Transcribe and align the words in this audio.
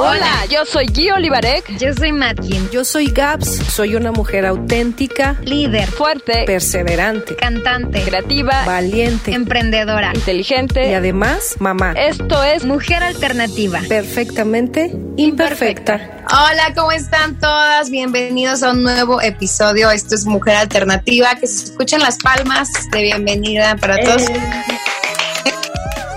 Hola, 0.00 0.46
yo 0.48 0.64
soy 0.64 0.86
Guy 0.86 1.10
Olivarek. 1.10 1.76
Yo 1.76 1.92
soy 1.92 2.12
Matkin. 2.12 2.70
Yo 2.70 2.84
soy 2.84 3.06
Gaps. 3.06 3.48
Soy 3.48 3.96
una 3.96 4.12
mujer 4.12 4.46
auténtica, 4.46 5.36
líder, 5.42 5.90
fuerte, 5.90 6.44
perseverante, 6.46 7.34
cantante, 7.34 8.02
creativa, 8.02 8.64
valiente, 8.64 9.32
emprendedora, 9.32 10.12
inteligente 10.14 10.88
y 10.88 10.94
además 10.94 11.56
mamá. 11.58 11.94
Esto 11.96 12.44
es 12.44 12.64
Mujer 12.64 13.02
Alternativa. 13.02 13.80
Perfectamente 13.88 14.92
imperfecta. 15.16 16.24
Hola, 16.30 16.72
¿cómo 16.76 16.92
están 16.92 17.36
todas? 17.40 17.90
Bienvenidos 17.90 18.62
a 18.62 18.70
un 18.70 18.84
nuevo 18.84 19.20
episodio. 19.20 19.90
Esto 19.90 20.14
es 20.14 20.26
Mujer 20.26 20.54
Alternativa. 20.54 21.34
Que 21.34 21.48
se 21.48 21.64
escuchen 21.64 22.00
las 22.00 22.18
palmas 22.18 22.70
de 22.92 23.02
bienvenida 23.02 23.76
para 23.76 23.98
todos. 23.98 24.28
Eh. 24.30 24.77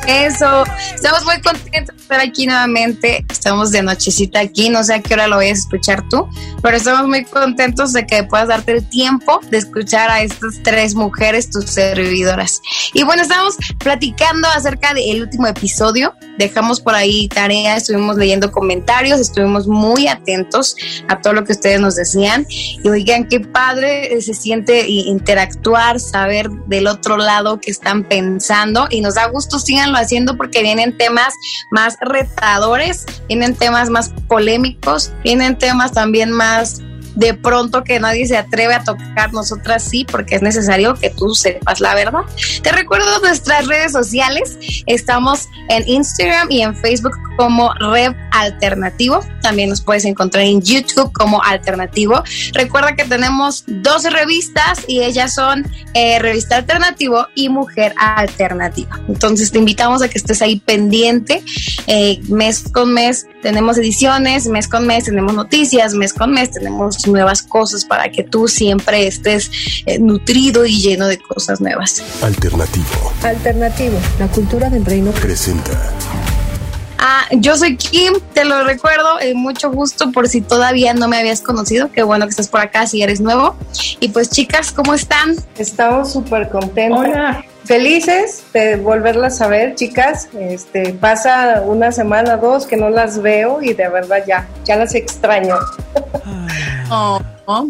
Eso, 0.08 0.64
estamos 0.96 1.24
muy 1.26 1.40
contentos 1.42 1.96
de 1.96 2.02
estar 2.02 2.20
aquí 2.20 2.46
nuevamente. 2.48 3.24
Estamos 3.30 3.72
de 3.72 3.84
nochecita 3.84 4.40
aquí, 4.40 4.70
no 4.70 4.84
sé 4.84 4.96
a 4.96 5.02
qué 5.02 5.14
hora 5.14 5.28
lo 5.28 5.38
vayas 5.38 5.60
a 5.60 5.62
escuchar 5.62 6.04
tú, 6.10 6.28
pero 6.62 6.78
estamos 6.78 7.08
muy 7.08 7.24
contentos 7.26 7.94
de 7.94 8.06
que 8.06 8.24
puedas 8.24 8.48
darte 8.48 8.74
el 8.74 8.90
tiempo 8.90 9.40
de 9.50 9.60
escuchar 9.60 10.10
a 10.10 10.22
estas 10.22 10.62
tres 10.64 10.96
mujeres, 10.96 11.50
tus 11.50 11.66
servidoras. 11.66 12.62
Y 12.94 13.04
bueno, 13.04 13.22
estamos 13.22 13.56
platicando 13.80 14.48
acerca 14.50 14.94
del 14.94 15.22
último 15.22 15.48
episodio. 15.48 16.14
Dejamos 16.38 16.82
por 16.82 16.96
ahí 16.96 17.28
tarea, 17.28 17.76
estuvimos 17.76 18.18
leyendo 18.18 18.52
comentarios, 18.52 19.20
estuvimos 19.20 19.68
muy 19.68 20.08
atentos 20.08 20.76
a 21.08 21.22
todo 21.22 21.34
lo 21.34 21.44
que 21.44 21.52
ustedes 21.52 21.80
nos 21.80 21.96
decían. 21.96 22.46
Y 22.50 22.90
oigan, 22.90 23.28
qué 23.28 23.40
padre 23.40 24.20
se 24.22 24.34
siente 24.34 24.88
interactuar, 24.88 26.00
saber 26.00 26.50
del 26.68 26.88
otro 26.88 27.18
lado 27.18 27.60
qué 27.60 27.70
están 27.70 28.04
pensando. 28.04 28.88
Y 28.90 29.02
nos 29.02 29.16
da 29.16 29.28
gusto, 29.28 29.60
síganlo 29.92 29.98
haciendo 29.98 30.38
porque 30.38 30.62
vienen 30.62 30.98
temas 30.98 31.36
más 31.70 31.98
retadores, 32.02 33.06
vienen 33.28 33.56
temas 33.56 33.90
más 33.90 34.14
polémicos, 34.28 35.12
vienen 35.24 35.58
temas 35.58 35.92
también 35.92 36.32
más 36.32 36.82
de 37.16 37.34
pronto 37.34 37.84
que 37.84 38.00
nadie 38.00 38.28
se 38.28 38.38
atreve 38.38 38.74
a 38.74 38.84
tocar, 38.84 39.34
nosotras 39.34 39.84
sí, 39.84 40.06
porque 40.06 40.36
es 40.36 40.42
necesario 40.42 40.96
que 40.96 41.10
tú 41.10 41.36
sepas 41.36 41.80
la 41.80 41.96
verdad. 41.96 42.22
Te 42.62 42.72
recuerdo 42.72 43.20
nuestras 43.20 43.68
redes 43.68 43.92
sociales, 43.92 44.58
estamos 44.86 45.48
en 45.70 45.88
Instagram 45.88 46.52
y 46.52 46.62
en 46.62 46.76
Facebook 46.76 47.18
como 47.38 47.74
Rev 47.74 48.16
Alternativo, 48.32 49.22
también 49.42 49.70
nos 49.70 49.82
puedes 49.82 50.06
encontrar 50.06 50.46
en 50.46 50.62
YouTube 50.62 51.12
como 51.14 51.42
Alternativo. 51.44 52.24
Recuerda 52.54 52.96
que 52.96 53.04
tenemos 53.04 53.64
12 53.68 54.10
revistas 54.10 54.84
y 54.88 55.02
ellas 55.02 55.34
son 55.34 55.66
eh, 55.94 56.20
Revista 56.20 56.58
Alternativo 56.58 57.28
y 57.36 57.50
Mujer 57.50 57.94
Alternativa. 57.98 59.00
Entonces 59.08 59.52
te 59.52 59.58
invitamos 59.58 60.02
a 60.02 60.10
que 60.10 60.18
estés 60.18 60.42
ahí 60.42 60.60
pendiente, 60.60 61.44
eh, 61.88 62.20
mes 62.30 62.64
con 62.72 62.94
mes 62.94 63.26
tenemos 63.42 63.78
ediciones, 63.78 64.48
mes 64.48 64.68
con 64.68 64.86
mes 64.86 65.06
tenemos 65.06 65.34
noticias, 65.34 65.94
mes 65.94 66.14
con 66.14 66.32
mes 66.32 66.52
tenemos 66.52 66.98
nuevas 67.08 67.42
cosas 67.42 67.86
para 67.86 68.10
que 68.12 68.24
tú 68.24 68.48
siempre 68.48 69.08
estés 69.08 69.52
eh, 69.86 70.00
nutrido 70.00 70.66
y 70.66 70.80
lleno 70.80 71.08
de 71.08 71.18
cosas 71.20 71.62
nuevas. 71.62 72.04
Alternativo. 72.22 73.14
Alternativo. 73.24 73.98
La 74.20 74.28
cultura 74.28 74.70
del 74.70 74.86
reino 74.86 75.12
presenta. 75.12 75.72
Ah, 77.04 77.26
yo 77.32 77.58
soy 77.58 77.78
Kim, 77.78 78.14
te 78.32 78.46
lo 78.46 78.64
recuerdo, 78.64 79.20
eh, 79.20 79.34
mucho 79.34 79.72
gusto 79.72 80.12
por 80.12 80.28
si 80.28 80.40
todavía 80.40 80.94
no 80.94 81.08
me 81.08 81.18
habías 81.18 81.42
conocido, 81.42 81.92
qué 81.92 82.04
bueno 82.04 82.26
que 82.26 82.30
estás 82.30 82.48
por 82.48 82.62
acá 82.62 82.86
si 82.86 83.02
eres 83.02 83.20
nuevo. 83.20 83.56
Y 84.00 84.10
pues 84.10 84.30
chicas, 84.30 84.72
¿cómo 84.72 84.94
están? 84.94 85.36
Estamos 85.58 86.14
súper 86.14 86.50
contentas. 86.50 87.44
Felices 87.64 88.44
de 88.54 88.76
volverlas 88.76 89.42
a 89.42 89.48
ver, 89.48 89.74
chicas. 89.74 90.30
Este, 90.40 90.94
pasa 90.94 91.64
una 91.66 91.92
semana, 91.92 92.38
dos 92.38 92.68
que 92.68 92.78
no 92.78 92.92
las 92.92 93.20
veo 93.20 93.64
y 93.64 93.74
de 93.74 93.90
verdad 93.90 94.24
ya, 94.28 94.48
ya 94.64 94.76
las 94.76 94.94
extraño. 94.94 95.56
Oh, 96.92 97.20
oh. 97.46 97.68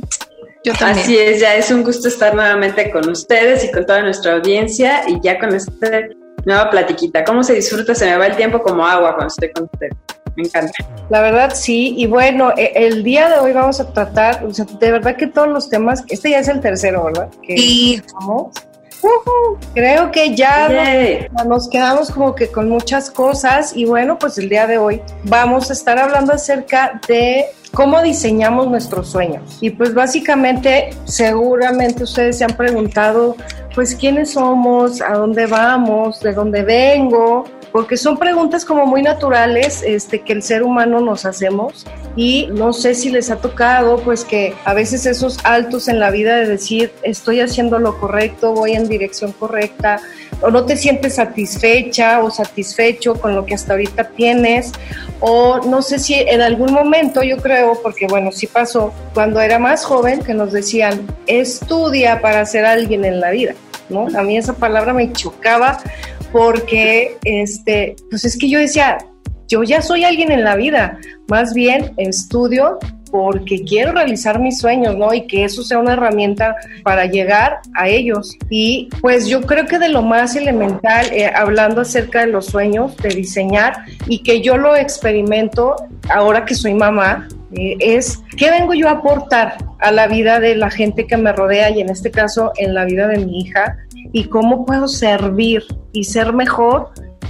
Yo 0.64 0.74
también. 0.74 1.06
Así 1.06 1.18
es, 1.18 1.40
ya 1.40 1.56
es 1.56 1.72
un 1.72 1.84
gusto 1.84 2.08
estar 2.08 2.36
nuevamente 2.36 2.92
con 2.92 3.10
ustedes 3.10 3.64
y 3.64 3.72
con 3.72 3.86
toda 3.86 4.02
nuestra 4.02 4.34
audiencia 4.34 5.04
y 5.08 5.20
ya 5.22 5.40
con 5.40 5.56
esta 5.56 6.02
nueva 6.46 6.70
platiquita. 6.70 7.24
¿Cómo 7.24 7.44
se 7.44 7.54
disfruta? 7.54 7.96
Se 7.96 8.06
me 8.06 8.18
va 8.18 8.28
el 8.28 8.36
tiempo 8.36 8.62
como 8.62 8.86
agua 8.86 9.16
cuando 9.16 9.28
estoy 9.28 9.52
con 9.52 9.64
ustedes. 9.72 9.94
Me 10.36 10.44
encanta. 10.44 10.72
La 11.10 11.22
verdad 11.22 11.52
sí, 11.54 11.96
y 11.98 12.06
bueno, 12.08 12.52
e, 12.56 12.72
el 12.76 13.04
día 13.04 13.30
de 13.30 13.40
hoy 13.40 13.54
vamos 13.54 13.80
a 13.80 13.92
tratar, 13.92 14.46
o 14.46 14.54
sea, 14.54 14.66
de 14.66 14.92
verdad 14.92 15.18
que 15.18 15.28
todos 15.28 15.50
los 15.50 15.70
temas, 15.70 16.04
este 16.08 16.30
ya 16.30 16.40
es 16.40 16.48
el 16.48 16.62
tercero, 16.62 17.04
¿verdad? 17.06 17.30
Que 17.44 17.58
sí. 17.58 18.02
Vamos. 18.14 18.52
Creo 19.74 20.12
que 20.12 20.36
ya 20.36 21.30
nos, 21.32 21.46
nos, 21.46 21.70
quedamos 21.70 22.12
como 22.12 22.36
que 22.36 22.50
con 22.50 22.70
muchas 22.70 23.10
cosas 23.10 23.76
y 23.76 23.86
bueno, 23.86 24.20
pues 24.20 24.38
el 24.38 24.50
día 24.50 24.68
de 24.68 24.78
hoy 24.78 25.02
vamos 25.24 25.70
a 25.70 25.74
estar 25.74 25.98
hablando 25.98 26.34
acerca 26.34 27.00
de 27.08 27.46
cómo 27.74 28.02
diseñamos 28.02 28.68
nuestros 28.68 29.10
sueños. 29.10 29.58
Y 29.62 29.72
pues 29.72 29.94
básicamente, 29.94 30.92
seguramente 31.06 32.04
ustedes 32.04 32.38
se 32.38 32.44
han 32.44 32.56
preguntado, 32.56 33.36
pues 33.74 33.96
quiénes 33.96 34.32
somos, 34.32 35.02
a 35.02 35.14
dónde 35.14 35.46
vamos, 35.46 36.20
de 36.20 36.34
dónde 36.34 36.64
vengo, 36.64 37.46
porque 37.72 37.98
son 37.98 38.18
preguntas 38.18 38.66
como 38.66 38.86
muy 38.86 39.02
naturales 39.02 39.84
este, 39.86 40.22
que 40.22 40.34
el 40.34 40.44
ser 40.44 40.64
humano 40.64 41.00
nos 41.00 41.26
hacemos 41.26 41.86
y 42.16 42.48
no 42.52 42.74
sé 42.74 42.94
si 42.94 43.10
les 43.10 43.32
ha 43.32 43.38
tocado 43.38 43.98
pues 44.00 44.26
que 44.26 44.54
a 44.66 44.74
veces 44.74 45.06
esos 45.06 45.40
altos 45.46 45.88
en 45.88 46.00
la 46.00 46.12
vida 46.12 46.36
de 46.36 46.48
decir 46.48 46.92
estoy 47.04 47.40
haciendo 47.40 47.80
lo 47.80 47.98
correcto, 48.00 48.54
voy 48.54 48.74
en 48.74 48.90
dirección 48.90 49.32
correcta 49.32 50.02
o 50.42 50.50
no 50.50 50.66
te 50.66 50.76
sientes 50.76 51.16
satisfecha 51.16 52.22
o 52.22 52.30
satisfecho 52.30 53.16
con 53.16 53.36
lo 53.36 53.46
que 53.46 53.54
hasta 53.54 53.74
ahorita 53.74 54.10
tienes 54.10 54.72
o 55.20 55.60
no 55.60 55.82
sé 55.82 56.00
si 56.00 56.16
en 56.16 56.42
algún 56.42 56.74
momento 56.74 57.24
yo 57.24 57.38
creo 57.38 57.80
porque 57.82 58.08
bueno 58.08 58.32
sí 58.32 58.48
pasó 58.48 58.94
cuando 59.14 59.40
era 59.40 59.60
más 59.60 59.86
joven 59.86 60.22
que 60.24 60.34
nos 60.34 60.52
decían 60.52 61.08
estudia 61.28 62.22
para 62.22 62.46
ser 62.46 62.66
alguien 62.66 63.06
en 63.06 63.22
la 63.22 63.32
vida 63.32 63.54
¿no? 63.90 64.08
A 64.18 64.24
mí 64.24 64.38
esa 64.38 64.54
palabra 64.54 64.94
me 64.94 65.12
chocaba 65.12 65.80
porque, 66.32 67.18
este, 67.24 67.96
pues 68.10 68.26
es 68.26 68.38
que 68.38 68.50
yo 68.50 68.60
decía, 68.60 68.98
yo 69.48 69.64
ya 69.64 69.82
soy 69.82 70.04
alguien 70.04 70.32
en 70.32 70.44
la 70.44 70.56
vida, 70.56 70.98
más 71.28 71.54
bien 71.54 71.94
estudio 71.98 72.80
porque 73.12 73.64
quiero 73.64 73.92
realizar 73.92 74.40
mis 74.40 74.60
sueños, 74.60 74.96
¿no? 74.96 75.14
Y 75.14 75.28
que 75.28 75.44
eso 75.44 75.64
sea 75.64 75.80
una 75.80 75.94
herramienta 75.94 76.56
para 76.84 77.06
llegar 77.06 77.60
a 77.76 77.90
ellos. 77.90 78.38
Y 78.50 78.90
pues 79.02 79.28
yo 79.28 79.42
creo 79.42 79.66
que 79.66 79.78
de 79.78 79.90
lo 79.90 80.02
más 80.02 80.36
elemental, 80.36 81.08
eh, 81.12 81.30
hablando 81.36 81.82
acerca 81.82 82.22
de 82.22 82.28
los 82.28 82.48
sueños, 82.48 82.96
de 82.98 83.10
diseñar, 83.10 83.84
y 84.08 84.24
que 84.24 84.42
yo 84.42 84.58
lo 84.58 84.76
experimento 84.76 85.76
ahora 86.10 86.46
que 86.46 86.56
soy 86.56 86.74
mamá, 86.74 87.28
eh, 87.54 87.76
es 87.80 88.22
qué 88.38 88.50
vengo 88.50 88.74
yo 88.74 88.88
a 88.88 88.92
aportar 88.92 89.58
a 89.80 89.92
la 89.92 90.08
vida 90.08 90.40
de 90.40 90.56
la 90.56 90.70
gente 90.70 91.06
que 91.06 91.18
me 91.18 91.34
rodea 91.34 91.70
y 91.70 91.82
en 91.82 91.90
este 91.90 92.12
caso 92.12 92.54
en 92.56 92.74
la 92.74 92.86
vida 92.86 93.08
de 93.08 93.18
mi 93.18 93.42
hija 93.42 93.78
y 94.12 94.26
cómo 94.26 94.66
puedo 94.66 94.88
servir 94.88 95.64
y 95.94 96.04
ser 96.04 96.34
mejor 96.34 96.90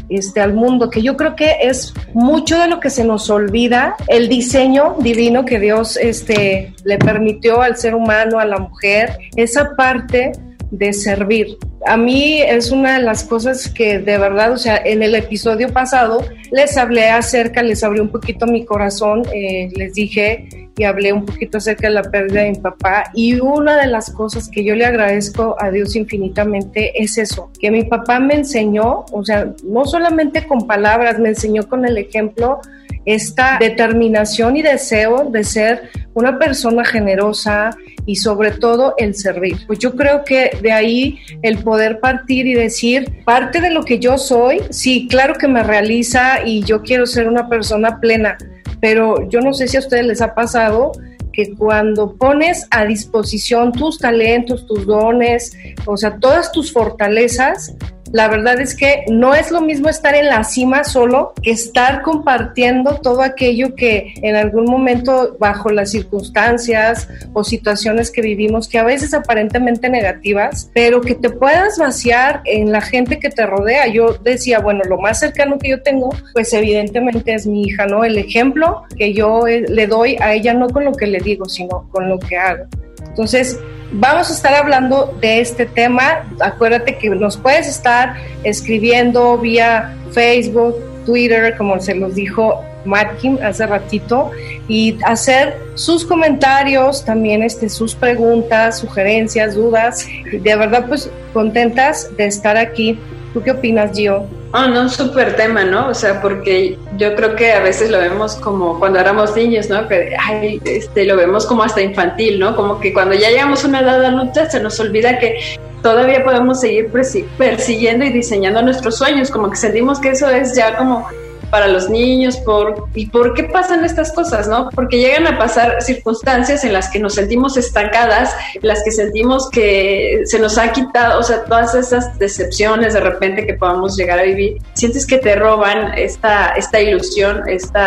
este, 0.10 0.42
al 0.42 0.54
mundo, 0.54 0.90
que 0.90 1.02
yo 1.02 1.16
creo 1.16 1.36
que 1.36 1.56
es 1.62 1.94
mucho 2.14 2.58
de 2.58 2.68
lo 2.68 2.80
que 2.80 2.90
se 2.90 3.06
nos 3.06 3.30
olvida, 3.30 3.96
el 4.08 4.28
diseño 4.28 4.96
divino 5.00 5.46
que 5.46 5.60
Dios 5.60 5.96
este, 5.96 6.74
le 6.84 6.98
permitió 6.98 7.62
al 7.62 7.78
ser 7.78 7.96
humano, 7.96 8.40
a 8.40 8.46
la 8.46 8.58
mujer, 8.58 9.18
esa 9.38 9.76
parte 9.78 10.34
de 10.72 10.94
servir. 10.94 11.58
A 11.86 11.98
mí 11.98 12.42
es 12.42 12.72
una 12.72 12.98
de 12.98 13.04
las 13.04 13.24
cosas 13.24 13.70
que 13.70 14.00
de 14.00 14.18
verdad, 14.18 14.52
o 14.52 14.58
sea, 14.58 14.78
en 14.78 15.04
el 15.04 15.16
episodio 15.16 15.72
pasado 15.72 16.24
les 16.52 16.78
hablé 16.78 17.10
acerca, 17.10 17.62
les 17.62 17.84
abrí 17.84 18.00
un 18.00 18.10
poquito 18.10 18.48
mi 18.48 18.66
corazón, 18.66 19.24
eh, 19.34 19.70
les 19.76 19.94
dije 19.94 20.48
y 20.78 20.84
hablé 20.86 21.12
un 21.12 21.26
poquito 21.26 21.58
acerca 21.58 21.88
de 21.88 21.96
la 21.96 22.04
pérdida 22.04 22.44
de 22.44 22.52
mi 22.52 22.58
papá 22.58 23.12
y 23.14 23.40
una 23.40 23.78
de 23.78 23.88
las 23.88 24.10
cosas 24.12 24.50
que 24.50 24.64
yo 24.64 24.74
le 24.76 24.86
agradezco 24.86 25.56
a 25.60 25.70
Dios 25.70 25.96
infinitamente 25.96 27.02
es 27.02 27.18
eso, 27.18 27.52
que 27.60 27.70
mi 27.70 27.84
papá 27.84 28.20
me 28.20 28.36
enseñó, 28.36 29.06
o 29.12 29.24
sea, 29.26 29.54
no 29.64 29.86
solamente 29.86 30.48
con 30.48 30.66
palabras, 30.68 31.20
me 31.20 31.30
enseñó 31.30 31.68
con 31.68 31.86
el 31.86 31.98
ejemplo 31.98 32.62
esta 33.06 33.58
determinación 33.60 34.58
y 34.58 34.62
deseo 34.62 35.30
de 35.30 35.44
ser 35.44 35.90
una 36.14 36.38
persona 36.38 36.86
generosa 36.86 37.72
y 38.06 38.16
sobre 38.16 38.52
todo 38.52 38.96
el 38.98 39.16
servir. 39.16 39.58
Pues 39.68 39.80
yo 39.80 39.96
creo 39.96 40.24
que 40.24 40.52
de 40.62 40.72
ahí 40.72 41.20
el 41.42 41.60
poder 41.60 42.00
partir 42.00 42.48
y 42.48 42.54
decir, 42.54 43.24
parte 43.24 43.62
de 43.62 43.72
lo 43.72 43.86
que 43.86 44.00
yo 44.00 44.18
soy, 44.18 44.62
sí, 44.70 45.08
claro 45.10 45.36
que 45.36 45.48
me 45.48 45.64
realiza 45.64 46.46
y 46.46 46.64
yo 46.64 46.82
quiero 46.82 47.06
ser 47.06 47.28
una 47.28 47.50
persona 47.50 48.00
plena, 48.00 48.38
pero 48.80 49.30
yo 49.30 49.42
no 49.42 49.54
sé 49.54 49.68
si 49.68 49.78
a 49.78 49.82
ustedes 49.82 50.06
les 50.06 50.22
ha 50.22 50.34
pasado 50.34 50.92
que 51.32 51.54
cuando 51.56 52.16
pones 52.16 52.68
a 52.72 52.86
disposición 52.86 53.72
tus 53.72 54.00
talentos, 54.00 54.66
tus 54.66 54.86
dones, 54.86 55.56
o 55.86 55.96
sea, 55.96 56.18
todas 56.18 56.52
tus 56.52 56.74
fortalezas, 56.74 57.74
la 58.12 58.28
verdad 58.28 58.60
es 58.60 58.76
que 58.76 59.04
no 59.10 59.34
es 59.34 59.52
lo 59.52 59.62
mismo 59.62 59.90
estar 59.90 60.16
en 60.16 60.28
la 60.28 60.44
cima 60.44 60.84
solo 60.84 61.34
que 61.42 61.52
estar 61.52 62.02
compartiendo 62.02 63.00
todo 63.02 63.22
aquello 63.22 63.76
que 63.76 64.14
en 64.22 64.36
algún 64.36 64.66
momento 64.66 65.38
bajo 65.40 65.70
las 65.70 65.92
circunstancias 65.92 67.08
o 67.34 67.44
situaciones 67.44 68.12
que 68.12 68.22
vivimos 68.22 68.68
que 68.68 68.80
a 68.80 68.84
veces 68.84 69.14
aparentemente 69.14 69.90
negativas, 69.90 70.70
pero 70.74 71.02
que 71.02 71.16
te 71.16 71.30
puedas 71.30 71.78
vaciar 71.78 72.42
en 72.46 72.72
la 72.72 72.82
gente 72.82 73.20
que 73.20 73.30
te 73.30 73.46
rodea. 73.46 73.88
Yo 73.88 74.14
decía, 74.14 74.60
bueno, 74.60 74.82
lo 74.88 74.98
más 74.98 75.20
cercano 75.20 75.58
que 75.58 75.70
yo 75.70 75.82
tengo, 75.82 76.14
pues 76.34 76.54
evidentemente 76.54 77.34
es 77.34 77.48
mi 77.48 77.64
hija, 77.64 77.86
¿no? 77.86 78.04
El 78.04 78.18
ejemplo 78.18 78.84
que 78.98 79.14
yo 79.14 79.48
eh, 79.48 79.62
le 79.68 79.88
doy 79.88 80.18
a 80.20 80.34
ella 80.34 80.54
no 80.54 80.70
con 80.70 80.86
lo 80.86 80.94
que 80.94 81.08
le 81.08 81.20
digo, 81.20 81.46
sino 81.46 81.90
con 81.92 82.10
lo 82.10 82.20
que 82.20 82.38
hago. 82.38 82.66
Entonces, 83.08 83.60
vamos 83.92 84.30
a 84.30 84.34
estar 84.34 84.54
hablando 84.54 85.18
de 85.20 85.42
este 85.42 85.66
tema. 85.66 86.24
Acuérdate 86.40 86.98
que 86.98 87.10
nos 87.10 87.38
puedes 87.38 87.68
estar 87.68 88.16
escribiendo 88.44 89.38
vía 89.38 89.96
Facebook, 90.12 90.76
Twitter, 91.06 91.56
como 91.58 91.80
se 91.80 91.96
los 91.96 92.16
dijo 92.16 92.64
Matkin 92.86 93.44
hace 93.44 93.68
ratito, 93.68 94.32
y 94.68 94.98
hacer 95.06 95.58
sus 95.76 96.06
comentarios, 96.06 97.06
también 97.06 97.44
este, 97.44 97.70
sus 97.70 97.96
preguntas, 97.96 98.80
sugerencias, 98.80 99.56
dudas. 99.56 100.08
De 100.32 100.56
verdad, 100.56 100.86
pues 100.88 101.10
contentas 101.34 102.10
de 102.18 102.26
estar 102.26 102.58
aquí. 102.58 103.00
¿Tú 103.34 103.42
qué 103.42 103.52
opinas, 103.52 103.92
Gio? 103.96 104.26
Oh, 104.54 104.68
no, 104.68 104.90
súper 104.90 105.38
tema, 105.38 105.64
¿no? 105.64 105.88
O 105.88 105.94
sea, 105.94 106.22
porque 106.22 106.78
yo 106.98 107.16
creo 107.16 107.36
que 107.36 107.54
a 107.54 107.62
veces 107.62 107.90
lo 107.90 108.00
vemos 108.00 108.36
como 108.36 108.78
cuando 108.80 109.00
éramos 109.00 109.34
niños, 109.36 109.70
¿no? 109.70 109.88
Que 109.88 110.14
ay, 110.20 110.62
este, 110.66 111.06
lo 111.06 111.16
vemos 111.16 111.46
como 111.46 111.64
hasta 111.64 111.82
infantil, 111.82 112.38
¿no? 112.38 112.54
Como 112.56 112.80
que 112.80 112.92
cuando 112.92 113.16
ya 113.16 113.30
llegamos 113.30 113.64
a 113.64 113.70
una 113.70 113.80
edad 113.80 114.04
adulta 114.04 114.50
se 114.50 114.60
nos 114.60 114.78
olvida 114.82 115.20
que 115.20 115.40
todavía 115.82 116.24
podemos 116.24 116.60
seguir 116.60 116.92
persiguiendo 117.38 118.04
y 118.04 118.12
diseñando 118.12 118.62
nuestros 118.62 118.98
sueños, 118.98 119.32
como 119.32 119.50
que 119.50 119.56
sentimos 119.56 120.00
que 120.00 120.10
eso 120.10 120.30
es 120.30 120.54
ya 120.54 120.76
como 120.76 121.08
para 121.52 121.68
los 121.68 121.90
niños, 121.90 122.38
por, 122.38 122.88
y 122.96 123.08
por 123.08 123.34
qué 123.34 123.44
pasan 123.44 123.86
estas 123.86 124.12
cosas, 124.14 124.48
¿no? 124.48 124.70
Porque 124.74 124.98
llegan 124.98 125.28
a 125.28 125.38
pasar 125.38 125.82
circunstancias 125.82 126.64
en 126.64 126.74
las 126.74 126.90
que 126.90 127.00
nos 127.00 127.16
sentimos 127.16 127.58
estancadas, 127.58 128.34
en 128.56 128.68
las 128.68 128.84
que 128.84 128.92
sentimos 128.92 129.50
que 129.50 130.22
se 130.26 130.40
nos 130.40 130.58
ha 130.58 130.72
quitado, 130.72 131.20
o 131.20 131.24
sea, 131.24 131.44
todas 131.44 131.76
esas 131.76 132.18
decepciones 132.18 132.94
de 132.94 133.02
repente 133.02 133.46
que 133.46 133.54
podamos 133.54 133.96
llegar 133.98 134.20
a 134.20 134.24
vivir, 134.24 134.58
sientes 134.74 135.06
que 135.06 135.18
te 135.18 135.36
roban 135.36 135.98
esta, 135.98 136.54
esta 136.56 136.80
ilusión, 136.80 137.44
este 137.48 137.80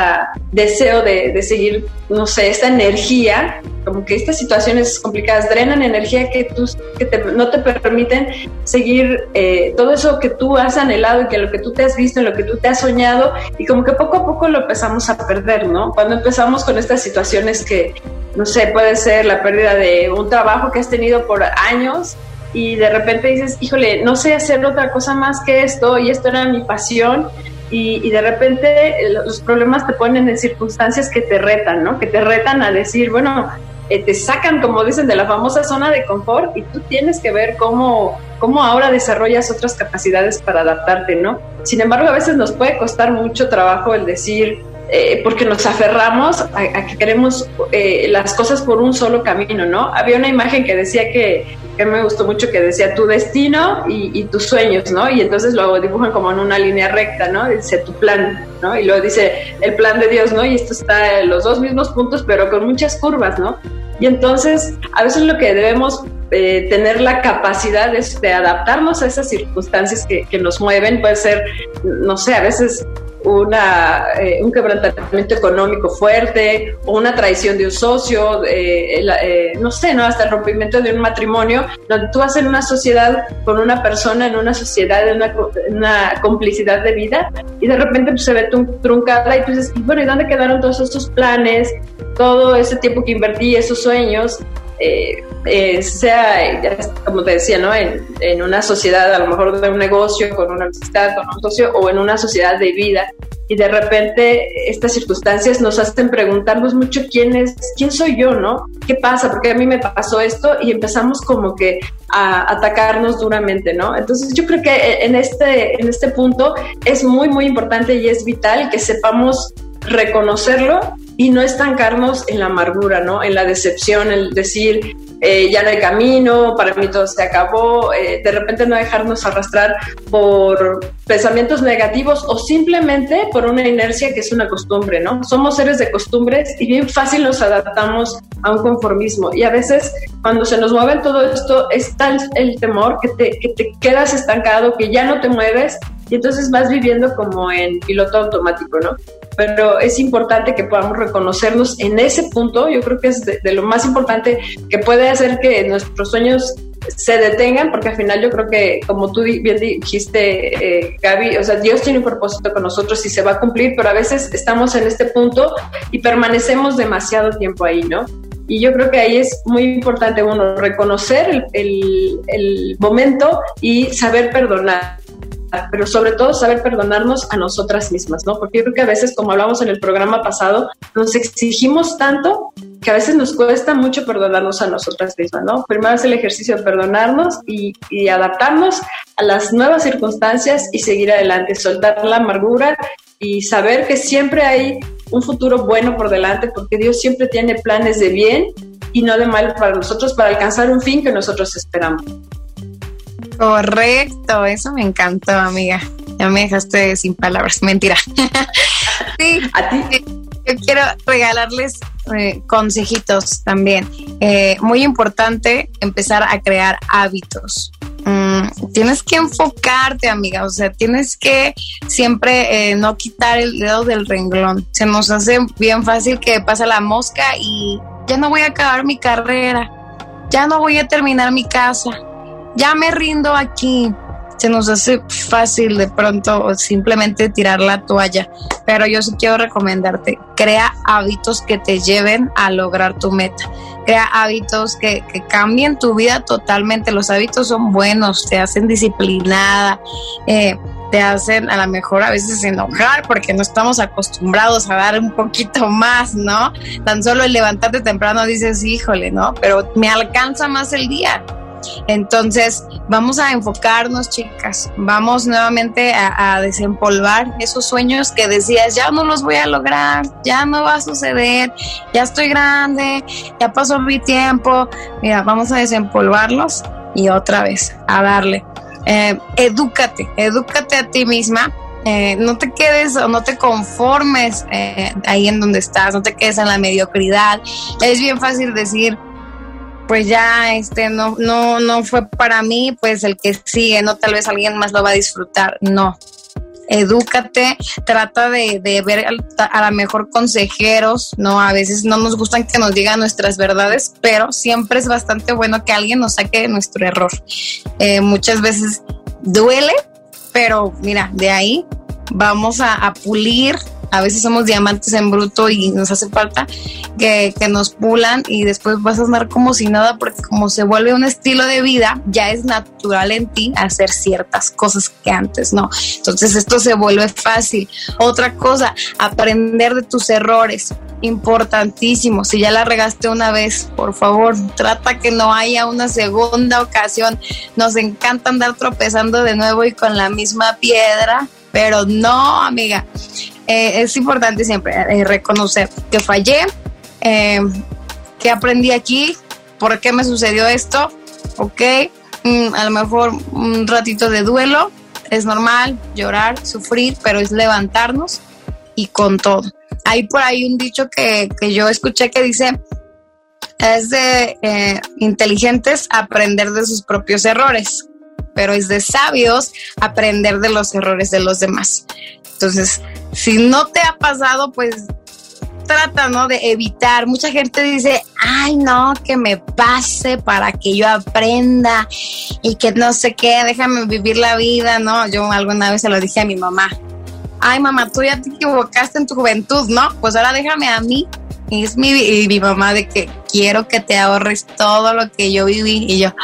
deseo 0.53 1.03
de, 1.03 1.33
de 1.33 1.43
seguir, 1.43 1.87
no 2.09 2.27
sé, 2.27 2.51
esta 2.51 2.69
energía 2.69 3.63
como 3.85 4.05
que 4.05 4.15
estas 4.15 4.39
situaciones 4.39 4.99
complicadas 4.99 5.49
drenan 5.49 5.83
energía 5.83 6.31
que, 6.31 6.45
tú, 6.45 6.65
que 6.99 7.07
no 7.35 7.51
te 7.51 7.59
permiten 7.59 8.29
seguir 8.65 9.29
eh, 9.35 9.75
todo 9.77 9.93
eso 9.93 10.19
que 10.19 10.31
tú 10.31 10.57
has 10.57 10.77
anhelado 10.77 11.23
y 11.23 11.29
que 11.29 11.39
lo 11.39 11.51
que 11.51 11.59
tú 11.59 11.73
te 11.73 11.85
has 11.85 11.97
visto, 11.97 12.21
en 12.21 12.27
lo 12.27 12.33
que 12.33 12.45
tú 12.45 12.57
te 12.57 12.69
has 12.69 12.81
soñado 12.81 13.35
y 13.59 13.67
como 13.67 13.85
que 13.85 13.93
poco 13.93 14.17
a 14.17 14.27
poco 14.27 14.49
lo 14.49 14.63
empezamos 14.63 15.09
a 15.09 15.27
perder, 15.27 15.69
¿no? 15.69 15.93
Cuando 15.93 16.17
empezamos 16.17 16.65
con 16.65 16.79
estas 16.79 17.03
situaciones 17.03 17.65
que, 17.65 17.95
no 18.35 18.45
sé, 18.45 18.69
puede 18.69 18.97
ser 18.97 19.27
la 19.27 19.43
pérdida 19.43 19.75
de 19.75 20.11
un 20.11 20.29
trabajo 20.29 20.71
que 20.71 20.81
has 20.81 20.91
tenido 20.91 21.27
por 21.27 21.43
años 21.43 22.17
y 22.53 22.77
de 22.77 22.91
repente 22.91 23.29
dices, 23.29 23.57
híjole, 23.61 24.03
no 24.03 24.17
sé 24.17 24.35
hacer 24.35 24.65
otra 24.65 24.91
cosa 24.93 25.15
más 25.15 25.41
que 25.45 25.63
esto 25.63 25.99
y 25.99 26.11
esto 26.11 26.29
era 26.29 26.45
mi 26.47 26.63
pasión 26.63 27.29
y, 27.71 28.09
de 28.11 28.21
repente 28.21 28.95
los 29.11 29.41
problemas 29.41 29.85
te 29.87 29.95
ponen 29.95 30.29
en 30.29 30.39
circunstancias 30.39 31.11
que 31.11 31.23
te 31.23 31.39
retan, 31.39 31.83
¿no? 31.83 31.99
Que 31.99 32.07
te 32.07 32.21
retan 32.21 32.63
a 32.63 32.71
decir, 32.71 33.11
bueno, 33.11 33.51
eh, 33.91 34.03
te 34.03 34.15
sacan, 34.15 34.61
como 34.61 34.83
dicen, 34.85 35.07
de 35.07 35.17
la 35.17 35.27
famosa 35.27 35.63
zona 35.65 35.91
de 35.91 36.05
confort 36.07 36.57
y 36.57 36.63
tú 36.63 36.81
tienes 36.81 37.21
que 37.21 37.33
ver 37.33 37.57
cómo, 37.57 38.19
cómo 38.39 38.63
ahora 38.63 38.91
desarrollas 38.91 39.51
otras 39.51 39.75
capacidades 39.75 40.41
para 40.41 40.63
adaptarte, 40.63 41.17
¿no? 41.17 41.39
Sin 41.65 41.81
embargo, 41.81 42.09
a 42.09 42.13
veces 42.13 42.37
nos 42.37 42.53
puede 42.53 42.79
costar 42.79 43.13
mucho 43.13 43.49
trabajo 43.49 43.95
el 43.95 44.07
decir, 44.07 44.63
eh, 44.91 45.21
porque 45.25 45.45
nos 45.45 45.65
aferramos 45.65 46.41
a, 46.41 46.87
que 46.87 46.99
queremos 46.99 47.49
eh, 47.73 48.07
las 48.11 48.35
cosas 48.35 48.63
por 48.63 48.83
un 48.83 48.93
solo 48.93 49.23
camino, 49.23 49.65
¿no? 49.65 49.93
Había 49.95 50.19
una 50.19 50.29
imagen 50.29 50.65
que 50.65 50.77
decía 50.77 51.11
que, 51.11 51.57
que 51.77 51.87
me 51.87 52.03
gustó 52.03 52.25
mucho, 52.25 52.51
que 52.51 52.61
decía 52.61 52.95
tu 52.95 53.07
destino 53.07 53.85
y, 53.89 54.11
y, 54.13 54.25
tus 54.25 54.47
sueños, 54.47 54.91
¿no? 54.91 55.09
Y 55.11 55.23
entonces 55.23 55.55
lo 55.55 55.81
dibujan 55.81 56.13
como 56.13 56.31
en 56.31 56.39
una 56.39 56.59
línea 56.59 56.89
recta, 56.89 57.29
¿no? 57.29 57.49
Dice 57.49 57.79
tu 57.79 57.93
plan, 57.95 58.47
¿no? 58.61 58.79
Y 58.79 58.85
luego 58.85 59.03
dice 59.03 59.57
el 59.63 59.75
plan 59.75 59.99
de 59.99 60.09
Dios, 60.09 60.33
¿no? 60.33 60.45
Y 60.45 60.55
esto 60.55 60.75
está 60.75 61.21
en 61.21 61.31
los 61.31 61.45
dos 61.45 61.61
mismos 61.61 61.89
puntos, 61.91 62.23
pero 62.27 62.51
con 62.51 62.67
muchas 62.67 62.97
curvas, 62.97 63.39
¿no? 63.39 63.59
Y 64.01 64.07
entonces, 64.07 64.75
a 64.93 65.05
veces 65.05 65.23
lo 65.23 65.39
que 65.39 65.55
debemos 65.55 66.05
eh, 66.35 66.67
tener 66.69 67.01
la 67.01 67.23
capacidad 67.23 67.93
de 67.93 68.33
adaptarnos 68.33 69.03
a 69.03 69.07
esas 69.07 69.29
circunstancias 69.29 70.05
que, 70.07 70.25
que, 70.25 70.39
nos 70.39 70.61
mueven, 70.61 71.01
puede 71.01 71.17
ser, 71.17 71.45
no 71.85 72.17
sé, 72.17 72.35
a 72.35 72.43
veces 72.43 72.85
una, 73.25 74.05
eh, 74.21 74.41
un 74.43 74.53
quebrantamiento 74.53 75.35
económico 75.35 75.89
fuerte 75.89 76.77
o 76.85 76.99
una 76.99 77.15
traición 77.15 77.57
de 77.57 77.67
un 77.67 77.71
socio, 77.71 78.45
eh, 78.45 79.01
eh, 79.01 79.53
no 79.59 79.71
sé, 79.71 79.95
¿no? 79.95 80.05
hasta 80.05 80.25
el 80.25 80.31
rompimiento 80.31 80.81
de 80.81 80.93
un 80.93 81.01
matrimonio, 81.01 81.67
donde 81.89 82.09
tú 82.13 82.19
vas 82.19 82.37
en 82.37 82.47
una 82.47 82.63
sociedad 82.63 83.25
con 83.45 83.59
una 83.59 83.83
persona, 83.83 84.27
en 84.27 84.37
una 84.37 84.53
sociedad, 84.53 85.09
en 85.09 85.17
una, 85.17 85.35
una 85.69 86.21
complicidad 86.21 86.83
de 86.83 86.93
vida 86.93 87.31
y 87.61 87.67
de 87.67 87.77
repente 87.77 88.13
pues, 88.13 88.25
se 88.25 88.35
ve 88.35 88.49
truncada 88.83 89.37
y 89.37 89.45
tú 89.45 89.53
dices, 89.53 89.73
bueno, 89.77 90.03
¿y 90.03 90.05
dónde 90.05 90.27
quedaron 90.27 90.61
todos 90.61 90.81
esos 90.81 91.09
planes, 91.11 91.73
todo 92.17 92.55
ese 92.57 92.77
tiempo 92.77 93.03
que 93.05 93.13
invertí, 93.13 93.57
esos 93.57 93.83
sueños? 93.83 94.39
Eh, 94.79 95.23
eh, 95.45 95.83
sea, 95.83 96.79
como 97.05 97.23
te 97.23 97.33
decía, 97.33 97.59
¿no? 97.59 97.75
En, 97.75 98.07
en, 98.21 98.43
una 98.43 98.63
sociedad, 98.63 99.13
a 99.15 99.19
lo 99.19 99.27
mejor 99.27 99.61
de 99.61 99.69
un 99.69 99.79
negocio, 99.79 100.35
con 100.35 100.51
una 100.51 100.67
amistad, 100.67 101.15
con 101.15 101.27
un 101.27 101.41
socio, 101.43 101.73
o 101.73 101.91
en 101.91 101.99
una 101.99 102.17
sociedad 102.17 102.59
de 102.59 102.73
vida. 102.73 103.07
Y 103.47 103.57
de 103.57 103.69
repente 103.69 104.71
estas 104.71 104.93
circunstancias 104.93 105.61
nos 105.61 105.79
hacen 105.79 106.09
preguntarnos 106.09 106.73
mucho 106.73 107.03
quién 107.11 107.37
es, 107.37 107.55
quién 107.77 107.91
soy 107.91 108.19
yo, 108.19 108.33
¿no? 108.33 108.67
¿Qué 108.87 108.95
pasa? 108.95 109.31
Porque 109.31 109.51
a 109.51 109.55
mí 109.55 109.67
me 109.67 109.79
pasó 109.79 110.19
esto 110.21 110.57
y 110.63 110.71
empezamos 110.71 111.21
como 111.21 111.55
que 111.55 111.81
a 112.11 112.51
atacarnos 112.51 113.21
duramente, 113.21 113.75
¿no? 113.75 113.97
Entonces 113.97 114.33
yo 114.33 114.47
creo 114.47 114.63
que 114.63 115.05
en 115.05 115.15
este, 115.15 115.79
en 115.79 115.89
este 115.89 116.09
punto 116.09 116.55
es 116.87 117.05
muy, 117.05 117.29
muy 117.29 117.45
importante 117.45 117.97
y 117.97 118.09
es 118.09 118.25
vital 118.25 118.71
que 118.71 118.79
sepamos 118.79 119.53
reconocerlo 119.83 120.81
y 121.17 121.31
no 121.31 121.43
estancarnos 121.43 122.25
en 122.29 122.41
la 122.41 122.47
amargura, 122.47 123.01
¿no? 123.01 123.23
En 123.23 123.35
la 123.35 123.45
decepción, 123.45 124.11
el 124.11 124.31
decir, 124.31 124.97
eh, 125.25 125.51
ya 125.51 125.63
no 125.63 125.71
hay 125.71 125.79
camino, 125.79 126.55
para 126.55 126.75
mí 126.75 126.87
todo 126.89 127.07
se 127.07 127.23
acabó, 127.23 127.95
eh, 127.95 128.21
de 128.23 128.31
repente 128.31 128.67
no 128.67 128.77
dejarnos 128.77 129.25
arrastrar 129.25 129.75
por 130.11 130.81
pensamientos 131.07 131.63
negativos 131.63 132.25
o 132.29 132.39
simplemente 132.39 133.29
por 133.33 133.47
una 133.47 133.67
inercia 133.67 134.13
que 134.13 134.21
es 134.21 134.33
una 134.33 134.49
costumbre, 134.49 135.01
¿no? 135.01 135.25
Somos 135.25 135.57
seres 135.57 135.79
de 135.79 135.91
costumbres 135.91 136.55
y 136.61 136.67
bien 136.67 136.89
fácil 136.89 137.25
nos 137.25 137.41
adaptamos 137.41 138.19
a 138.43 138.53
un 138.53 138.59
conformismo 138.59 139.31
y 139.35 139.43
a 139.45 139.51
veces 139.51 139.93
cuando 140.21 140.45
se 140.45 140.59
nos 140.59 140.73
mueve 140.73 141.01
todo 141.03 141.23
esto 141.23 141.71
es 141.71 141.97
tal 141.97 142.19
el 142.35 142.61
temor 142.61 142.99
que 143.01 143.09
te, 143.09 143.39
que 143.39 143.49
te 143.57 143.73
quedas 143.81 144.13
estancado, 144.13 144.77
que 144.77 144.91
ya 144.91 145.05
no 145.05 145.21
te 145.21 145.29
mueves 145.31 145.79
entonces 146.15 146.51
vas 146.51 146.69
viviendo 146.69 147.15
como 147.15 147.51
en 147.51 147.81
piloto 147.81 148.19
automático, 148.19 148.79
¿no? 148.81 148.97
Pero 149.37 149.79
es 149.81 149.99
importante 149.99 150.55
que 150.55 150.65
podamos 150.65 150.97
reconocernos 150.97 151.79
en 151.81 151.99
ese 151.99 152.25
punto, 152.31 152.69
yo 152.69 152.81
creo 152.81 153.01
que 153.01 153.09
es 153.09 153.25
de, 153.25 153.53
lo 153.53 153.63
más 153.63 153.85
importante 153.85 154.39
que 154.69 154.79
puede 154.79 155.09
hacer 155.09 155.39
que 155.41 155.67
nuestros 155.69 156.11
sueños 156.11 156.55
se 156.97 157.17
detengan, 157.17 157.71
porque 157.71 157.89
al 157.89 157.97
final 157.97 158.21
yo 158.21 158.31
creo 158.31 158.49
que, 158.49 158.81
como 158.87 159.11
tú 159.11 159.23
bien 159.23 159.57
dijiste, 159.59 160.85
eh, 160.85 160.97
Gaby, 161.03 161.37
o 161.39 161.43
sea, 161.43 161.57
Dios 161.57 161.83
tiene 161.83 161.99
un 161.99 162.05
propósito 162.05 162.53
con 162.53 162.63
nosotros 162.63 163.05
y 163.07 163.09
se 163.09 163.23
va 163.23 163.33
a 163.33 163.41
cumplir, 163.41 163.73
pero 163.77 163.89
a 163.89 163.95
veces 163.95 164.33
estamos 164.33 164.75
en 164.75 164.87
este 164.87 165.07
punto 165.07 165.55
y 165.91 166.01
permanecemos 166.01 166.77
demasiado 166.77 167.31
tiempo 167.39 167.65
ahí, 167.65 167.83
¿no? 167.83 168.05
Y 168.47 168.61
yo 168.61 168.73
creo 168.75 168.91
que 168.91 169.01
ahí 169.01 169.17
es 169.17 169.43
muy 169.47 169.63
importante, 169.63 170.23
uno, 170.23 170.57
reconocer 170.57 171.47
el, 171.55 172.21
el 172.27 172.77
momento 172.79 173.41
y 173.63 173.87
saber 173.95 174.31
perdonar 174.31 174.99
pero 175.71 175.87
sobre 175.87 176.13
todo 176.13 176.35
saber 176.35 176.63
perdonarnos 176.63 177.31
a 177.31 177.37
nosotras 177.37 177.93
mismas, 177.93 178.25
¿no? 178.27 178.39
Porque 178.39 178.59
yo 178.59 178.65
creo 178.65 178.75
que 178.75 178.83
a 178.83 178.87
veces, 178.87 179.15
como 179.15 179.33
hablamos 179.33 179.63
en 179.63 179.69
el 179.69 179.81
programa 179.81 180.23
pasado, 180.23 180.71
nos 180.95 181.15
exigimos 181.15 181.97
tanto 181.99 182.53
que 182.81 182.91
a 182.91 182.95
veces 182.95 183.17
nos 183.17 183.35
cuesta 183.35 183.75
mucho 183.75 184.05
perdonarnos 184.05 184.61
a 184.61 184.67
nosotras 184.67 185.15
mismas, 185.17 185.43
¿no? 185.45 185.65
Primero 185.67 185.95
es 185.95 186.05
el 186.05 186.13
ejercicio 186.13 186.57
de 186.57 186.63
perdonarnos 186.63 187.39
y, 187.47 187.73
y 187.91 188.09
adaptarnos 188.09 188.81
a 189.17 189.23
las 189.23 189.53
nuevas 189.53 189.83
circunstancias 189.83 190.69
y 190.73 190.81
seguir 190.81 191.11
adelante, 191.11 191.55
soltar 191.55 192.05
la 192.05 192.17
amargura 192.17 192.77
y 193.19 193.43
saber 193.43 193.87
que 193.87 193.97
siempre 193.97 194.43
hay 194.43 194.81
un 195.11 195.23
futuro 195.23 195.65
bueno 195.65 195.97
por 195.97 196.11
delante, 196.11 196.51
porque 196.55 196.77
Dios 196.77 197.01
siempre 197.01 197.29
tiene 197.29 197.55
planes 197.57 198.01
de 198.01 198.09
bien 198.11 198.47
y 198.93 199.03
no 199.03 199.17
de 199.19 199.27
mal 199.27 199.55
para 199.55 199.75
nosotros, 199.75 200.15
para 200.15 200.31
alcanzar 200.31 200.71
un 200.71 200.81
fin 200.81 201.03
que 201.03 201.13
nosotros 201.13 201.57
esperamos. 201.57 202.03
Correcto, 203.39 204.45
eso 204.45 204.73
me 204.73 204.83
encantó, 204.83 205.33
amiga. 205.33 205.81
Ya 206.19 206.29
me 206.29 206.43
dejaste 206.43 206.97
sin 206.97 207.15
palabras, 207.15 207.63
mentira. 207.63 207.97
sí, 209.19 209.41
a 209.53 209.69
ti. 209.71 210.05
Yo 210.47 210.55
quiero 210.57 210.83
regalarles 211.07 211.81
eh, 212.15 212.43
consejitos 212.47 213.43
también. 213.45 213.89
Eh, 214.21 214.57
muy 214.61 214.83
importante 214.83 215.71
empezar 215.81 216.23
a 216.23 216.41
crear 216.41 216.79
hábitos. 216.89 217.73
Mm, 218.05 218.73
Tienes 218.75 219.03
que 219.03 219.17
enfocarte, 219.17 220.09
amiga, 220.09 220.45
o 220.45 220.51
sea, 220.51 220.71
tienes 220.71 221.17
que 221.17 221.55
siempre 221.87 222.71
eh, 222.71 222.75
no 222.75 222.97
quitar 222.97 223.39
el 223.39 223.59
dedo 223.59 223.85
del 223.85 224.07
renglón. 224.07 224.67
Se 224.73 224.85
nos 224.85 225.11
hace 225.11 225.39
bien 225.59 225.83
fácil 225.83 226.19
que 226.21 226.41
pasa 226.41 226.67
la 226.67 226.81
mosca 226.81 227.23
y 227.39 227.81
ya 228.07 228.17
no 228.17 228.29
voy 228.29 228.43
a 228.43 228.49
acabar 228.49 228.85
mi 228.85 228.99
carrera, 228.99 229.71
ya 230.31 230.47
no 230.47 230.59
voy 230.59 230.79
a 230.79 230.89
terminar 230.89 231.33
mi 231.33 231.45
casa, 231.45 231.91
ya 232.57 232.75
me 232.75 232.91
rindo 232.91 233.35
aquí. 233.35 233.93
Se 234.37 234.49
nos 234.49 234.69
hace 234.69 235.01
fácil 235.09 235.79
de 235.79 235.89
pronto 235.89 236.55
simplemente 236.57 237.29
tirar 237.29 237.61
la 237.61 237.87
toalla, 237.87 238.29
pero 238.67 238.85
yo 238.85 239.01
sí 239.01 239.15
quiero 239.17 239.39
recomendarte, 239.39 240.19
crea 240.37 240.75
hábitos 240.85 241.41
que 241.41 241.57
te 241.59 241.79
lleven 241.79 242.31
a 242.35 242.51
lograr 242.51 242.99
tu 242.99 243.13
meta 243.13 243.45
crea 243.85 244.05
hábitos 244.13 244.77
que, 244.77 245.05
cambien 245.29 245.79
tu 245.79 245.95
vida 245.95 246.25
totalmente. 246.25 246.91
Los 246.91 247.11
hábitos 247.11 247.49
son 247.49 247.73
buenos, 247.73 248.27
te 248.27 248.39
hacen 248.39 248.67
disciplinada, 248.67 249.81
eh, 250.27 250.59
te 250.91 251.01
hacen 251.01 251.51
a 251.51 251.57
lo 251.57 251.71
mejor 251.71 252.03
a 252.03 252.11
veces 252.11 252.43
enojar 252.45 253.07
porque 253.07 253.33
no 253.35 253.43
estamos 253.43 253.79
acostumbrados 253.79 254.69
a 254.71 254.77
dar 254.77 254.99
un 254.99 255.11
poquito 255.11 255.69
más, 255.69 256.15
¿no? 256.15 256.53
Tan 256.85 257.03
solo 257.03 257.25
el 257.25 257.33
levantarte 257.33 257.81
temprano 257.81 258.25
dices, 258.27 258.65
híjole, 258.65 259.11
¿no? 259.11 259.35
Pero 259.41 259.73
me 259.77 259.89
alcanza 259.89 260.49
más 260.49 260.73
el 260.73 260.89
día. 260.89 261.25
Entonces, 261.87 262.65
vamos 262.89 263.19
a 263.19 263.33
enfocarnos, 263.33 264.11
chicas. 264.11 264.71
Vamos 264.77 265.27
nuevamente 265.27 265.93
a, 265.95 266.41
desempolvar 266.41 267.35
esos 267.39 267.67
sueños 267.67 268.11
que 268.11 268.27
decías, 268.27 268.75
ya 268.75 268.91
no 268.91 269.05
los 269.05 269.23
voy 269.23 269.37
a 269.37 269.47
lograr, 269.47 270.07
ya 270.25 270.45
no 270.45 270.63
va 270.63 270.75
a 270.75 270.81
suceder, 270.81 271.53
ya 271.93 272.03
estoy 272.03 272.29
grande, 272.29 273.05
ya 273.41 273.53
pasó 273.53 273.79
mi 273.79 273.99
tiempo. 273.99 274.69
Mira, 275.03 275.23
vamos 275.23 275.53
a 275.53 275.57
desempolvarlos 275.57 276.63
y 276.95 277.09
otra 277.09 277.43
vez 277.43 277.75
a 277.87 278.03
darle. 278.03 278.45
Eh, 278.87 279.19
edúcate, 279.37 280.09
edúcate 280.17 280.77
a 280.77 280.91
ti 280.91 281.07
misma. 281.07 281.53
Eh, 281.87 282.17
no 282.17 282.39
te 282.39 282.51
quedes 282.51 282.97
o 282.97 283.09
no 283.09 283.23
te 283.23 283.37
conformes 283.37 284.47
eh, 284.51 284.95
ahí 285.05 285.29
en 285.29 285.39
donde 285.39 285.59
estás, 285.59 285.93
no 285.93 286.03
te 286.03 286.15
quedes 286.15 286.39
en 286.39 286.49
la 286.49 286.59
mediocridad. 286.59 287.41
Es 287.83 288.01
bien 288.01 288.19
fácil 288.19 288.55
decir, 288.55 288.99
pues 289.87 290.07
ya 290.07 290.55
este 290.55 290.89
no 290.89 291.17
no 291.19 291.61
no 291.61 291.85
fue 291.85 292.07
para 292.07 292.43
mí, 292.43 292.77
pues 292.81 293.05
el 293.05 293.17
que 293.17 293.39
sigue, 293.45 293.83
no 293.83 293.97
tal 293.97 294.15
vez 294.15 294.29
alguien 294.29 294.57
más 294.57 294.73
lo 294.73 294.83
va 294.83 294.91
a 294.91 294.95
disfrutar, 294.95 295.59
no. 295.61 295.99
Edúcate, 296.67 297.59
trata 297.85 298.31
de, 298.31 298.59
de 298.59 298.81
ver 298.81 299.05
a, 299.07 299.71
lo 299.71 299.77
mejor 299.77 300.09
consejeros, 300.09 301.15
¿no? 301.19 301.39
A 301.39 301.53
veces 301.53 301.85
no 301.85 301.99
nos 301.99 302.17
gustan 302.17 302.47
que 302.47 302.59
nos 302.59 302.73
digan 302.73 302.99
nuestras 303.01 303.37
verdades, 303.37 303.93
pero 304.01 304.33
siempre 304.33 304.79
es 304.79 304.89
bastante 304.89 305.35
bueno 305.35 305.63
que 305.63 305.73
alguien 305.73 306.01
nos 306.01 306.15
saque 306.15 306.41
de 306.41 306.49
nuestro 306.49 306.87
error. 306.87 307.11
Eh, 307.79 308.01
muchas 308.01 308.41
veces 308.41 308.83
duele, 309.21 309.75
pero 310.33 310.73
mira, 310.81 311.11
de 311.13 311.29
ahí 311.29 311.67
vamos 312.11 312.63
a 312.63 312.95
pulir 313.05 313.57
a 313.95 314.01
veces 314.01 314.23
somos 314.23 314.45
diamantes 314.45 314.93
en 314.93 315.09
bruto 315.09 315.49
y 315.49 315.71
nos 315.71 315.89
hace 315.93 316.09
falta 316.09 316.49
que, 316.99 317.33
nos 317.49 317.71
pulan 317.71 318.25
y 318.27 318.43
después 318.43 318.83
vas 318.83 318.99
a 318.99 319.03
andar 319.03 319.29
como 319.29 319.55
si 319.55 319.67
nada 319.69 319.99
porque 319.99 320.21
como 320.23 320.51
se 320.51 320.65
vuelve 320.65 320.93
un 320.95 321.05
estilo 321.05 321.45
de 321.47 321.63
vida, 321.63 322.01
ya 322.07 322.31
es 322.31 322.45
natural 322.45 323.13
en 323.13 323.29
ti 323.29 323.53
hacer 323.55 323.91
ciertas 323.91 324.51
cosas 324.51 324.89
que 324.89 325.11
antes 325.11 325.53
no. 325.53 325.71
Entonces 325.99 326.35
esto 326.35 326.59
se 326.59 326.75
vuelve 326.75 327.09
fácil. 327.09 327.69
Otra 328.01 328.35
cosa, 328.35 328.75
aprender 328.99 329.75
de 329.75 329.83
tus 329.83 330.11
errores 330.11 330.75
importantísimo. 331.01 332.25
Si 332.25 332.41
ya 332.41 332.51
la 332.51 332.65
regaste 332.65 333.09
una 333.09 333.31
vez, 333.31 333.69
por 333.77 333.95
favor, 333.95 334.35
trata 334.57 334.99
que 334.99 335.13
no 335.13 335.33
haya 335.33 335.67
una 335.67 335.87
segunda 335.87 336.63
ocasión. 336.63 337.21
Nos 337.55 337.77
encanta 337.77 338.31
andar 338.31 338.55
tropezando 338.55 339.23
de 339.23 339.37
nuevo 339.37 339.63
y 339.65 339.73
con 339.73 339.97
la 339.97 340.09
misma 340.09 340.57
piedra, 340.57 341.29
pero 341.53 341.85
no, 341.85 342.43
amiga. 342.43 342.85
Eh, 343.47 343.83
es 343.83 343.97
importante 343.97 344.45
siempre 344.45 344.75
eh, 344.75 345.05
reconocer 345.05 345.69
que 345.91 346.01
fallé, 346.01 346.39
eh, 347.01 347.41
que 348.19 348.31
aprendí 348.31 348.71
aquí, 348.71 349.17
por 349.59 349.81
qué 349.81 349.93
me 349.93 350.05
sucedió 350.05 350.47
esto, 350.47 350.91
ok, 351.37 351.63
mm, 352.23 352.55
a 352.55 352.65
lo 352.65 352.71
mejor 352.71 353.13
un 353.33 353.67
ratito 353.67 354.09
de 354.09 354.23
duelo, 354.23 354.71
es 355.11 355.27
normal 355.27 355.79
llorar, 355.95 356.45
sufrir, 356.45 356.97
pero 357.03 357.21
es 357.21 357.31
levantarnos 357.31 358.21
y 358.75 358.87
con 358.87 359.19
todo. 359.19 359.43
Hay 359.85 360.09
por 360.09 360.23
ahí 360.23 360.47
un 360.47 360.57
dicho 360.57 360.89
que, 360.89 361.29
que 361.39 361.53
yo 361.53 361.69
escuché 361.69 362.11
que 362.11 362.23
dice, 362.23 362.59
es 363.59 363.91
de 363.91 364.81
inteligentes 364.97 365.87
aprender 365.91 366.51
de 366.53 366.65
sus 366.65 366.83
propios 366.83 367.25
errores, 367.27 367.87
pero 368.35 368.53
es 368.53 368.69
de 368.69 368.81
sabios 368.81 369.53
aprender 369.81 370.41
de 370.41 370.51
los 370.51 370.75
errores 370.75 371.11
de 371.11 371.21
los 371.21 371.41
demás. 371.41 371.87
Entonces, 372.33 372.81
si 373.13 373.39
no 373.39 373.67
te 373.69 373.81
ha 373.81 373.97
pasado, 373.97 374.53
pues 374.53 374.87
trata, 375.67 376.09
¿no? 376.09 376.29
De 376.29 376.39
evitar. 376.51 377.07
Mucha 377.07 377.31
gente 377.31 377.63
dice, 377.63 378.03
ay, 378.21 378.57
no, 378.57 378.93
que 379.05 379.17
me 379.17 379.37
pase 379.37 380.19
para 380.19 380.53
que 380.53 380.77
yo 380.77 380.89
aprenda 380.89 381.89
y 382.43 382.57
que 382.57 382.73
no 382.73 382.93
sé 382.93 383.15
qué, 383.15 383.43
déjame 383.45 383.87
vivir 383.87 384.17
la 384.17 384.37
vida, 384.37 384.79
¿no? 384.79 385.09
Yo 385.09 385.31
alguna 385.31 385.71
vez 385.71 385.83
se 385.83 385.89
lo 385.89 386.01
dije 386.01 386.21
a 386.21 386.25
mi 386.25 386.37
mamá. 386.37 386.71
Ay, 387.41 387.61
mamá, 387.61 387.91
tú 387.91 388.03
ya 388.03 388.21
te 388.21 388.31
equivocaste 388.31 388.99
en 388.99 389.07
tu 389.07 389.15
juventud, 389.15 389.69
¿no? 389.69 389.89
Pues 390.01 390.17
ahora 390.17 390.33
déjame 390.33 390.69
a 390.69 390.81
mí 390.81 391.07
es 391.51 391.77
mi, 391.77 391.91
y 391.91 392.27
mi 392.29 392.41
mamá 392.41 392.75
de 392.75 392.89
que 392.89 393.09
quiero 393.31 393.69
que 393.69 393.81
te 393.81 393.99
ahorres 393.99 394.47
todo 394.47 394.95
lo 394.95 395.11
que 395.11 395.33
yo 395.33 395.45
viví 395.47 395.85
y 395.89 395.99
yo, 395.99 396.15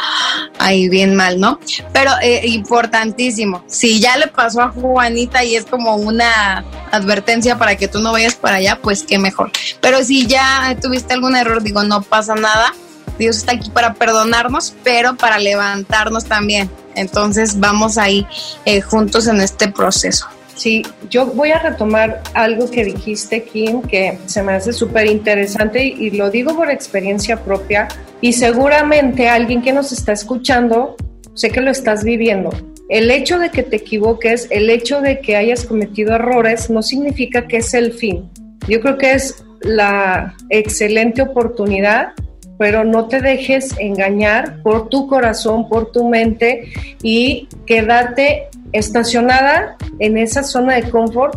ahí 0.59 0.89
bien 0.89 1.15
mal, 1.15 1.39
¿no? 1.39 1.59
Pero 1.93 2.11
eh, 2.21 2.41
importantísimo, 2.47 3.63
si 3.67 3.99
ya 3.99 4.17
le 4.17 4.27
pasó 4.27 4.61
a 4.61 4.69
Juanita 4.69 5.43
y 5.43 5.55
es 5.55 5.65
como 5.65 5.95
una 5.95 6.65
advertencia 6.91 7.57
para 7.57 7.75
que 7.75 7.87
tú 7.87 7.99
no 7.99 8.11
vayas 8.11 8.35
para 8.35 8.57
allá, 8.57 8.79
pues 8.81 9.03
qué 9.03 9.19
mejor. 9.19 9.51
Pero 9.81 10.03
si 10.03 10.27
ya 10.27 10.75
tuviste 10.81 11.13
algún 11.13 11.35
error, 11.35 11.61
digo, 11.61 11.83
no 11.83 12.01
pasa 12.01 12.35
nada. 12.35 12.73
Dios 13.17 13.37
está 13.37 13.53
aquí 13.53 13.69
para 13.69 13.93
perdonarnos, 13.93 14.73
pero 14.83 15.15
para 15.15 15.37
levantarnos 15.37 16.25
también. 16.25 16.69
Entonces 16.95 17.59
vamos 17.59 17.97
ahí 17.97 18.25
eh, 18.65 18.81
juntos 18.81 19.27
en 19.27 19.41
este 19.41 19.67
proceso. 19.67 20.27
Sí, 20.55 20.83
yo 21.09 21.27
voy 21.27 21.51
a 21.51 21.59
retomar 21.59 22.21
algo 22.33 22.69
que 22.69 22.83
dijiste, 22.83 23.43
Kim, 23.43 23.81
que 23.81 24.17
se 24.25 24.43
me 24.43 24.53
hace 24.53 24.73
súper 24.73 25.07
interesante 25.07 25.83
y, 25.83 26.11
lo 26.11 26.29
digo 26.29 26.55
por 26.55 26.69
experiencia 26.69 27.43
propia 27.43 27.87
y 28.19 28.33
seguramente 28.33 29.29
alguien 29.29 29.61
que 29.61 29.73
nos 29.73 29.91
está 29.91 30.11
escuchando, 30.11 30.95
sé 31.33 31.49
que 31.49 31.61
lo 31.61 31.71
estás 31.71 32.03
viviendo. 32.03 32.49
El 32.89 33.09
hecho 33.09 33.39
de 33.39 33.49
que 33.49 33.63
te 33.63 33.77
equivoques, 33.77 34.47
el 34.51 34.69
hecho 34.69 35.01
de 35.01 35.21
que 35.21 35.37
hayas 35.37 35.65
cometido 35.65 36.13
errores, 36.13 36.69
no 36.69 36.83
significa 36.83 37.47
que 37.47 37.57
es 37.57 37.73
el 37.73 37.93
fin. 37.93 38.29
Yo 38.67 38.81
creo 38.81 38.97
que 38.97 39.13
es 39.13 39.43
la 39.61 40.35
excelente 40.49 41.21
oportunidad 41.21 42.13
pero 42.61 42.83
no 42.83 43.07
te 43.07 43.21
dejes 43.21 43.75
engañar 43.79 44.61
por 44.61 44.87
tu 44.87 45.07
corazón, 45.07 45.67
por 45.67 45.91
tu 45.91 46.07
mente 46.07 46.71
y 47.01 47.47
quédate 47.65 48.49
estacionada 48.73 49.77
en 49.99 50.17
esa 50.17 50.43
zona 50.43 50.75
de 50.75 50.89
confort 50.89 51.35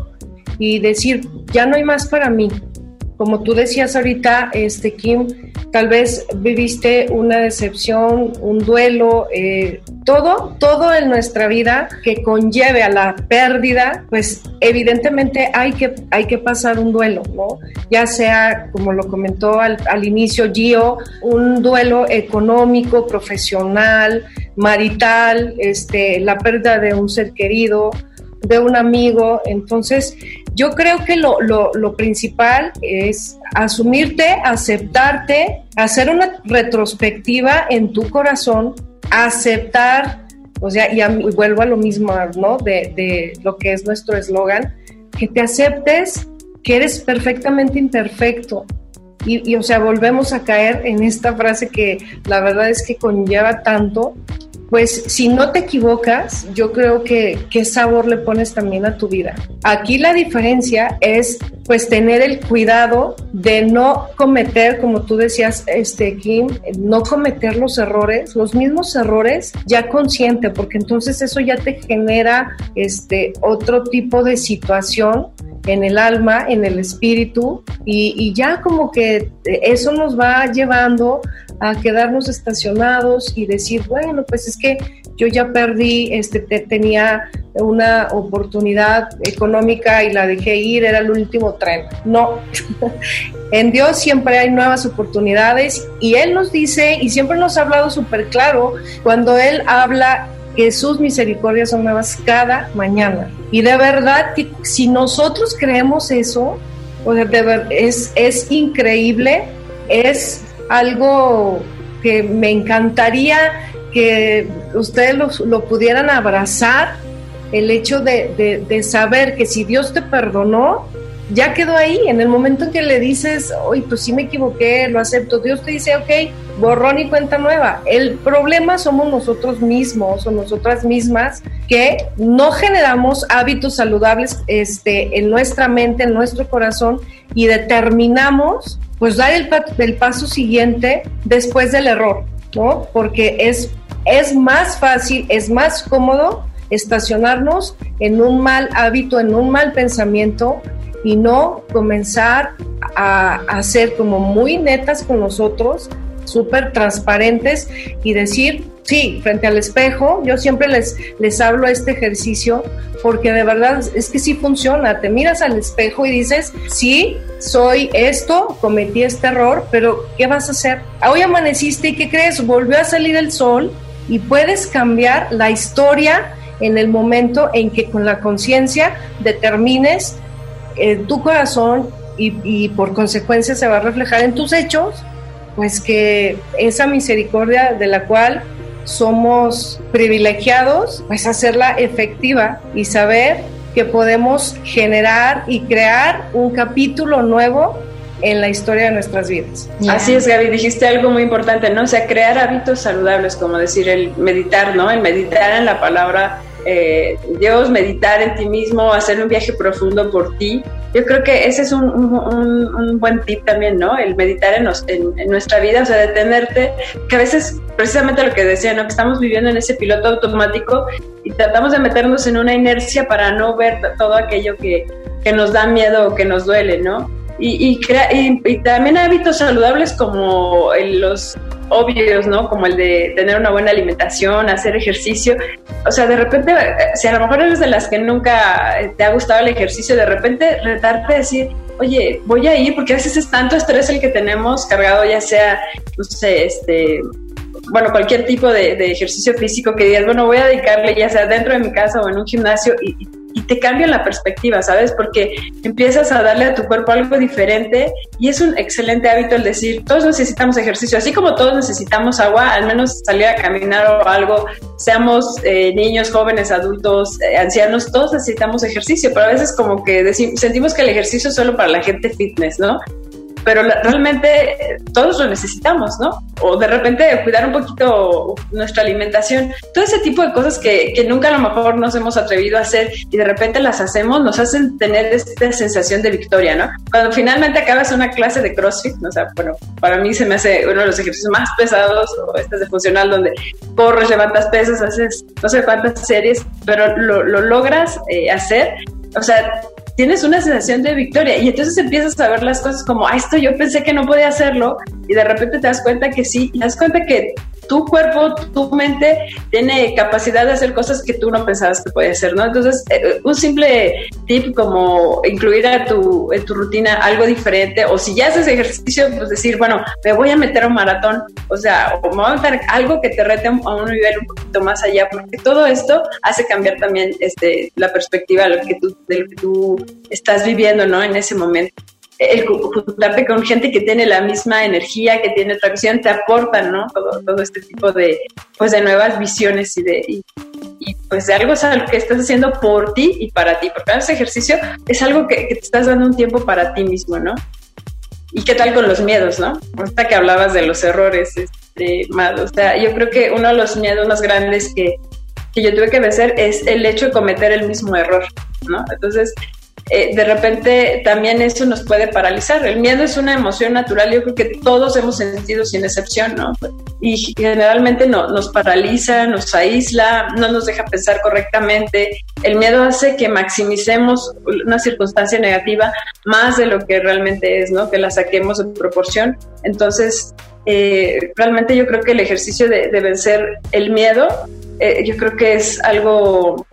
y 0.59 0.79
decir, 0.79 1.29
ya 1.53 1.67
no 1.67 1.77
hay 1.77 1.85
más 1.85 2.07
para 2.07 2.31
mí. 2.31 2.51
Como 3.17 3.43
tú 3.43 3.55
decías 3.55 3.95
ahorita, 3.95 4.51
este 4.53 4.95
Kim, 4.95 5.29
tal 5.71 5.89
vez 5.89 6.27
viviste 6.37 7.07
una 7.11 7.39
decepción, 7.39 8.33
un 8.41 8.59
duelo, 8.59 9.29
eh, 9.33 9.83
todo, 10.05 10.57
todo 10.59 10.93
en 10.93 11.09
nuestra 11.09 11.47
vida 11.47 11.89
que 12.03 12.23
conlleve 12.23 12.83
a 12.83 12.89
la 12.89 13.15
pérdida, 13.15 14.05
pues 14.11 14.43
evidentemente 14.61 15.49
hay 15.55 15.73
que, 15.73 15.95
hay 16.11 16.27
que 16.27 16.39
pasar 16.39 16.79
un 16.81 16.93
duelo, 16.93 17.23
¿no? 17.35 17.59
Ya 17.89 18.07
sea, 18.07 18.69
como 18.73 18.93
lo 18.93 19.07
comentó 19.07 19.61
al, 19.61 19.79
al 19.89 20.05
inicio 20.05 20.53
Gio, 20.53 20.99
un 21.23 21.63
duelo 21.63 22.07
económico, 22.09 23.07
profesional, 23.07 24.25
marital, 24.57 25.55
este, 25.59 26.21
la 26.21 26.39
pérdida 26.39 26.79
de 26.79 26.95
un 26.95 27.09
ser 27.09 27.33
querido, 27.33 27.91
de 28.41 28.59
un 28.59 28.77
amigo. 28.77 29.41
Entonces, 29.47 30.17
yo 30.55 30.71
creo 30.71 31.05
que 31.05 31.17
lo, 31.17 31.39
lo, 31.41 31.97
principal 31.97 32.73
es 32.83 33.39
asumirte, 33.55 34.25
aceptarte, 34.45 35.63
hacer 35.77 36.11
una 36.11 36.43
retrospectiva 36.45 37.67
en 37.71 37.93
tu 37.93 38.09
corazón, 38.11 38.75
aceptar, 39.11 40.27
o 40.61 40.71
sea, 40.71 40.93
y, 40.93 41.01
vuelvo 41.33 41.63
a 41.63 41.67
lo 41.67 41.77
mismo, 41.77 42.13
¿no? 42.37 42.59
De, 42.59 42.93
de 42.97 43.33
lo 43.43 43.57
que 43.57 43.73
es 43.73 43.85
nuestro 43.85 44.17
eslogan, 44.17 44.75
que 45.19 45.29
te 45.29 45.41
aceptes 45.41 46.29
que 46.63 46.77
eres 46.77 47.01
perfectamente 47.01 47.79
imperfecto, 47.79 48.65
Y, 49.25 49.51
y, 49.51 49.57
o 49.57 49.63
sea, 49.63 49.79
volvemos 49.79 50.33
a 50.33 50.45
caer 50.45 50.83
en 50.85 51.03
esta 51.03 51.35
frase 51.35 51.69
que 51.69 51.99
la 52.27 52.41
verdad 52.41 52.71
es 52.71 52.87
que 52.87 52.97
conlleva 52.97 53.63
tanto 53.63 54.15
pues 54.71 55.05
si 55.07 55.29
no 55.29 55.51
te 55.53 55.61
equivocas, 55.61 56.47
yo 56.55 56.73
creo 56.73 57.05
que 57.05 57.39
qué 57.51 57.65
sabor 57.65 58.07
le 58.07 58.19
pones 58.19 58.55
también 58.55 58.87
a 58.87 58.97
tu 58.97 59.09
vida. 59.09 59.35
Aquí 59.63 59.99
la 59.99 60.13
diferencia 60.13 60.99
es 61.01 61.39
pues 61.65 61.89
tener 61.89 62.23
el 62.23 62.41
cuidado 62.41 63.17
de 63.33 63.63
no 63.63 64.09
cometer, 64.17 64.81
como 64.81 65.03
tú 65.03 65.17
decías, 65.17 65.65
este 65.67 66.17
Kim, 66.17 66.49
no 66.79 67.03
cometer 67.03 67.57
los 67.57 67.79
errores, 67.79 68.37
los 68.37 68.55
mismos 68.55 68.95
errores 68.97 69.53
ya 69.67 69.89
consciente, 69.89 70.51
porque 70.51 70.79
entonces 70.79 71.23
eso 71.23 71.41
ya 71.41 71.57
te 71.57 71.81
genera 71.81 72.57
este 72.75 73.33
otro 73.41 73.85
tipo 73.85 74.23
de 74.23 74.37
situación 74.37 75.29
en 75.67 75.83
el 75.83 75.97
alma, 75.97 76.47
en 76.49 76.65
el 76.65 76.79
espíritu, 76.79 77.63
y, 77.87 78.15
y 78.19 78.35
ya 78.35 78.61
como 78.61 78.91
que 78.91 79.31
eso 79.45 79.93
nos 79.93 80.19
va 80.19 80.45
llevando 80.53 81.23
a 81.61 81.75
quedarnos 81.81 82.29
estacionados 82.29 83.33
y 83.37 83.47
decir, 83.47 83.83
bueno, 83.89 84.25
pues 84.25 84.49
es 84.49 84.57
que 84.57 84.79
yo 85.17 85.27
ya 85.27 85.53
perdí, 85.53 86.13
este, 86.13 86.41
tenía 86.41 87.31
una 87.55 88.09
oportunidad 88.11 89.09
económica 89.23 90.03
y 90.03 90.13
la 90.13 90.27
dejé 90.27 90.57
ir, 90.57 90.85
era 90.85 90.99
el 90.99 91.11
último 91.11 91.55
tren. 91.55 91.83
No, 92.05 92.41
en 93.53 93.71
Dios 93.71 93.99
siempre 93.99 94.39
hay 94.39 94.51
nuevas 94.51 94.85
oportunidades 94.87 95.87
y 96.01 96.15
Él 96.15 96.35
nos 96.35 96.51
dice 96.51 96.99
y 97.01 97.11
siempre 97.11 97.39
nos 97.39 97.57
ha 97.57 97.63
hablado 97.63 97.91
súper 97.91 98.27
claro 98.27 98.75
cuando 99.03 99.39
Él 99.39 99.63
habla 99.67 100.29
que 100.57 100.71
sus 100.73 101.01
misericordias 101.01 101.71
son 101.71 101.85
nuevas 101.85 102.19
cada 102.25 102.71
mañana. 102.75 103.31
Y 103.51 103.63
de 103.63 103.77
verdad, 103.77 104.35
si 104.63 104.89
nosotros 104.89 105.57
creemos 105.59 106.11
eso, 106.11 106.59
o 107.05 107.13
verdad, 107.13 107.67
es, 107.71 108.13
es 108.15 108.51
increíble, 108.51 109.45
es 109.89 110.43
algo 110.69 111.63
que 112.03 112.23
me 112.23 112.51
encantaría 112.51 113.71
que 113.93 114.49
ustedes 114.75 115.41
lo, 115.41 115.65
pudieran 115.65 116.11
abrazar, 116.11 116.97
el 117.53 117.71
hecho 117.71 118.01
de, 118.01 118.65
de, 118.69 118.83
saber 118.83 119.37
que 119.37 119.47
si 119.47 119.65
Dios 119.65 119.93
te 119.93 120.03
perdonó, 120.03 120.89
ya 121.31 121.55
quedó 121.55 121.77
ahí. 121.77 122.01
En 122.07 122.21
el 122.21 122.29
momento 122.29 122.65
en 122.65 122.73
que 122.73 122.83
le 122.83 123.01
dices, 123.01 123.53
oye, 123.65 123.83
pues 123.89 124.03
sí 124.03 124.13
me 124.13 124.23
equivoqué, 124.23 124.89
lo 124.89 125.01
acepto, 125.01 125.39
Dios 125.39 125.63
te 125.63 125.73
dice, 125.73 125.97
ok, 125.97 126.61
borrón 126.61 126.99
y 126.99 127.09
cuenta 127.09 127.39
nueva. 127.39 127.83
El 127.87 128.15
problema 128.15 128.79
somos 128.79 129.09
nosotros 129.09 129.61
mismos 129.61 130.27
o 130.27 130.31
nosotras 130.31 130.85
mismas 130.85 131.43
que 131.69 132.07
no 132.17 132.53
generamos 132.53 133.27
hábitos 133.31 133.77
saludables 133.77 134.43
este, 134.47 135.19
en 135.19 135.31
nuestra 135.31 135.69
mente, 135.69 136.05
en 136.05 136.15
nuestro 136.15 136.49
corazón 136.49 137.01
y 137.35 137.47
determinamos 137.47 138.79
pues 138.99 139.17
dar 139.17 139.33
el, 139.33 139.49
el 139.79 139.97
paso 139.97 140.27
siguiente 140.27 141.03
después 141.25 141.73
del 141.73 141.89
error, 141.89 142.25
¿no? 142.55 142.87
Porque 142.93 143.37
es, 143.41 143.71
es 144.05 144.35
más 144.35 144.79
fácil, 144.79 145.27
es 145.29 145.51
más 145.51 145.83
cómodo 145.83 146.47
estacionarnos 146.71 147.77
en 148.01 148.21
un 148.21 148.41
mal 148.41 148.69
hábito, 148.75 149.21
en 149.21 149.35
un 149.35 149.51
mal 149.51 149.73
pensamiento 149.73 150.61
y 151.05 151.17
no 151.17 151.63
comenzar 151.73 152.53
a, 152.97 153.35
a 153.49 153.63
ser 153.63 153.97
como 153.97 154.19
muy 154.19 154.57
netas 154.57 155.03
con 155.03 155.21
nosotros, 155.21 155.91
súper 156.25 156.73
transparentes 156.73 157.69
y 158.03 158.15
decir, 158.15 158.65
sí, 158.85 159.21
frente 159.23 159.47
al 159.47 159.59
espejo, 159.59 160.23
yo 160.25 160.39
siempre 160.39 160.69
les, 160.69 160.97
les 161.19 161.41
hablo 161.41 161.67
este 161.67 161.93
ejercicio 161.93 162.63
porque 163.03 163.33
de 163.33 163.45
verdad 163.45 163.83
es 163.95 164.09
que 164.09 164.19
sí 164.19 164.35
funciona, 164.35 165.01
te 165.01 165.11
miras 165.11 165.43
al 165.43 165.59
espejo 165.59 166.07
y 166.07 166.11
dices, 166.11 166.53
sí, 166.69 167.19
soy 167.39 167.91
esto, 167.93 168.57
cometí 168.61 169.03
este 169.03 169.27
error, 169.27 169.67
pero 169.71 170.07
¿qué 170.17 170.27
vas 170.27 170.49
a 170.49 170.53
hacer? 170.53 170.81
Hoy 171.07 171.21
amaneciste 171.21 171.89
y 171.89 171.97
¿qué 171.97 172.09
crees? 172.09 172.47
Volvió 172.47 172.79
a 172.79 172.85
salir 172.85 173.17
el 173.17 173.31
sol 173.31 173.73
y 174.09 174.19
puedes 174.21 174.67
cambiar 174.67 175.29
la 175.33 175.51
historia 175.51 176.35
en 176.61 176.79
el 176.79 176.89
momento 176.89 177.51
en 177.53 177.71
que 177.71 177.91
con 177.91 178.05
la 178.05 178.21
conciencia 178.21 178.95
determines 179.21 180.17
eh, 180.77 180.97
tu 180.97 181.23
corazón 181.23 181.89
y, 182.17 182.35
y 182.45 182.69
por 182.71 182.95
consecuencia 182.95 183.55
se 183.55 183.67
va 183.67 183.79
a 183.79 183.81
reflejar 183.81 184.23
en 184.23 184.35
tus 184.35 184.53
hechos, 184.53 185.03
pues 185.57 185.81
que 185.81 186.39
esa 186.59 186.87
misericordia 186.87 187.75
de 187.79 187.87
la 187.87 188.05
cual 188.05 188.43
somos 188.85 189.81
privilegiados, 189.93 191.05
pues 191.07 191.27
hacerla 191.27 191.73
efectiva 191.73 192.61
y 192.75 192.85
saber 192.85 193.39
que 193.75 193.85
podemos 193.85 194.57
generar 194.63 195.45
y 195.47 195.61
crear 195.61 196.29
un 196.33 196.51
capítulo 196.51 197.23
nuevo 197.23 197.79
en 198.23 198.41
la 198.41 198.49
historia 198.49 198.85
de 198.85 198.91
nuestras 198.93 199.29
vidas. 199.29 199.69
Así 199.89 200.15
es, 200.15 200.27
Gaby, 200.27 200.49
dijiste 200.49 200.87
algo 200.87 201.11
muy 201.11 201.23
importante, 201.23 201.71
¿no? 201.71 201.83
O 201.83 201.87
sea, 201.87 202.07
crear 202.07 202.39
hábitos 202.39 202.81
saludables, 202.81 203.37
como 203.37 203.59
decir 203.59 203.89
el 203.89 204.17
meditar, 204.17 204.77
¿no? 204.77 204.91
El 204.91 205.01
meditar 205.01 205.59
en 205.59 205.65
la 205.65 205.81
palabra 205.81 206.43
eh, 206.67 207.19
Dios, 207.39 207.69
meditar 207.69 208.23
en 208.23 208.35
ti 208.37 208.49
mismo, 208.49 208.93
hacer 208.93 209.21
un 209.21 209.29
viaje 209.29 209.53
profundo 209.53 210.11
por 210.11 210.37
ti. 210.39 210.63
Yo 210.95 211.05
creo 211.05 211.23
que 211.23 211.47
ese 211.47 211.63
es 211.63 211.73
un, 211.73 211.85
un, 211.85 212.99
buen 213.01 213.21
tip 213.23 213.45
también, 213.45 213.77
¿no? 213.77 213.99
El 213.99 214.15
meditar 214.15 214.55
en, 214.55 214.67
en, 214.87 215.29
nuestra 215.29 215.59
vida, 215.59 215.83
o 215.83 215.87
sea, 215.87 215.97
detenerte, 215.97 216.73
que 217.09 217.17
a 217.17 217.19
veces, 217.19 217.61
precisamente 217.77 218.25
lo 218.25 218.33
que 218.33 218.45
decía, 218.45 218.73
¿no? 218.73 218.83
Que 218.83 218.89
estamos 218.89 219.19
viviendo 219.19 219.51
en 219.51 219.57
ese 219.57 219.75
piloto 219.75 220.09
automático 220.09 220.87
y 221.25 221.33
tratamos 221.33 221.73
de 221.73 221.81
meternos 221.81 222.27
en 222.27 222.39
una 222.39 222.55
inercia 222.55 223.09
para 223.09 223.33
no 223.33 223.57
ver 223.57 223.81
todo 223.99 224.15
aquello 224.15 224.57
que, 224.57 224.87
que 225.23 225.33
nos 225.33 225.53
da 225.53 225.67
miedo 225.67 226.09
o 226.09 226.15
que 226.15 226.25
nos 226.25 226.47
duele, 226.47 226.79
¿no? 226.79 227.11
Y, 227.39 227.81
y, 227.81 228.41
y, 228.45 228.59
también 228.63 228.97
hábitos 228.97 229.39
saludables 229.39 229.93
como 229.95 230.71
los 230.85 231.37
obvios, 231.69 232.27
¿no? 232.27 232.49
Como 232.49 232.67
el 232.67 232.77
de 232.77 233.13
tener 233.17 233.39
una 233.39 233.51
buena 233.51 233.71
alimentación, 233.71 234.49
hacer 234.49 234.77
ejercicio. 234.77 235.37
O 235.87 235.91
sea, 235.91 236.07
de 236.07 236.17
repente, 236.17 236.55
si 236.95 237.09
a 237.09 237.13
lo 237.13 237.21
mejor 237.21 237.43
eres 237.43 237.61
de 237.61 237.67
las 237.67 237.89
que 237.89 237.99
nunca 237.99 238.77
te 238.97 239.05
ha 239.05 239.13
gustado 239.13 239.41
el 239.41 239.49
ejercicio, 239.49 239.97
de 239.97 240.07
repente 240.07 240.61
retarte 240.63 241.15
a 241.15 241.19
decir, 241.19 241.49
oye, 241.79 242.21
voy 242.25 242.47
a 242.47 242.57
ir, 242.57 242.75
porque 242.75 242.93
a 242.93 242.97
veces 242.97 243.17
es 243.17 243.31
tanto 243.31 243.57
estrés 243.57 243.91
el 243.91 244.01
que 244.01 244.09
tenemos 244.09 244.67
cargado, 244.67 245.05
ya 245.05 245.21
sea, 245.21 245.61
no 245.99 246.05
sé, 246.05 246.47
este, 246.47 247.01
bueno, 247.71 247.91
cualquier 247.91 248.25
tipo 248.27 248.49
de, 248.49 248.73
ejercicio 248.73 249.35
físico 249.35 249.75
que 249.75 249.85
digas, 249.85 250.05
bueno, 250.05 250.27
voy 250.27 250.37
a 250.37 250.47
dedicarle 250.47 250.95
ya 250.95 251.09
sea 251.09 251.27
dentro 251.27 251.53
de 251.53 251.61
mi 251.61 251.73
casa 251.73 252.01
o 252.01 252.09
en 252.09 252.19
un 252.19 252.27
gimnasio 252.27 252.75
y, 252.83 252.95
y 253.35 253.43
te 253.43 253.59
cambia 253.59 253.87
la 253.89 254.03
perspectiva, 254.03 254.63
¿sabes? 254.63 254.93
Porque 254.93 255.35
empiezas 255.63 256.13
a 256.13 256.23
darle 256.23 256.47
a 256.47 256.55
tu 256.55 256.65
cuerpo 256.65 256.93
algo 256.93 257.19
diferente 257.19 257.93
y 258.19 258.29
es 258.29 258.41
un 258.41 258.57
excelente 258.57 259.11
hábito 259.11 259.35
el 259.35 259.43
decir, 259.43 259.85
todos 259.85 260.05
necesitamos 260.07 260.57
ejercicio, 260.57 260.97
así 260.97 261.13
como 261.13 261.35
todos 261.35 261.55
necesitamos 261.55 262.21
agua, 262.21 262.55
al 262.55 262.67
menos 262.67 263.01
salir 263.05 263.27
a 263.27 263.35
caminar 263.35 263.87
o 263.87 264.09
algo, 264.09 264.47
seamos 264.79 265.35
eh, 265.43 265.75
niños, 265.75 266.11
jóvenes, 266.11 266.53
adultos, 266.53 267.21
eh, 267.21 267.37
ancianos, 267.37 267.91
todos 267.91 268.13
necesitamos 268.13 268.63
ejercicio, 268.63 269.11
pero 269.13 269.27
a 269.27 269.33
veces 269.33 269.55
como 269.57 269.83
que 269.83 270.15
sentimos 270.15 270.73
que 270.73 270.83
el 270.83 270.91
ejercicio 270.91 271.31
es 271.31 271.35
solo 271.35 271.57
para 271.57 271.69
la 271.69 271.83
gente 271.83 272.11
fitness, 272.11 272.61
¿no? 272.61 272.79
Pero 273.45 273.63
realmente 273.63 274.79
todos 274.93 275.19
lo 275.19 275.29
necesitamos, 275.29 275.91
¿no? 276.01 276.19
O 276.41 276.57
de 276.57 276.67
repente 276.67 277.21
cuidar 277.23 277.47
un 277.47 277.53
poquito 277.53 278.35
nuestra 278.51 278.83
alimentación, 278.83 279.53
todo 279.73 279.85
ese 279.85 279.99
tipo 280.01 280.23
de 280.23 280.33
cosas 280.33 280.59
que, 280.59 280.93
que, 280.95 281.05
nunca 281.05 281.29
a 281.29 281.33
lo 281.33 281.39
mejor 281.39 281.77
nos 281.77 281.95
hemos 281.95 282.17
atrevido 282.17 282.59
a 282.59 282.63
hacer 282.63 282.91
y 283.11 283.17
de 283.17 283.25
repente 283.25 283.61
las 283.61 283.81
hacemos, 283.81 284.23
nos 284.23 284.39
hacen 284.39 284.79
tener 284.79 285.07
esta 285.07 285.53
sensación 285.53 286.03
de 286.03 286.11
victoria, 286.11 286.55
¿no? 286.55 286.71
Cuando 286.91 287.13
finalmente 287.13 287.59
acabas 287.59 287.93
una 287.93 288.11
clase 288.11 288.41
de 288.41 288.55
CrossFit, 288.55 288.95
o 289.05 289.13
sea, 289.13 289.29
bueno, 289.35 289.53
para 289.81 289.99
mí 289.99 290.15
se 290.15 290.25
me 290.25 290.37
hace 290.37 290.67
uno 290.67 290.81
de 290.81 290.87
los 290.87 290.99
ejercicios 290.99 291.31
más 291.31 291.49
pesados, 291.59 292.11
o 292.19 292.37
este 292.37 292.59
de 292.59 292.67
funcional, 292.67 293.11
donde 293.11 293.33
corres, 293.77 294.09
levantas 294.09 294.47
pesas, 294.47 294.81
haces 294.81 295.25
no 295.43 295.49
sé 295.49 295.63
cuántas 295.63 296.07
series, 296.07 296.45
pero 296.65 296.97
lo, 296.97 297.23
lo 297.23 297.41
logras 297.43 297.99
eh, 298.09 298.31
hacer, 298.31 298.75
o 299.17 299.23
sea, 299.23 299.61
tienes 299.97 300.25
una 300.25 300.41
sensación 300.41 300.83
de 300.83 300.95
victoria. 300.95 301.39
Y 301.39 301.49
entonces 301.49 301.77
empiezas 301.79 302.19
a 302.21 302.29
ver 302.29 302.43
las 302.43 302.61
cosas 302.61 302.85
como, 302.85 303.07
ah, 303.07 303.17
esto 303.17 303.37
yo 303.37 303.57
pensé 303.57 303.83
que 303.83 303.93
no 303.93 304.07
podía 304.07 304.29
hacerlo 304.29 304.79
y 305.09 305.15
de 305.15 305.25
repente 305.25 305.59
te 305.59 305.67
das 305.67 305.83
cuenta 305.83 306.11
que 306.11 306.25
sí, 306.25 306.51
y 306.53 306.59
te 306.59 306.65
das 306.65 306.77
cuenta 306.77 307.05
que 307.07 307.35
tu 307.69 307.85
cuerpo, 307.85 308.35
tu 308.53 308.71
mente 308.75 309.19
tiene 309.51 309.95
capacidad 309.95 310.45
de 310.45 310.53
hacer 310.53 310.75
cosas 310.75 311.03
que 311.03 311.15
tú 311.15 311.31
no 311.31 311.45
pensabas 311.45 311.83
que 311.83 311.91
podía 311.91 312.11
hacer, 312.11 312.35
¿no? 312.35 312.45
Entonces, 312.45 312.85
eh, 312.91 313.21
un 313.23 313.35
simple 313.35 314.09
tip 314.27 314.55
como 314.55 315.23
incluir 315.25 315.67
a 315.67 315.85
tu, 315.85 316.33
en 316.33 316.45
tu 316.45 316.55
rutina 316.55 316.95
algo 316.95 317.27
diferente, 317.27 317.85
o 317.85 317.99
si 317.99 318.15
ya 318.15 318.29
haces 318.29 318.47
ejercicio, 318.47 319.09
pues 319.17 319.29
decir, 319.31 319.57
bueno, 319.59 319.83
me 320.05 320.13
voy 320.13 320.31
a 320.31 320.37
meter 320.37 320.65
a 320.65 320.67
un 320.69 320.75
maratón, 320.75 321.23
o 321.49 321.57
sea, 321.57 321.99
o 322.03 322.11
me 322.11 322.17
voy 322.17 322.33
a 322.33 322.35
meter 322.37 322.61
algo 322.69 323.01
que 323.01 323.11
te 323.11 323.25
rete 323.25 323.49
a 323.49 323.51
un 323.51 323.91
nivel 323.91 324.19
un 324.21 324.27
poquito 324.27 324.61
más 324.61 324.83
allá, 324.83 325.09
porque 325.11 325.39
todo 325.39 325.67
esto 325.67 326.03
hace 326.23 326.47
cambiar 326.47 326.77
también 326.79 327.13
este, 327.21 327.73
la 327.77 327.93
perspectiva 327.93 328.45
de 328.45 328.57
lo 328.57 328.63
que 328.63 328.75
tú, 328.81 328.97
de 329.09 329.19
lo 329.21 329.29
que 329.29 329.37
tú 329.37 329.87
estás 330.11 330.45
viviendo, 330.45 330.87
¿no? 330.87 331.03
En 331.03 331.17
ese 331.17 331.35
momento 331.35 331.75
el 332.19 332.47
juntarte 332.47 333.27
con 333.27 333.43
gente 333.43 333.71
que 333.73 333.81
tiene 333.81 334.07
la 334.07 334.21
misma 334.21 334.65
energía, 334.65 335.21
que 335.21 335.31
tiene 335.31 335.55
otra 335.55 335.71
visión, 335.71 336.01
te 336.01 336.09
aportan, 336.09 336.71
¿no? 336.71 336.87
Todo, 336.93 337.21
todo 337.23 337.43
este 337.43 337.61
tipo 337.61 337.93
de, 337.93 338.19
pues, 338.57 338.73
de 338.73 338.81
nuevas 338.81 339.19
visiones 339.19 339.77
y 339.77 339.83
de, 339.83 340.05
y, 340.09 340.25
pues 341.09 341.27
de 341.27 341.35
algo 341.35 341.55
que 341.91 341.97
estás 341.97 342.21
haciendo 342.21 342.53
por 342.61 342.95
ti 342.95 343.17
y 343.21 343.31
para 343.31 343.59
ti, 343.61 343.71
porque 343.75 343.99
ese 343.99 344.13
ejercicio 344.13 344.57
es 344.87 345.03
algo 345.03 345.27
que, 345.27 345.37
te 345.37 345.59
estás 345.59 345.87
dando 345.87 346.07
un 346.07 346.17
tiempo 346.17 346.45
para 346.45 346.75
ti 346.75 346.85
mismo, 346.85 347.19
¿no? 347.19 347.35
¿Y 348.33 348.43
qué 348.43 348.55
tal 348.55 348.75
con 348.75 348.89
los 348.89 349.01
miedos, 349.01 349.39
no? 349.39 349.59
Hasta 349.83 350.09
que 350.09 350.15
hablabas 350.15 350.55
de 350.55 350.63
los 350.63 350.83
errores, 350.83 351.37
este, 351.37 352.07
más, 352.11 352.39
o 352.41 352.49
sea, 352.49 352.77
yo 352.77 352.93
creo 352.95 353.11
que 353.11 353.31
uno 353.31 353.49
de 353.49 353.55
los 353.55 353.77
miedos 353.77 354.07
más 354.09 354.21
grandes 354.21 354.73
que, 354.75 354.97
que 355.53 355.63
yo 355.63 355.75
tuve 355.75 355.91
que 355.91 356.01
vencer 356.01 356.35
es 356.37 356.67
el 356.67 356.85
hecho 356.85 357.07
de 357.07 357.13
cometer 357.13 357.53
el 357.53 357.69
mismo 357.69 357.95
error, 357.95 358.25
¿no? 358.69 358.85
Entonces, 358.91 359.33
eh, 359.91 360.17
de 360.17 360.25
repente 360.25 361.03
también 361.05 361.43
eso 361.43 361.67
nos 361.67 361.83
puede 361.83 362.09
paralizar. 362.09 362.67
El 362.67 362.81
miedo 362.81 363.03
es 363.03 363.19
una 363.19 363.35
emoción 363.35 363.75
natural, 363.75 364.13
yo 364.13 364.23
creo 364.23 364.35
que 364.35 364.59
todos 364.63 364.97
hemos 364.97 365.19
sentido 365.19 365.65
sin 365.67 365.85
excepción, 365.85 366.35
¿no? 366.37 366.53
Y 367.01 367.35
generalmente 367.37 368.07
no, 368.07 368.29
nos 368.29 368.49
paraliza, 368.49 369.27
nos 369.27 369.55
aísla, 369.55 370.29
no 370.39 370.51
nos 370.51 370.65
deja 370.65 370.87
pensar 370.87 371.21
correctamente. 371.23 372.25
El 372.43 372.57
miedo 372.57 372.83
hace 372.83 373.17
que 373.17 373.29
maximicemos 373.29 374.35
una 374.47 374.79
circunstancia 374.79 375.39
negativa 375.39 375.93
más 376.25 376.57
de 376.57 376.67
lo 376.67 376.79
que 376.87 377.01
realmente 377.01 377.61
es, 377.63 377.71
¿no? 377.71 377.91
Que 377.91 377.99
la 377.99 378.11
saquemos 378.11 378.59
de 378.59 378.73
proporción. 378.73 379.37
Entonces, 379.65 380.35
eh, 380.65 381.33
realmente 381.37 381.77
yo 381.77 381.87
creo 381.87 382.01
que 382.01 382.13
el 382.13 382.21
ejercicio 382.21 382.69
de, 382.71 382.89
vencer 382.89 383.59
el 383.73 383.91
miedo, 383.91 384.29
eh, 384.79 385.05
yo 385.05 385.15
creo 385.19 385.37
que 385.37 385.55
es 385.55 385.79
algo 385.85 386.65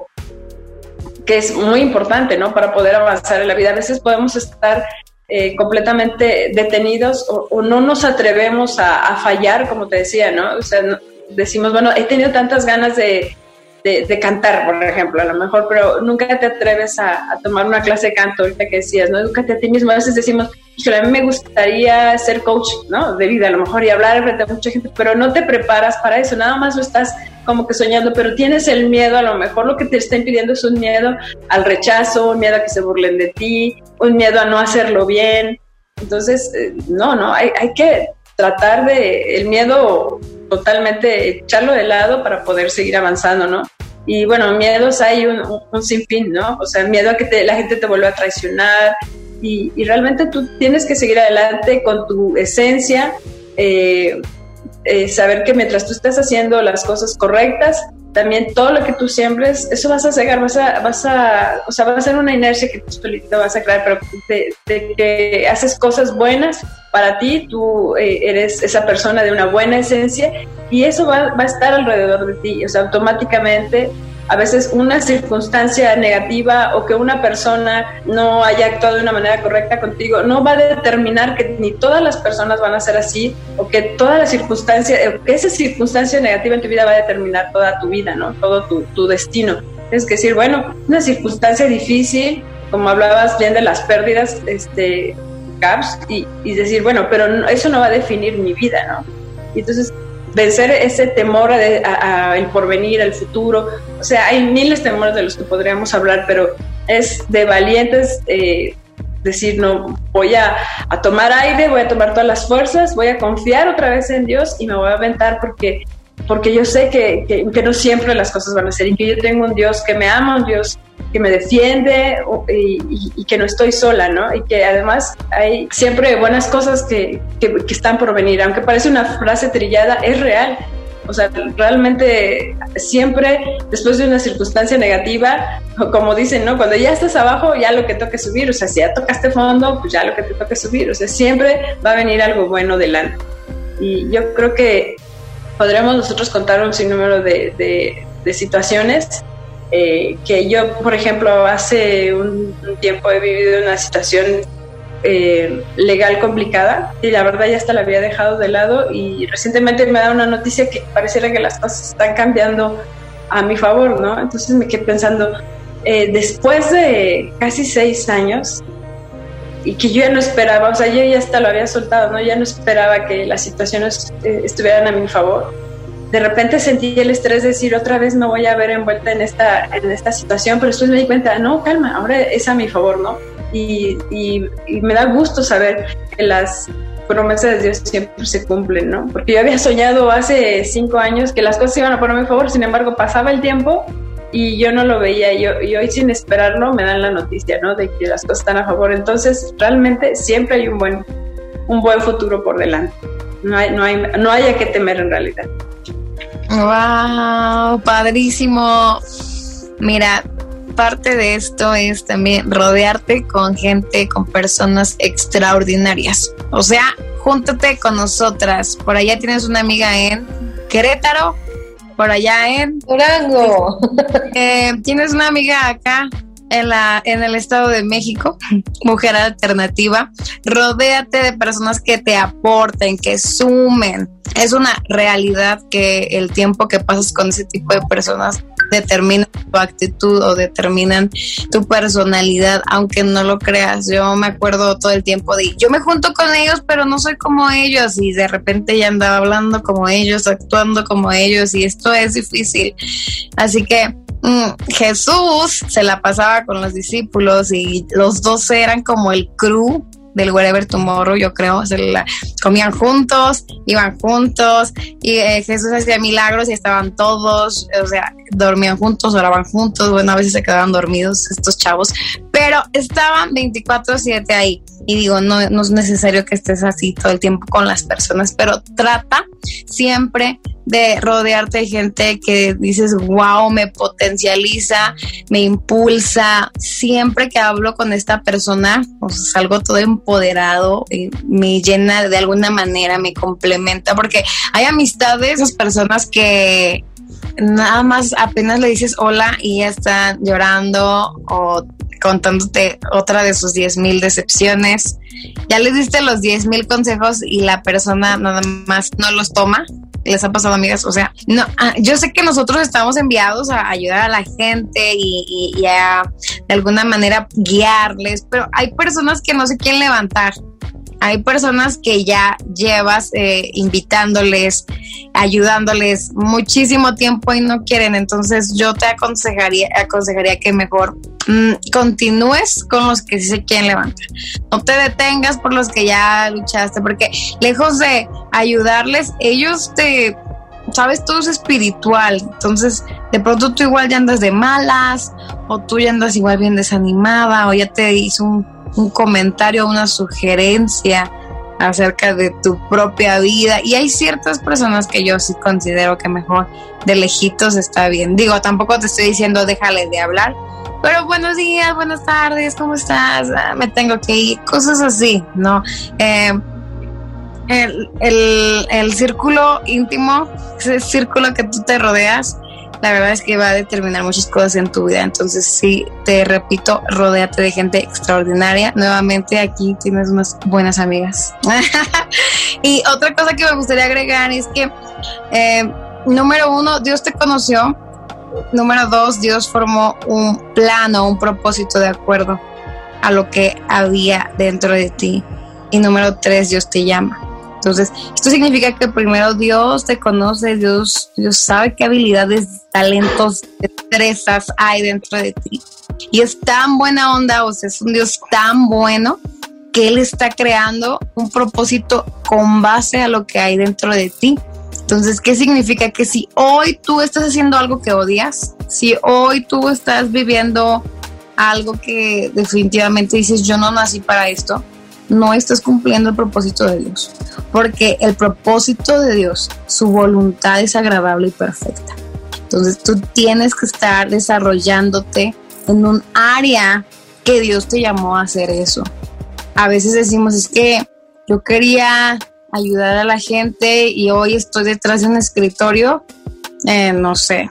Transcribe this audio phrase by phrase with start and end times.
[1.31, 2.53] que es muy importante, ¿no?
[2.53, 3.69] Para poder avanzar en la vida.
[3.69, 4.83] A veces podemos estar
[5.29, 10.57] eh, completamente detenidos o, no nos atrevemos a, fallar, como te decía, ¿no?
[10.57, 10.81] O sea,
[11.29, 13.33] decimos, bueno, he tenido tantas ganas de,
[13.81, 18.07] de, cantar, por ejemplo, a lo mejor, pero nunca te atreves a, tomar una clase
[18.07, 19.19] de canto, ahorita que decías, ¿no?
[19.19, 19.91] Edúcate a ti mismo.
[19.91, 23.15] A veces decimos, a mí me gustaría ser coach, ¿no?
[23.15, 25.95] De vida, a lo mejor, y hablar frente a mucha gente, pero no te preparas
[26.03, 29.35] para eso, nada más lo estás como que soñando, pero tienes el miedo, a lo
[29.35, 31.15] mejor lo que te está impidiendo es un miedo
[31.49, 35.05] al rechazo, un miedo a que se burlen de ti, un miedo a no hacerlo
[35.05, 35.57] bien.
[36.01, 42.23] Entonces, eh, no, no, hay, hay que tratar de el miedo totalmente echarlo de lado
[42.23, 43.63] para poder seguir avanzando, ¿no?
[44.05, 46.57] Y bueno, miedos hay un, un, sinfín, ¿no?
[46.59, 48.95] O sea, miedo a que la gente te vuelva a traicionar
[49.41, 53.13] y, y, realmente tú tienes que seguir adelante con tu esencia,
[53.57, 54.19] eh,
[54.85, 59.07] eh, saber que mientras tú estás haciendo las cosas correctas, también todo lo que tú
[59.07, 62.33] siembres, eso vas a cegar, vas a, vas a, o sea, va a ser una
[62.33, 67.47] inercia que tú solito vas a crear, pero de, que haces cosas buenas para ti,
[67.49, 70.31] tú eh, eres esa persona de una buena esencia
[70.69, 73.89] y eso va, va a estar alrededor de ti, o sea, automáticamente
[74.31, 79.41] a veces una circunstancia negativa o que una persona no haya actuado de una manera
[79.41, 83.35] correcta contigo no va a determinar que ni todas las personas van a ser así
[83.57, 87.51] o que toda la circunstancia, que esa circunstancia negativa en tu vida va a determinar
[87.51, 88.31] toda tu vida, ¿no?
[88.35, 89.57] Todo tu, tu destino.
[89.89, 92.41] Que decir, bueno, una circunstancia difícil,
[92.71, 95.13] como hablabas bien de las pérdidas, este,
[95.59, 99.05] caps, y, y decir, bueno, pero eso no va a definir mi vida, ¿no?
[99.53, 99.91] Y entonces
[100.33, 103.67] vencer ese temor a, el porvenir, al futuro.
[103.99, 106.55] O sea, hay miles de temores de los que podríamos hablar, pero
[106.87, 108.75] es de valientes eh,
[109.23, 110.55] decir, no, voy a,
[111.03, 114.55] tomar aire, voy a tomar todas las fuerzas, voy a confiar otra vez en Dios
[114.59, 115.83] y me voy a aventar porque,
[116.27, 119.17] porque yo sé que, que no siempre las cosas van a ser y que yo
[119.17, 120.79] tengo un Dios que me ama, un Dios
[121.11, 124.33] que me defiende y, que no estoy sola, ¿no?
[124.33, 128.41] Y que además hay siempre buenas cosas que, que, están por venir.
[128.41, 130.57] Aunque parece una frase trillada, es real.
[131.07, 135.61] O sea, realmente siempre después de una circunstancia negativa,
[135.91, 136.57] como dicen, ¿no?
[136.57, 138.49] Cuando ya estás abajo, ya lo que toque subir.
[138.49, 140.89] O sea, si ya tocaste fondo, pues ya lo que te toque subir.
[140.91, 143.23] O sea, siempre va a venir algo bueno delante.
[143.79, 144.95] Y yo creo que
[145.57, 149.23] podremos nosotros contar un sinnúmero de, de, de situaciones
[149.71, 154.25] eh, que yo, por ejemplo, hace un, tiempo he vivido una situación
[155.03, 159.85] eh, legal complicada y la verdad ya hasta la había dejado de lado y recientemente
[159.85, 162.81] me da una noticia que pareciera que las cosas están cambiando
[163.29, 164.19] a mi favor, ¿no?
[164.19, 165.31] Entonces me quedé pensando,
[165.85, 168.61] eh, después de casi seis años
[169.63, 172.21] y que yo ya no esperaba, o sea, yo ya hasta lo había soltado, ¿no?
[172.21, 175.70] Ya no esperaba que las situaciones estuvieran a mi favor
[176.11, 179.21] de repente sentí el estrés de decir otra vez no voy a ver envuelta en
[179.21, 182.67] esta, en esta situación, pero después me di cuenta, no, calma, ahora es a mi
[182.67, 183.17] favor, ¿no?
[183.53, 184.49] Y, y,
[184.81, 186.69] me da gusto saber que las
[187.07, 189.07] promesas de Dios siempre se cumplen, ¿no?
[189.07, 192.27] Porque yo había soñado hace cinco años que las cosas iban a poner a mi
[192.27, 193.85] favor, sin embargo pasaba el tiempo
[194.33, 197.75] y yo no lo veía y, hoy sin esperarlo me dan la noticia, ¿no?
[197.75, 198.91] De que las cosas están a favor.
[198.93, 201.05] Entonces, realmente siempre hay un buen,
[201.67, 202.93] un buen futuro por delante.
[203.43, 205.45] No hay, no hay, no hay a temer en realidad.
[206.51, 208.99] Wow, padrísimo.
[209.79, 210.23] Mira,
[210.75, 216.33] parte de esto es también rodearte con gente, con personas extraordinarias.
[216.51, 218.75] O sea, júntate con nosotras.
[218.75, 220.27] Por allá tienes una amiga en
[220.69, 221.35] Querétaro,
[221.95, 223.79] por allá en Durango.
[224.33, 226.09] Eh, tienes una amiga acá
[226.51, 228.37] en, la, en el Estado de México,
[228.83, 230.11] mujer alternativa,
[230.45, 234.09] rodéate de personas que te aporten, que sumen.
[234.35, 239.57] Es una realidad que el tiempo que pasas con ese tipo de personas determina tu
[239.57, 241.09] actitud o determinan
[241.51, 243.89] tu personalidad, aunque no lo creas.
[243.91, 247.17] Yo me acuerdo todo el tiempo de, yo me junto con ellos, pero no soy
[247.17, 251.93] como ellos y de repente ya andaba hablando como ellos, actuando como ellos y esto
[251.93, 252.73] es difícil.
[253.35, 253.93] Así que
[254.67, 260.31] Jesús se la pasaba con los discípulos y los dos eran como el crew del
[260.31, 261.63] Wherever Tomorrow, yo creo,
[262.41, 268.77] comían juntos, iban juntos, y eh, Jesús hacía milagros y estaban todos, o sea, dormían
[268.77, 271.93] juntos, oraban juntos, bueno, a veces se quedaban dormidos estos chavos,
[272.41, 274.63] pero estaban 24/7 ahí.
[274.87, 278.33] Y digo, no, no es necesario que estés así todo el tiempo con las personas,
[278.35, 279.23] pero trata
[279.67, 284.95] siempre de rodearte de gente que dices, wow, me potencializa,
[285.29, 286.51] me impulsa.
[286.57, 292.49] Siempre que hablo con esta persona, pues salgo todo empoderado, y me llena de alguna
[292.49, 294.23] manera, me complementa, porque
[294.53, 296.83] hay amistades, esas personas que
[297.37, 301.65] nada más apenas le dices hola y ya están llorando o
[302.01, 304.97] contándote otra de sus 10 mil decepciones.
[305.49, 309.65] Ya le diste los 10 mil consejos y la persona nada más no los toma.
[310.03, 310.83] Les ha pasado, amigas.
[310.83, 314.95] O sea, no, ah, yo sé que nosotros estamos enviados a ayudar a la gente
[314.95, 316.01] y, y a
[316.47, 320.33] de alguna manera guiarles, pero hay personas que no se quieren levantar
[321.01, 324.65] hay personas que ya llevas eh, invitándoles,
[325.15, 327.95] ayudándoles muchísimo tiempo y no quieren.
[327.95, 330.95] Entonces yo te aconsejaría, aconsejaría que mejor
[331.27, 334.05] mm, continúes con los que sí se quieren levantar.
[334.51, 337.09] No te detengas por los que ya luchaste, porque
[337.41, 340.15] lejos de ayudarles, ellos te
[340.71, 342.21] sabes, todo es espiritual.
[342.21, 345.11] Entonces, de pronto tú igual ya andas de malas,
[345.47, 349.87] o tú ya andas igual bien desanimada, o ya te hizo un un comentario, una
[349.87, 351.11] sugerencia
[351.59, 353.59] acerca de tu propia vida.
[353.63, 356.47] Y hay ciertas personas que yo sí considero que mejor
[356.85, 358.15] de lejitos está bien.
[358.15, 360.35] Digo, tampoco te estoy diciendo déjale de hablar,
[360.81, 363.29] pero buenos días, buenas tardes, ¿cómo estás?
[363.35, 365.61] Ah, me tengo que ir, cosas así, ¿no?
[365.99, 366.33] Eh,
[367.47, 372.37] el, el, el círculo íntimo, ese círculo que tú te rodeas,
[372.81, 375.01] la verdad es que va a determinar muchas cosas en tu vida.
[375.01, 378.73] Entonces, sí, te repito, rodéate de gente extraordinaria.
[378.75, 381.33] Nuevamente aquí tienes unas buenas amigas.
[382.63, 384.71] y otra cosa que me gustaría agregar es que,
[385.31, 385.71] eh,
[386.05, 387.77] número uno, Dios te conoció.
[388.51, 392.39] Número dos, Dios formó un plano, un propósito de acuerdo
[393.01, 395.23] a lo que había dentro de ti.
[395.69, 397.30] Y número tres, Dios te llama.
[397.61, 404.47] Entonces, esto significa que primero Dios te conoce, Dios, Dios sabe qué habilidades, talentos, destrezas
[404.57, 405.61] hay dentro de ti.
[406.11, 409.19] Y es tan buena onda, o sea, es un Dios tan bueno
[409.71, 414.39] que Él está creando un propósito con base a lo que hay dentro de ti.
[414.79, 415.91] Entonces, ¿qué significa?
[415.91, 420.83] Que si hoy tú estás haciendo algo que odias, si hoy tú estás viviendo
[421.35, 424.63] algo que definitivamente dices, yo no nací para esto,
[425.11, 427.11] no estás cumpliendo el propósito de Dios,
[427.51, 431.95] porque el propósito de Dios, su voluntad es agradable y perfecta.
[432.43, 435.35] Entonces tú tienes que estar desarrollándote
[435.67, 436.85] en un área
[437.23, 438.83] que Dios te llamó a hacer eso.
[439.55, 440.79] A veces decimos, es que
[441.27, 442.17] yo quería
[442.51, 446.05] ayudar a la gente y hoy estoy detrás de un escritorio,
[446.65, 447.49] eh, no sé,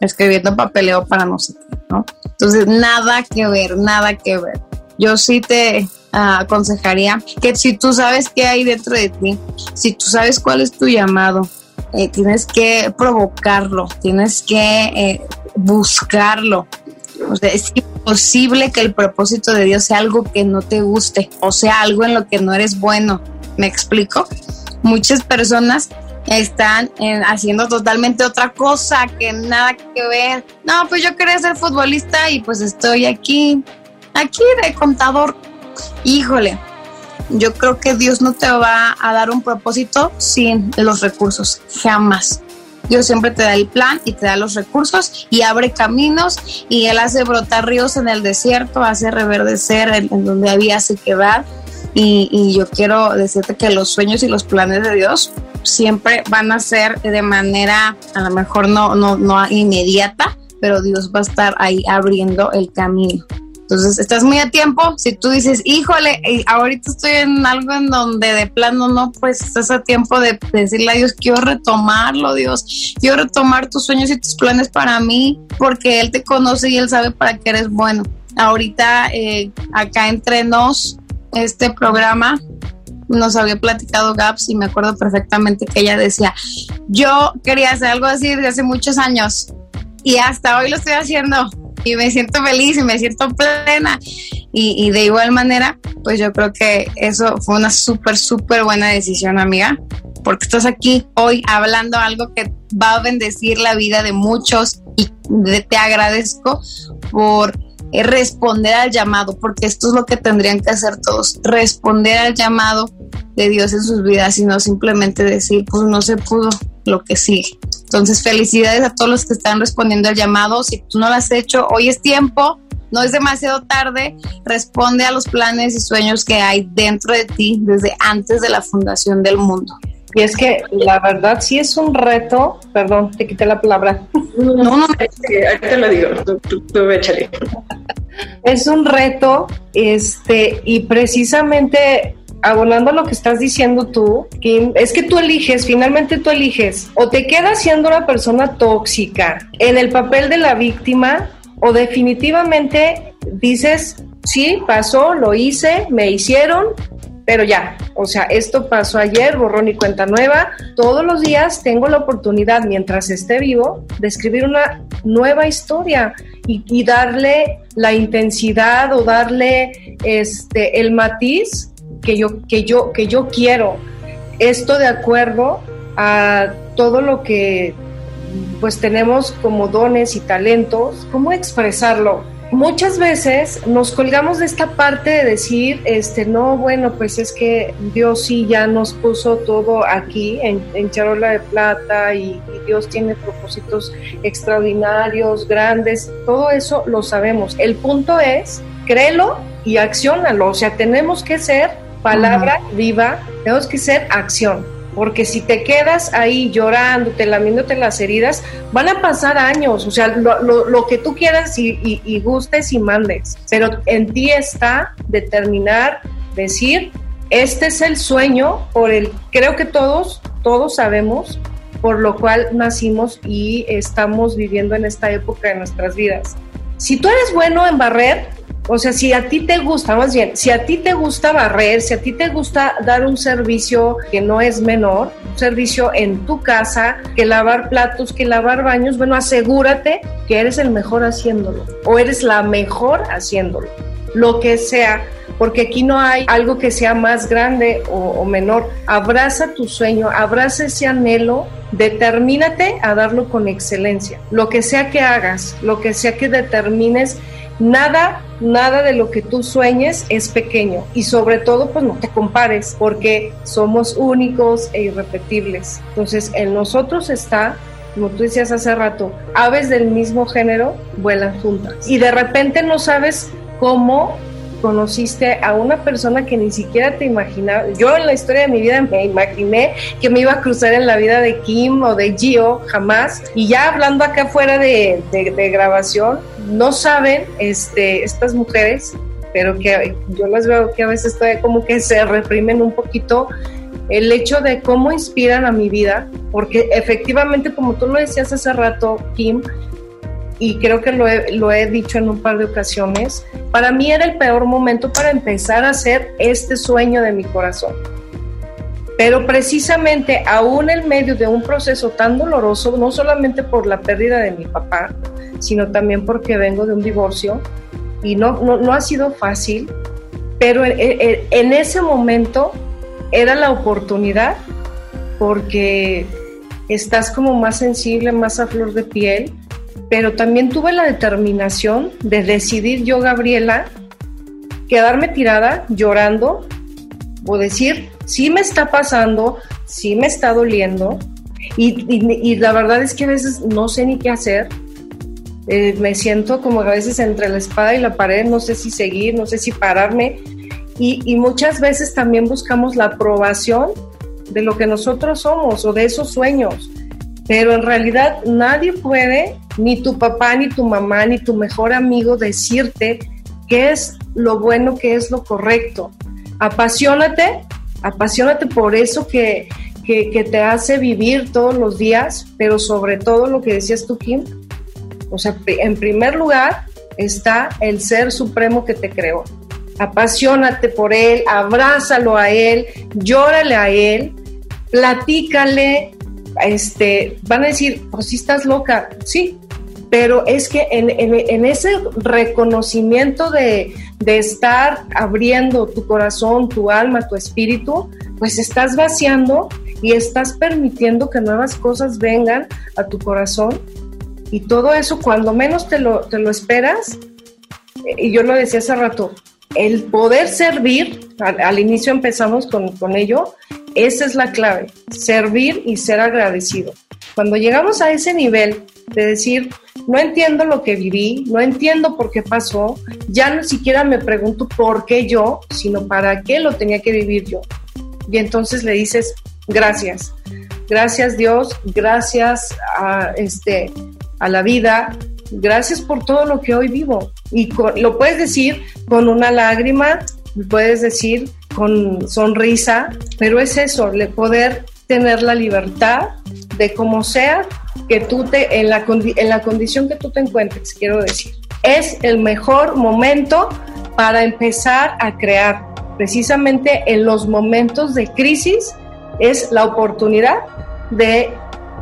[0.00, 2.04] escribiendo papeleo para no sé qué, ¿no?
[2.24, 4.60] Entonces, nada que ver, nada que ver.
[4.98, 9.38] Yo sí te aconsejaría que si tú sabes qué hay dentro de ti,
[9.74, 11.48] si tú sabes cuál es tu llamado,
[11.92, 16.66] eh, tienes que provocarlo, tienes que eh, buscarlo.
[17.30, 21.30] O sea, es imposible que el propósito de Dios sea algo que no te guste
[21.40, 23.20] o sea algo en lo que no eres bueno.
[23.56, 24.26] ¿Me explico?
[24.82, 25.88] Muchas personas
[26.26, 30.44] están eh, haciendo totalmente otra cosa que nada que ver.
[30.64, 33.62] No, pues yo quería ser futbolista y pues estoy aquí,
[34.14, 35.36] aquí de contador
[36.04, 36.58] híjole,
[37.30, 42.40] yo creo que Dios no te va a dar un propósito sin los recursos, jamás.
[42.88, 46.86] Dios siempre te da el plan y te da los recursos y abre caminos y
[46.86, 51.46] Él hace brotar ríos en el desierto, hace reverdecer en, donde había sequedad.
[51.94, 55.32] Y, y yo quiero decirte que los sueños y los planes de Dios
[55.62, 61.10] siempre van a ser de manera, a lo mejor no, no, no inmediata, pero Dios
[61.14, 63.24] va a estar ahí abriendo el camino.
[63.64, 64.94] Entonces, estás muy a tiempo.
[64.98, 69.70] Si tú dices, híjole, ahorita estoy en algo en donde de plano no, pues estás
[69.70, 72.94] a tiempo de decirle a Dios, quiero retomarlo, Dios.
[73.00, 76.90] Quiero retomar tus sueños y tus planes para mí, porque Él te conoce y Él
[76.90, 78.02] sabe para qué eres bueno.
[78.36, 80.98] Ahorita, eh, acá entre nos,
[81.32, 82.38] este programa
[83.08, 86.34] nos había platicado Gaps y me acuerdo perfectamente que ella decía,
[86.88, 89.48] yo quería hacer algo así desde hace muchos años
[90.02, 91.50] y hasta hoy lo estoy haciendo
[91.84, 93.98] y me siento feliz y me siento plena.
[94.56, 99.40] Y, de igual manera, pues yo creo que eso fue una súper, súper buena decisión,
[99.40, 99.76] amiga,
[100.22, 105.08] porque estás aquí hoy hablando algo que va a bendecir la vida de muchos y
[105.68, 106.60] te agradezco
[107.10, 107.52] por
[107.94, 112.34] es responder al llamado, porque esto es lo que tendrían que hacer todos, responder al
[112.34, 112.90] llamado
[113.36, 116.50] de Dios en sus vidas y no simplemente decir, pues no se pudo
[116.86, 117.56] lo que sigue.
[117.94, 120.64] Entonces, felicidades a todos los que están respondiendo al llamado.
[120.64, 122.58] Si tú no lo has hecho, hoy es tiempo,
[122.90, 127.58] no es demasiado tarde, responde a los planes y sueños que hay dentro de ti
[127.60, 129.78] desde antes de la fundación del mundo.
[130.12, 134.02] Y es que la verdad sí es un reto, perdón, te quité la palabra.
[134.36, 137.30] No, no, no ahorita lo digo, tú, tú, tú échale.
[138.42, 144.92] Es un reto, este, y precisamente abonando a lo que estás diciendo tú, Kim, es
[144.92, 149.88] que tú eliges, finalmente tú eliges, o te quedas siendo una persona tóxica en el
[149.88, 151.30] papel de la víctima,
[151.60, 156.66] o definitivamente dices, sí, pasó, lo hice, me hicieron,
[157.24, 160.50] pero ya, o sea, esto pasó ayer, borrón y cuenta nueva.
[160.76, 166.12] Todos los días tengo la oportunidad, mientras esté vivo, de escribir una nueva historia
[166.46, 171.73] y, y darle la intensidad o darle este el matiz
[172.04, 173.76] que yo, que yo, que yo quiero.
[174.38, 175.60] Esto de acuerdo
[175.96, 177.74] a todo lo que
[178.60, 182.22] pues tenemos como dones y talentos, cómo expresarlo.
[182.50, 187.74] Muchas veces nos colgamos de esta parte de decir, este, no, bueno, pues es que
[187.92, 193.16] Dios sí ya nos puso todo aquí en, charola de plata y, y Dios tiene
[193.16, 197.56] propósitos extraordinarios, grandes, todo eso lo sabemos.
[197.58, 203.78] El punto es, créelo y acciónalo, o sea, tenemos que ser palabra viva, tenemos que
[203.78, 204.64] ser acción.
[204.94, 209.88] Porque si te quedas ahí llorando, te lamiéndote las heridas, van a pasar años.
[209.88, 213.36] O sea, lo, lo, lo que tú quieras y, y, y, gustes y mandes.
[213.50, 216.00] Pero en ti está determinar,
[216.36, 216.92] decir,
[217.30, 221.40] este es el sueño por el, creo que todos, todos sabemos,
[221.80, 226.36] por lo cual nacimos y estamos viviendo en esta época de nuestras vidas.
[226.76, 228.28] Si tú eres bueno en barrer,
[228.66, 231.82] o sea, si a ti te gusta, más bien, si a ti te gusta barrer,
[231.82, 236.24] si a ti te gusta dar un servicio que no es menor, un servicio en
[236.24, 241.66] tu casa, que lavar platos, que lavar baños, bueno, asegúrate que eres el mejor haciéndolo
[241.84, 243.68] o eres la mejor haciéndolo,
[244.14, 245.04] lo que sea,
[245.36, 248.70] porque aquí no hay algo que sea más grande o, menor.
[248.86, 254.20] Abraza tu sueño, abraza ese anhelo determínate a darlo con excelencia.
[254.30, 257.18] Lo que sea que hagas, lo que sea que determines,
[257.58, 260.84] nada, nada de lo que tú sueñes es pequeño.
[260.94, 265.80] Y sobre todo, pues no te compares, porque somos únicos e irrepetibles.
[265.90, 267.56] Entonces, en nosotros está
[267.94, 271.88] como tú decías hace rato, aves del mismo género vuelan juntas.
[271.88, 274.16] Y de repente no sabes cómo
[274.64, 277.64] conociste a una persona que ni siquiera te imaginaba.
[277.78, 280.86] Yo en la historia de mi vida me imaginé que me iba a cruzar en
[280.86, 283.22] la vida de Kim o de Gio, jamás.
[283.34, 288.96] Y ya hablando acá fuera de, de, grabación, no saben este, estas mujeres,
[289.34, 293.28] pero que yo las veo que a veces todavía como que se reprimen un poquito
[293.90, 298.50] el hecho de cómo inspiran a mi vida, porque efectivamente, como tú lo decías hace
[298.54, 299.42] rato, Kim,
[300.38, 303.92] y creo que lo he, lo he, dicho en un par de ocasiones, para mí
[303.92, 307.74] era el peor momento para empezar a hacer este sueño de mi corazón.
[308.96, 314.18] Pero precisamente aún en medio de un proceso tan doloroso, no solamente por la pérdida
[314.18, 314.90] de mi papá,
[315.38, 317.40] sino también porque vengo de un divorcio
[318.02, 319.70] y no, no, no ha sido fácil,
[320.38, 322.52] pero en, en, en ese momento
[323.12, 324.36] era la oportunidad
[325.18, 326.06] porque
[326.68, 329.32] estás como más sensible, más a flor de piel
[329.90, 333.66] pero también tuve la determinación de decidir yo, Gabriela,
[334.68, 336.46] quedarme tirada llorando
[337.26, 340.98] o decir, sí me está pasando, sí me está doliendo,
[341.56, 344.48] y, la verdad es que a veces no sé ni qué hacer.
[345.46, 348.70] Eh, me siento como a veces entre la espada y la pared, no sé si
[348.70, 350.18] seguir, no sé si pararme.
[350.78, 353.70] Y muchas veces también buscamos la aprobación
[354.30, 356.70] de lo que nosotros somos o de esos sueños
[357.26, 362.16] pero en realidad nadie puede, ni tu papá, ni tu mamá, ni tu mejor amigo,
[362.16, 362.98] decirte
[363.48, 365.90] qué es lo bueno, qué es lo correcto.
[366.40, 367.44] Apasionate,
[367.82, 369.48] apasionate por eso que,
[369.84, 374.24] que, te hace vivir todos los días, pero sobre todo lo que decías tú, Kim,
[375.10, 379.24] o sea, en primer lugar está el ser supremo que te creó.
[379.78, 384.12] Apasionate por él, abrázalo a él, llórale a él,
[384.70, 385.92] platícale,
[386.42, 389.38] este, van a decir, pues si estás loca, sí,
[389.94, 393.72] pero es que en, ese reconocimiento de,
[394.04, 399.48] estar abriendo tu corazón, tu alma, tu espíritu, pues estás vaciando
[399.82, 403.60] y estás permitiendo que nuevas cosas vengan a tu corazón
[404.32, 406.98] y todo eso cuando menos te lo, te lo esperas,
[407.96, 409.12] y yo lo decía hace rato,
[409.54, 413.36] el poder servir, al, inicio empezamos con, con ello,
[413.76, 416.72] esa es la clave, servir y ser agradecido.
[417.14, 418.62] Cuando llegamos a ese nivel
[418.92, 419.50] de decir,
[419.86, 424.48] no entiendo lo que viví, no entiendo por qué pasó, ya ni siquiera me pregunto
[424.48, 427.40] por qué yo, sino para qué lo tenía que vivir yo.
[428.10, 429.14] Y entonces le dices,
[429.46, 430.14] gracias,
[430.68, 433.70] gracias Dios, gracias a, este,
[434.18, 434.96] a la vida,
[435.30, 437.12] gracias por todo lo que hoy vivo.
[437.30, 440.00] Y lo puedes decir con una lágrima,
[440.48, 446.10] puedes decir con sonrisa, pero es eso, le poder tener la libertad
[446.56, 447.46] de como sea
[447.88, 451.34] que tú te, en la, en la condición que tú te encuentres, quiero decir.
[451.62, 453.48] Es el mejor momento
[453.96, 455.74] para empezar a crear.
[455.96, 458.74] Precisamente en los momentos de crisis
[459.20, 460.38] es la oportunidad
[460.90, 461.32] de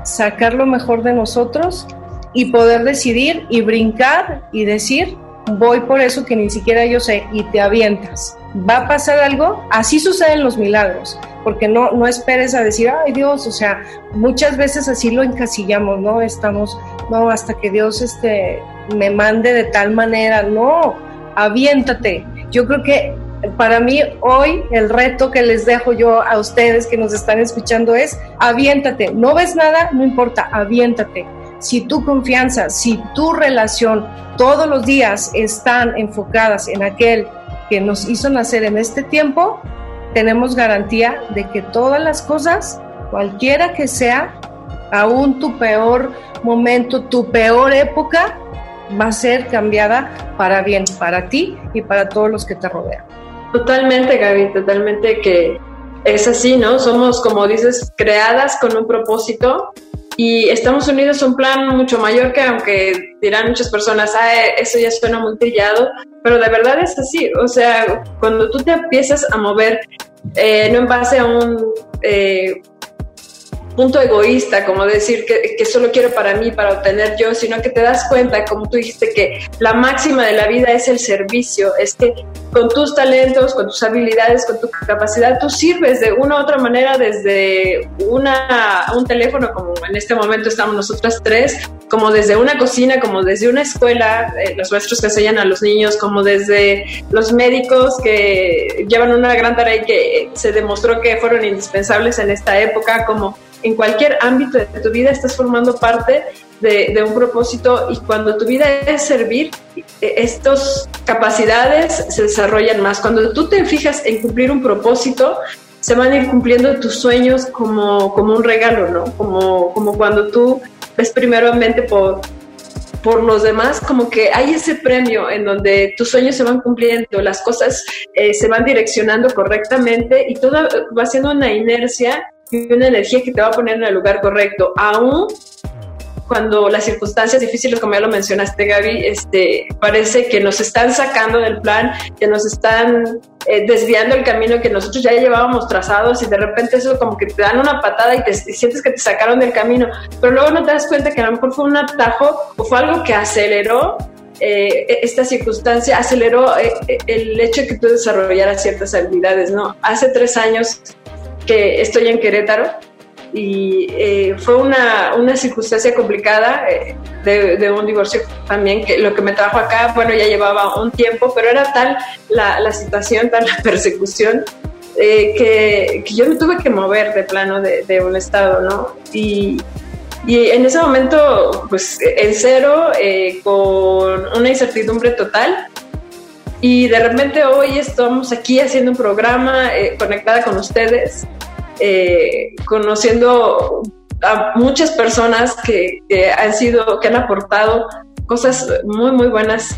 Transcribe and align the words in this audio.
sacar 0.05 0.55
lo 0.55 0.67
mejor 0.67 1.03
de 1.03 1.13
nosotros 1.13 1.87
y 2.35 2.47
poder 2.47 2.85
decidir 2.85 3.47
y 3.49 3.61
brincar 3.63 4.49
y 4.53 4.65
decir, 4.65 5.17
voy 5.47 5.81
por 5.81 6.01
eso 6.01 6.25
que 6.25 6.37
ni 6.37 6.51
siquiera 6.51 6.85
yo 6.87 7.01
sé 7.01 7.25
y 7.33 7.43
te 7.45 7.61
avientas. 7.61 8.37
¿Va 8.69 8.79
a 8.79 8.89
pasar 8.89 9.19
algo? 9.19 9.67
Así 9.71 9.99
suceden 9.99 10.45
los 10.45 10.57
milagros, 10.57 11.19
porque 11.43 11.69
no, 11.69 11.93
no 11.93 12.07
esperes 12.07 12.55
a 12.55 12.63
decir, 12.63 12.91
ay 12.91 13.13
Dios, 13.13 13.47
o 13.47 13.53
sea, 13.53 13.83
muchas 14.13 14.57
veces 14.57 14.89
así 14.89 15.11
lo 15.11 15.23
encasillamos, 15.23 16.01
¿no? 16.01 16.21
Estamos, 16.21 16.79
no, 17.11 17.31
hasta 17.31 17.55
que 17.55 17.71
Dios 17.71 18.03
este, 18.03 18.63
me 18.95 19.11
mande 19.11 19.53
de 19.53 19.65
tal 19.65 19.93
manera, 19.93 20.43
no, 20.43 20.95
aviéntate. 21.35 22.27
Yo 22.51 22.67
creo 22.67 22.83
que 22.83 23.15
para 23.57 23.81
mí 23.81 24.01
hoy 24.21 24.63
el 24.71 24.89
reto 24.89 25.31
que 25.31 25.43
les 25.43 25.67
dejo 25.67 25.93
yo 25.93 26.23
a 26.23 26.39
ustedes 26.39 26.87
que 26.87 26.97
nos 26.97 27.13
están 27.13 27.41
escuchando 27.41 27.95
es 27.95 28.19
aviéntate. 28.39 29.13
No 29.13 29.35
ves 29.35 29.57
nada, 29.57 29.91
no 29.93 30.05
importa, 30.05 30.49
aviéntate. 30.53 31.27
Si 31.63 31.83
tu 31.83 32.05
confianza, 32.05 32.71
si 32.71 33.01
tu 33.15 33.33
relación 33.33 34.05
todos 34.37 34.67
los 34.67 34.85
días 34.85 35.31
están 35.33 35.97
enfocadas 35.97 36.67
en 36.67 36.83
aquel 36.83 37.29
que 37.71 37.81
nos 37.81 38.09
hizo 38.09 38.29
nacer 38.31 38.65
en 38.65 38.77
este 38.77 39.05
tiempo, 39.05 39.61
tenemos 40.13 40.57
garantía 40.57 41.23
de 41.37 41.49
que 41.51 41.63
todas 41.63 42.03
las 42.03 42.21
cosas, 42.21 42.81
cualquiera 43.13 43.75
que 43.75 43.87
sea, 43.87 44.35
aún 44.91 45.39
tu 45.39 45.57
peor 45.57 46.11
momento, 46.43 47.05
tu 47.05 47.31
peor 47.31 47.73
época, 47.73 48.37
va 49.01 49.07
a 49.07 49.13
ser 49.13 49.47
cambiada 49.47 50.35
para 50.37 50.63
bien, 50.63 50.83
para 50.99 51.29
ti 51.29 51.57
y 51.75 51.83
para 51.83 52.09
todos 52.09 52.29
los 52.29 52.45
que 52.45 52.57
te 52.57 52.69
rodean. 52.69 53.05
Totalmente, 53.53 54.19
Gaby, 54.19 54.53
totalmente 54.53 55.21
que 55.21 55.61
es 56.03 56.27
así, 56.27 56.57
¿no? 56.57 56.81
Somos, 56.81 57.23
como 57.23 57.47
dices, 57.47 57.93
creadas 57.97 58.59
con 58.61 58.77
un 58.77 58.89
propósito 58.89 59.73
y 60.17 60.49
estamos 60.49 60.89
unidos 60.89 61.23
a 61.23 61.27
un 61.27 61.37
plan 61.37 61.77
mucho 61.77 61.99
mayor 61.99 62.33
que 62.33 62.43
aunque 62.43 63.17
dirán 63.21 63.49
muchas 63.49 63.71
personas, 63.71 64.13
ah, 64.15 64.47
eso 64.59 64.79
ya 64.79 64.91
suena 64.91 65.21
muy 65.21 65.37
trillado, 65.39 65.89
pero 66.23 66.39
de 66.39 66.49
verdad 66.49 66.79
es 66.81 66.99
así. 66.99 67.31
O 67.43 67.49
sea, 67.49 68.03
cuando 68.21 68.51
tú 68.51 68.59
te 68.59 68.73
empiezas 68.73 69.27
a 69.33 69.39
mover, 69.39 69.81
eh, 70.37 70.71
no 70.73 70.81
en 70.81 70.87
base 70.87 71.19
a 71.19 71.25
un 71.25 71.73
eh, 72.03 72.61
punto 73.75 74.01
egoísta, 74.01 74.65
como 74.65 74.85
decir 74.85 75.25
que, 75.27 75.65
solo 75.65 75.91
quiero 75.91 76.11
para 76.11 76.35
mí, 76.35 76.51
para 76.51 76.73
obtener 76.73 77.17
yo, 77.19 77.35
sino 77.35 77.61
que 77.63 77.71
te 77.71 77.81
das 77.81 78.07
cuenta, 78.09 78.45
como 78.45 78.69
tú 78.69 78.77
dijiste, 78.77 79.13
que 79.15 79.41
la 79.59 79.75
máxima 79.75 80.27
de 80.27 80.33
la 80.33 80.47
vida 80.47 80.73
es 80.73 80.89
el 80.89 80.99
servicio, 80.99 81.75
es 81.77 81.95
que 81.95 82.15
con 82.53 82.69
tus 82.69 82.95
talentos, 82.95 83.55
con 83.55 83.67
tus 83.67 83.83
habilidades, 83.83 84.45
con 84.47 84.61
tu 84.61 84.69
capacidad, 84.69 85.39
tú 85.39 85.49
sirves 85.49 86.01
de 86.01 86.13
una 86.13 86.37
u 86.37 86.43
otra 86.43 86.59
manera 86.59 86.99
desde 86.99 87.89
una, 87.99 88.87
un 88.95 89.07
teléfono, 89.07 89.53
como 89.53 89.75
en 89.89 89.97
este 89.97 90.15
momento 90.15 90.49
estamos 90.49 90.75
nosotras 90.75 91.21
tres, 91.23 91.71
como 91.89 92.11
desde 92.11 92.37
una 92.37 92.59
cocina, 92.59 93.01
como 93.01 93.23
desde 93.23 93.49
una 93.49 93.63
escuela, 93.63 94.35
eh, 94.43 94.55
los 94.57 94.71
maestros 94.73 95.01
que 95.01 95.07
enseñan 95.07 95.39
a 95.39 95.45
los 95.45 95.63
niños, 95.63 95.97
como 95.97 96.23
desde 96.23 96.85
los 97.11 97.33
médicos 97.33 97.97
que 98.03 98.87
llevan 98.89 99.13
una 99.13 99.35
gran 99.35 99.57
tarea 99.57 99.77
y 99.77 99.85
que 99.85 100.31
se 100.33 100.53
demostró 100.53 101.01
que 101.01 101.17
fueron 101.19 101.45
indispensables 101.45 102.19
en 102.19 102.31
esta 102.31 102.59
época, 102.59 103.05
como 103.05 103.37
en 103.63 103.75
cualquier 103.77 104.19
ámbito 104.21 104.59
de 104.59 104.67
tu 104.67 104.91
vida 104.91 105.11
estás 105.11 105.37
formando 105.37 105.77
parte 105.77 106.25
de, 106.61 107.03
un 107.05 107.15
propósito 107.15 107.89
y 107.91 107.97
cuando 107.99 108.37
tu 108.37 108.45
vida 108.47 108.67
es 108.87 109.03
servir, 109.03 109.51
e, 109.77 109.85
estas 110.01 110.89
capacidades 111.05 112.07
se 112.09 112.23
desarrollan 112.23 112.81
más. 112.81 113.01
Cuando 113.01 113.33
tú 113.33 113.49
te 113.49 113.65
fijas 113.65 114.03
en 114.05 114.23
cumplir 114.23 114.51
un 114.51 114.63
propósito, 114.63 115.39
se 115.81 115.95
van 115.95 116.13
a 116.13 116.17
ir 116.17 116.29
cumpliendo 116.29 116.79
tus 116.79 117.01
sueños 117.01 117.47
como, 117.47 118.15
como 118.15 118.37
un 118.37 118.45
regalo, 118.45 118.89
¿no? 118.89 119.05
Como, 119.17 119.73
como 119.75 119.97
cuando 119.97 120.29
tú 120.29 120.61
ves 120.97 121.11
primeramente 121.11 121.83
por, 121.83 122.21
por 123.03 123.23
los 123.23 123.43
demás, 123.43 123.81
como 123.81 124.09
que 124.09 124.31
hay 124.33 124.55
ese 124.55 124.77
premio 124.77 125.29
en 125.29 125.45
donde 125.45 125.95
tus 125.97 126.11
sueños 126.11 126.37
se 126.37 126.45
van 126.45 126.61
cumpliendo, 126.61 127.21
las 127.21 127.43
cosas 127.43 127.85
eh, 128.15 128.33
se 128.33 128.47
van 128.47 128.65
direccionando 128.65 129.29
correctamente 129.35 130.27
y 130.29 130.35
todo 130.35 130.69
va 130.97 131.07
siendo 131.07 131.33
una 131.33 131.53
inercia 131.53 132.32
y 132.53 132.73
una 132.73 132.87
energía 132.89 133.23
que 133.23 133.33
te 133.33 133.41
va 133.41 133.49
a 133.49 133.51
poner 133.51 133.77
en 133.77 133.85
el 133.85 133.95
lugar 133.95 134.21
correcto, 134.21 134.73
aún 134.77 135.27
cuando 136.29 136.69
las 136.69 136.85
circunstancias 136.85 137.41
difíciles, 137.41 137.81
como 137.81 137.95
ya 137.95 138.01
lo 138.01 138.09
mencionaste, 138.09 138.65
Gaby, 138.65 139.07
este, 139.07 139.67
parece 139.81 140.29
que 140.29 140.41
nos 140.41 140.61
están 140.61 140.93
sacando 140.93 141.39
del 141.39 141.61
plan, 141.61 141.93
que 142.19 142.27
nos 142.27 142.47
están 142.47 143.21
eh, 143.47 143.67
desviando 143.67 144.15
el 144.15 144.25
camino 144.25 144.61
que 144.61 144.71
nosotros 144.71 145.03
ya 145.03 145.13
llevábamos 145.13 145.69
trazados 145.69 146.23
y 146.23 146.27
de 146.27 146.37
repente 146.37 146.77
eso 146.77 146.99
como 146.99 147.17
que 147.17 147.27
te 147.27 147.43
dan 147.43 147.59
una 147.59 147.81
patada 147.81 148.15
y 148.15 148.25
te 148.25 148.33
sientes 148.33 148.83
que 148.83 148.91
te 148.91 148.99
sacaron 148.99 149.41
del 149.41 149.53
camino, 149.53 149.89
pero 150.21 150.33
luego 150.33 150.51
no 150.51 150.65
te 150.65 150.73
das 150.73 150.87
cuenta 150.87 151.11
que 151.11 151.21
a 151.21 151.27
lo 151.27 151.33
mejor 151.33 151.53
fue 151.53 151.65
un 151.65 151.77
atajo 151.77 152.55
o 152.57 152.65
fue 152.65 152.79
algo 152.79 153.03
que 153.03 153.15
aceleró 153.15 153.99
eh, 154.41 154.99
esta 155.03 155.25
circunstancia 155.25 155.99
aceleró 155.99 156.59
eh, 156.59 156.99
el 157.07 157.39
hecho 157.39 157.61
de 157.61 157.69
que 157.69 157.79
tú 157.79 157.87
desarrollaras 157.87 158.63
ciertas 158.63 158.93
habilidades, 158.93 159.53
¿no? 159.53 159.77
Hace 159.83 160.09
tres 160.09 160.37
años 160.37 160.81
que 161.47 161.81
estoy 161.81 162.09
en 162.09 162.21
Querétaro 162.21 162.71
y 163.33 163.87
eh, 163.91 164.37
fue 164.39 164.57
una, 164.57 165.15
una, 165.17 165.37
circunstancia 165.37 165.95
complicada 165.95 166.67
eh, 166.69 166.95
de, 167.25 167.71
un 167.71 167.87
divorcio 167.87 168.21
también, 168.47 168.85
que 168.85 168.99
lo 168.99 169.15
que 169.15 169.23
me 169.23 169.33
trajo 169.33 169.59
acá, 169.59 169.93
bueno, 169.95 170.13
ya 170.13 170.27
llevaba 170.27 170.81
un 170.81 170.91
tiempo, 170.91 171.33
pero 171.35 171.49
era 171.49 171.73
tal 171.73 171.97
la, 172.29 172.61
la 172.61 172.73
situación, 172.73 173.31
tal 173.31 173.47
la 173.47 173.57
persecución, 173.63 174.45
eh, 174.99 175.35
que, 175.37 176.05
que, 176.05 176.15
yo 176.15 176.27
me 176.27 176.37
tuve 176.37 176.59
que 176.59 176.69
mover 176.69 177.15
de 177.15 177.23
plano 177.23 177.63
de, 177.63 177.85
de 177.85 178.03
un 178.03 178.15
estado, 178.17 178.61
¿no? 178.61 178.97
Y, 179.15 179.57
y, 180.27 180.51
en 180.51 180.67
ese 180.67 180.79
momento, 180.79 181.67
pues 181.71 181.99
en 182.03 182.35
cero, 182.35 182.93
con 183.43 184.27
una 184.37 184.49
incertidumbre 184.49 185.13
total, 185.13 185.69
y 186.63 186.89
de 186.89 186.99
repente 186.99 187.45
hoy 187.45 187.79
estamos 187.79 188.33
aquí 188.33 188.59
haciendo 188.61 188.93
un 188.93 188.97
programa 188.97 189.71
conectada 189.99 190.43
con 190.43 190.57
ustedes 190.57 191.27
eh, 191.85 192.55
conociendo 192.65 193.83
a 194.23 194.53
muchas 194.55 194.93
personas 194.93 195.57
que, 195.65 195.99
han 196.39 196.55
sido, 196.55 197.01
que 197.01 197.09
han 197.09 197.17
aportado 197.17 197.89
cosas 198.27 198.69
muy, 198.85 199.11
muy 199.11 199.27
buenas 199.27 199.77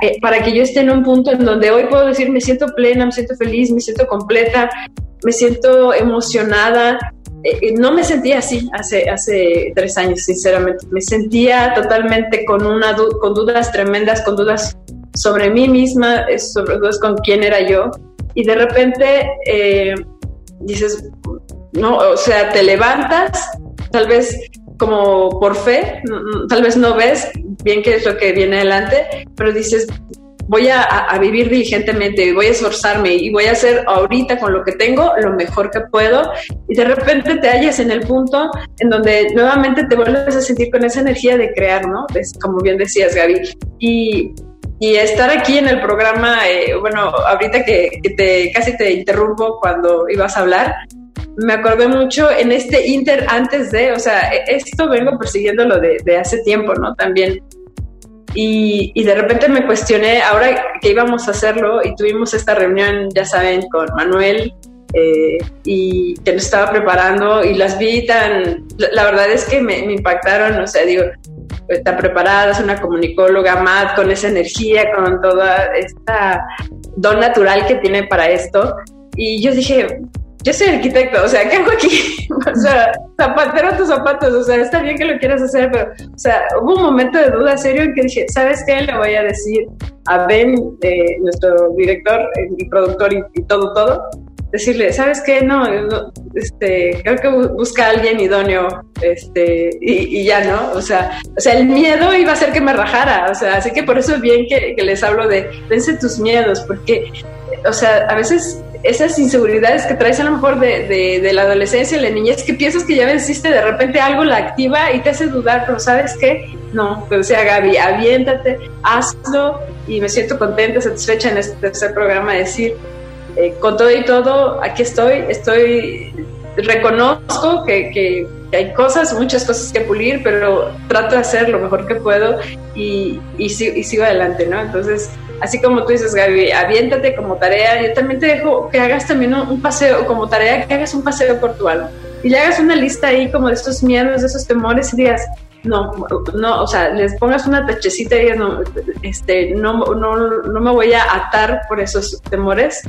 eh, 0.00 0.16
para 0.22 0.44
que 0.44 0.54
yo 0.54 0.62
esté 0.62 0.80
en 0.80 0.90
un 0.90 1.02
punto 1.02 1.32
en 1.32 1.44
donde 1.44 1.72
hoy 1.72 1.86
puedo 1.86 2.06
decir 2.06 2.30
me 2.30 2.40
siento 2.40 2.66
plena, 2.76 3.06
me 3.06 3.10
siento 3.10 3.34
feliz, 3.34 3.72
me 3.72 3.80
siento 3.80 4.06
completa, 4.06 4.70
me 5.24 5.32
siento 5.32 5.92
emocionada. 5.92 7.00
Eh, 7.42 7.74
no 7.76 7.90
me 7.92 8.04
sentía 8.04 8.38
así 8.38 8.70
hace, 8.72 9.10
hace 9.10 9.72
tres 9.74 9.98
años, 9.98 10.20
sinceramente. 10.20 10.86
Me 10.92 11.00
sentía 11.00 11.74
totalmente 11.74 12.44
con, 12.44 12.64
una 12.64 12.94
con 12.94 13.34
dudas 13.34 13.72
tremendas, 13.72 14.22
con 14.22 14.36
dudas 14.36 14.76
sobre 15.14 15.50
mí 15.50 15.68
misma, 15.68 16.24
sobre 16.38 16.76
dudas 16.76 16.98
con 17.00 17.16
quién 17.18 17.42
era 17.42 17.60
yo. 17.68 17.90
Y 18.34 18.44
de 18.44 18.54
repente 18.54 19.28
dices, 20.60 21.10
no, 21.72 21.96
o 21.96 22.16
sea, 22.16 22.50
te 22.52 22.62
levantas, 22.62 23.50
tal 23.90 24.06
vez 24.06 24.36
como 24.78 25.38
por 25.38 25.54
fe, 25.54 26.02
tal 26.48 26.62
vez 26.62 26.76
no 26.76 26.94
ves 26.94 27.28
bien 27.62 27.82
qué 27.82 27.96
es 27.96 28.06
lo 28.06 28.16
que 28.16 28.32
viene 28.32 28.56
adelante, 28.56 29.26
pero 29.36 29.52
dices, 29.52 29.86
voy 30.48 30.68
a, 30.68 31.16
vivir 31.20 31.48
diligentemente, 31.48 32.32
voy 32.32 32.46
a 32.46 32.50
esforzarme 32.50 33.14
y 33.14 33.30
voy 33.30 33.44
a 33.44 33.52
hacer 33.52 33.84
ahorita 33.86 34.38
con 34.38 34.52
lo 34.52 34.64
que 34.64 34.72
tengo 34.72 35.12
lo 35.22 35.34
mejor 35.34 35.70
que 35.70 35.80
puedo 35.92 36.22
y 36.68 36.74
de 36.74 36.84
repente 36.84 37.36
te 37.36 37.48
hallas 37.48 37.78
en 37.78 37.90
el 37.90 38.00
punto 38.00 38.50
en 38.78 38.88
donde 38.88 39.32
nuevamente 39.32 39.84
te 39.84 39.94
vuelves 39.94 40.34
a 40.34 40.40
sentir 40.40 40.70
con 40.72 40.84
esa 40.84 41.02
energía 41.02 41.36
de 41.36 41.52
crear, 41.52 41.86
¿no? 41.86 42.06
como 42.40 42.58
bien 42.60 42.78
decías, 42.78 43.14
Gaby. 43.14 43.42
Y 43.78 44.34
y 44.82 44.96
estar 44.96 45.28
aquí 45.30 45.58
en 45.58 45.68
el 45.68 45.80
programa, 45.82 46.48
eh, 46.48 46.74
bueno, 46.74 47.02
ahorita 47.02 47.64
que, 47.66 48.00
te 48.16 48.50
casi 48.50 48.74
te 48.78 48.90
interrumpo 48.92 49.60
cuando 49.60 50.08
ibas 50.08 50.36
a 50.36 50.40
hablar, 50.40 50.74
me 51.36 51.52
acordé 51.52 51.86
mucho 51.86 52.30
en 52.30 52.50
este 52.50 52.88
inter 52.88 53.26
antes 53.28 53.70
de, 53.70 53.92
o 53.92 53.98
sea, 53.98 54.32
e, 54.32 54.56
esto 54.56 54.88
vengo 54.88 55.18
persiguiéndolo 55.18 55.78
de, 55.78 55.98
de 56.02 56.16
hace 56.16 56.38
tiempo, 56.44 56.74
¿no? 56.74 56.94
También. 56.94 57.42
Y, 58.34 58.90
y, 58.94 59.04
de 59.04 59.14
repente 59.14 59.50
me 59.50 59.66
cuestioné, 59.66 60.22
ahora 60.22 60.64
que 60.80 60.90
íbamos 60.90 61.28
a 61.28 61.32
hacerlo 61.32 61.82
y 61.84 61.94
tuvimos 61.94 62.32
esta 62.32 62.54
reunión, 62.54 63.10
ya 63.14 63.26
saben, 63.26 63.68
con 63.68 63.86
Manuel 63.94 64.54
eh, 64.94 65.38
y 65.64 66.14
que 66.24 66.32
nos 66.32 66.44
estaba 66.44 66.70
preparando 66.70 67.44
y 67.44 67.54
las 67.54 67.78
vi 67.78 68.06
tan, 68.06 68.66
la, 68.78 69.04
verdad 69.04 69.30
es 69.30 69.44
que 69.44 69.60
me, 69.60 69.82
me, 69.82 69.92
impactaron, 69.92 70.58
o 70.58 70.66
sea, 70.66 70.84
digo, 70.86 71.04
está 71.68 71.96
preparada, 71.96 72.52
es 72.52 72.60
una 72.60 72.80
comunicóloga, 72.80 73.62
Matt, 73.62 73.96
con 73.96 74.10
esa 74.10 74.28
energía, 74.28 74.92
con 74.94 75.20
toda 75.20 75.66
esta 75.76 76.44
don 76.96 77.20
natural 77.20 77.66
que 77.66 77.76
tiene 77.76 78.04
para 78.04 78.28
esto. 78.28 78.74
Y 79.16 79.42
yo 79.42 79.52
dije, 79.52 80.00
yo 80.42 80.52
soy 80.52 80.68
arquitecto, 80.68 81.22
o 81.22 81.28
sea, 81.28 81.48
¿qué 81.48 81.56
hago 81.56 81.70
aquí? 81.70 82.28
o 82.52 82.56
sea, 82.56 82.92
zapatero 83.20 83.76
tus 83.76 83.88
zapatos, 83.88 84.32
o 84.32 84.42
sea, 84.42 84.56
está 84.56 84.80
bien 84.80 84.96
que 84.96 85.04
lo 85.04 85.18
quieras 85.18 85.42
hacer, 85.42 85.70
pero, 85.70 85.90
o 86.14 86.18
sea, 86.18 86.42
hubo 86.62 86.76
un 86.76 86.82
momento 86.82 87.18
de 87.18 87.30
duda 87.30 87.56
serio 87.58 87.82
en 87.82 87.94
que 87.94 88.02
dije, 88.02 88.26
¿sabes 88.28 88.64
qué? 88.66 88.80
Le 88.82 88.96
voy 88.96 89.14
a 89.14 89.22
decir 89.24 89.66
a 90.06 90.26
Ben, 90.26 90.54
eh, 90.80 91.18
nuestro 91.20 91.70
director 91.76 92.20
eh, 92.20 92.48
y 92.56 92.68
productor 92.68 93.12
y, 93.12 93.42
todo, 93.42 93.72
todo, 93.74 94.02
decirle, 94.52 94.92
¿sabes 94.92 95.20
qué? 95.24 95.42
No, 95.42 95.64
este, 96.34 97.00
creo 97.02 97.16
que 97.16 97.28
busca 97.28 97.86
a 97.86 97.90
alguien 97.90 98.20
idóneo, 98.20 98.84
este, 99.00 99.70
y, 99.80 100.24
ya, 100.24 100.44
¿no? 100.44 100.72
O 100.72 100.82
sea, 100.82 101.20
o 101.36 101.40
sea, 101.40 101.54
el 101.54 101.66
miedo 101.66 102.14
iba 102.14 102.30
a 102.30 102.34
hacer 102.34 102.52
que 102.52 102.60
me 102.60 102.72
rajara, 102.72 103.28
o 103.30 103.34
sea, 103.34 103.56
así 103.56 103.70
que 103.72 103.82
por 103.82 103.98
eso 103.98 104.14
es 104.14 104.20
bien 104.20 104.46
que, 104.48 104.74
que 104.76 104.82
les 104.82 105.02
hablo 105.02 105.28
de, 105.28 105.48
vence 105.68 105.96
tus 105.96 106.18
miedos, 106.18 106.60
porque, 106.62 107.12
o 107.66 107.72
sea, 107.72 108.06
a 108.08 108.14
veces 108.14 108.62
esas 108.82 109.18
inseguridades 109.18 109.84
que 109.84 109.94
traes 109.94 110.20
a 110.20 110.24
lo 110.24 110.32
mejor 110.32 110.58
de, 110.58 111.20
de, 111.20 111.32
la 111.32 111.42
adolescencia, 111.42 112.00
la 112.00 112.10
niñez, 112.10 112.42
que 112.42 112.54
piensas 112.54 112.84
que 112.84 112.96
ya 112.96 113.06
venciste, 113.06 113.50
de 113.50 113.60
repente 113.60 114.00
algo 114.00 114.24
la 114.24 114.38
activa 114.38 114.92
y 114.92 115.00
te 115.00 115.10
hace 115.10 115.26
dudar, 115.26 115.64
pero 115.66 115.78
¿sabes 115.78 116.16
qué? 116.18 116.54
No, 116.72 117.06
o 117.10 117.22
sea, 117.22 117.44
Gaby, 117.44 117.76
aviéntate, 117.76 118.58
hazlo 118.82 119.60
y 119.86 120.00
me 120.00 120.08
siento 120.08 120.38
contenta, 120.38 120.80
satisfecha 120.80 121.30
en 121.30 121.38
este 121.38 121.56
tercer 121.56 121.92
programa 121.92 122.32
de 122.32 122.38
decir, 122.40 122.74
eh, 123.40 123.54
con 123.58 123.76
todo 123.78 123.90
y 123.90 124.04
todo, 124.04 124.62
aquí 124.62 124.82
estoy, 124.82 125.24
estoy, 125.28 126.12
reconozco 126.56 127.64
que, 127.64 128.26
hay 128.52 128.74
cosas, 128.74 129.14
muchas 129.14 129.44
cosas 129.44 129.72
que 129.72 129.80
pulir, 129.80 130.22
pero 130.22 130.72
trato 130.88 131.14
de 131.14 131.20
hacer 131.20 131.48
lo 131.48 131.58
mejor 131.60 131.86
que 131.86 131.94
puedo 131.94 132.38
y, 132.74 133.18
y, 133.38 133.48
sigo 133.48 134.04
adelante, 134.04 134.46
¿no? 134.46 134.60
Entonces, 134.60 135.08
así 135.40 135.60
como 135.60 135.84
tú 135.84 135.92
dices, 135.92 136.14
Gaby, 136.14 136.50
aviéntate 136.50 137.14
como 137.14 137.36
tarea. 137.36 137.80
Yo 137.80 137.94
también 137.94 138.20
te 138.20 138.26
dejo 138.26 138.68
que 138.68 138.80
hagas 138.80 139.06
también 139.06 139.32
un, 139.34 139.62
paseo, 139.62 140.04
como 140.04 140.28
tarea, 140.28 140.66
que 140.66 140.74
hagas 140.74 140.92
un 140.94 141.02
paseo 141.02 141.40
por 141.40 141.56
tu 141.56 141.68
alma. 141.68 141.90
Y 142.22 142.28
le 142.28 142.38
hagas 142.38 142.58
una 142.58 142.76
lista 142.76 143.06
ahí 143.06 143.30
como 143.30 143.48
de 143.48 143.54
estos 143.54 143.82
miedos, 143.82 144.20
de 144.20 144.26
esos 144.26 144.46
temores 144.46 144.92
y 144.92 144.96
digas, 144.96 145.24
no, 145.64 145.92
no, 146.34 146.62
o 146.62 146.66
sea, 146.66 146.90
les 146.90 147.16
pongas 147.16 147.46
una 147.46 147.66
tachecita 147.66 148.20
y 148.20 148.36
no, 148.36 148.60
este, 149.02 149.50
no, 149.54 149.84
no, 149.94 150.16
no 150.42 150.60
me 150.60 150.70
voy 150.70 150.92
a 150.92 151.02
atar 151.14 151.62
por 151.68 151.80
esos 151.80 152.20
temores, 152.22 152.82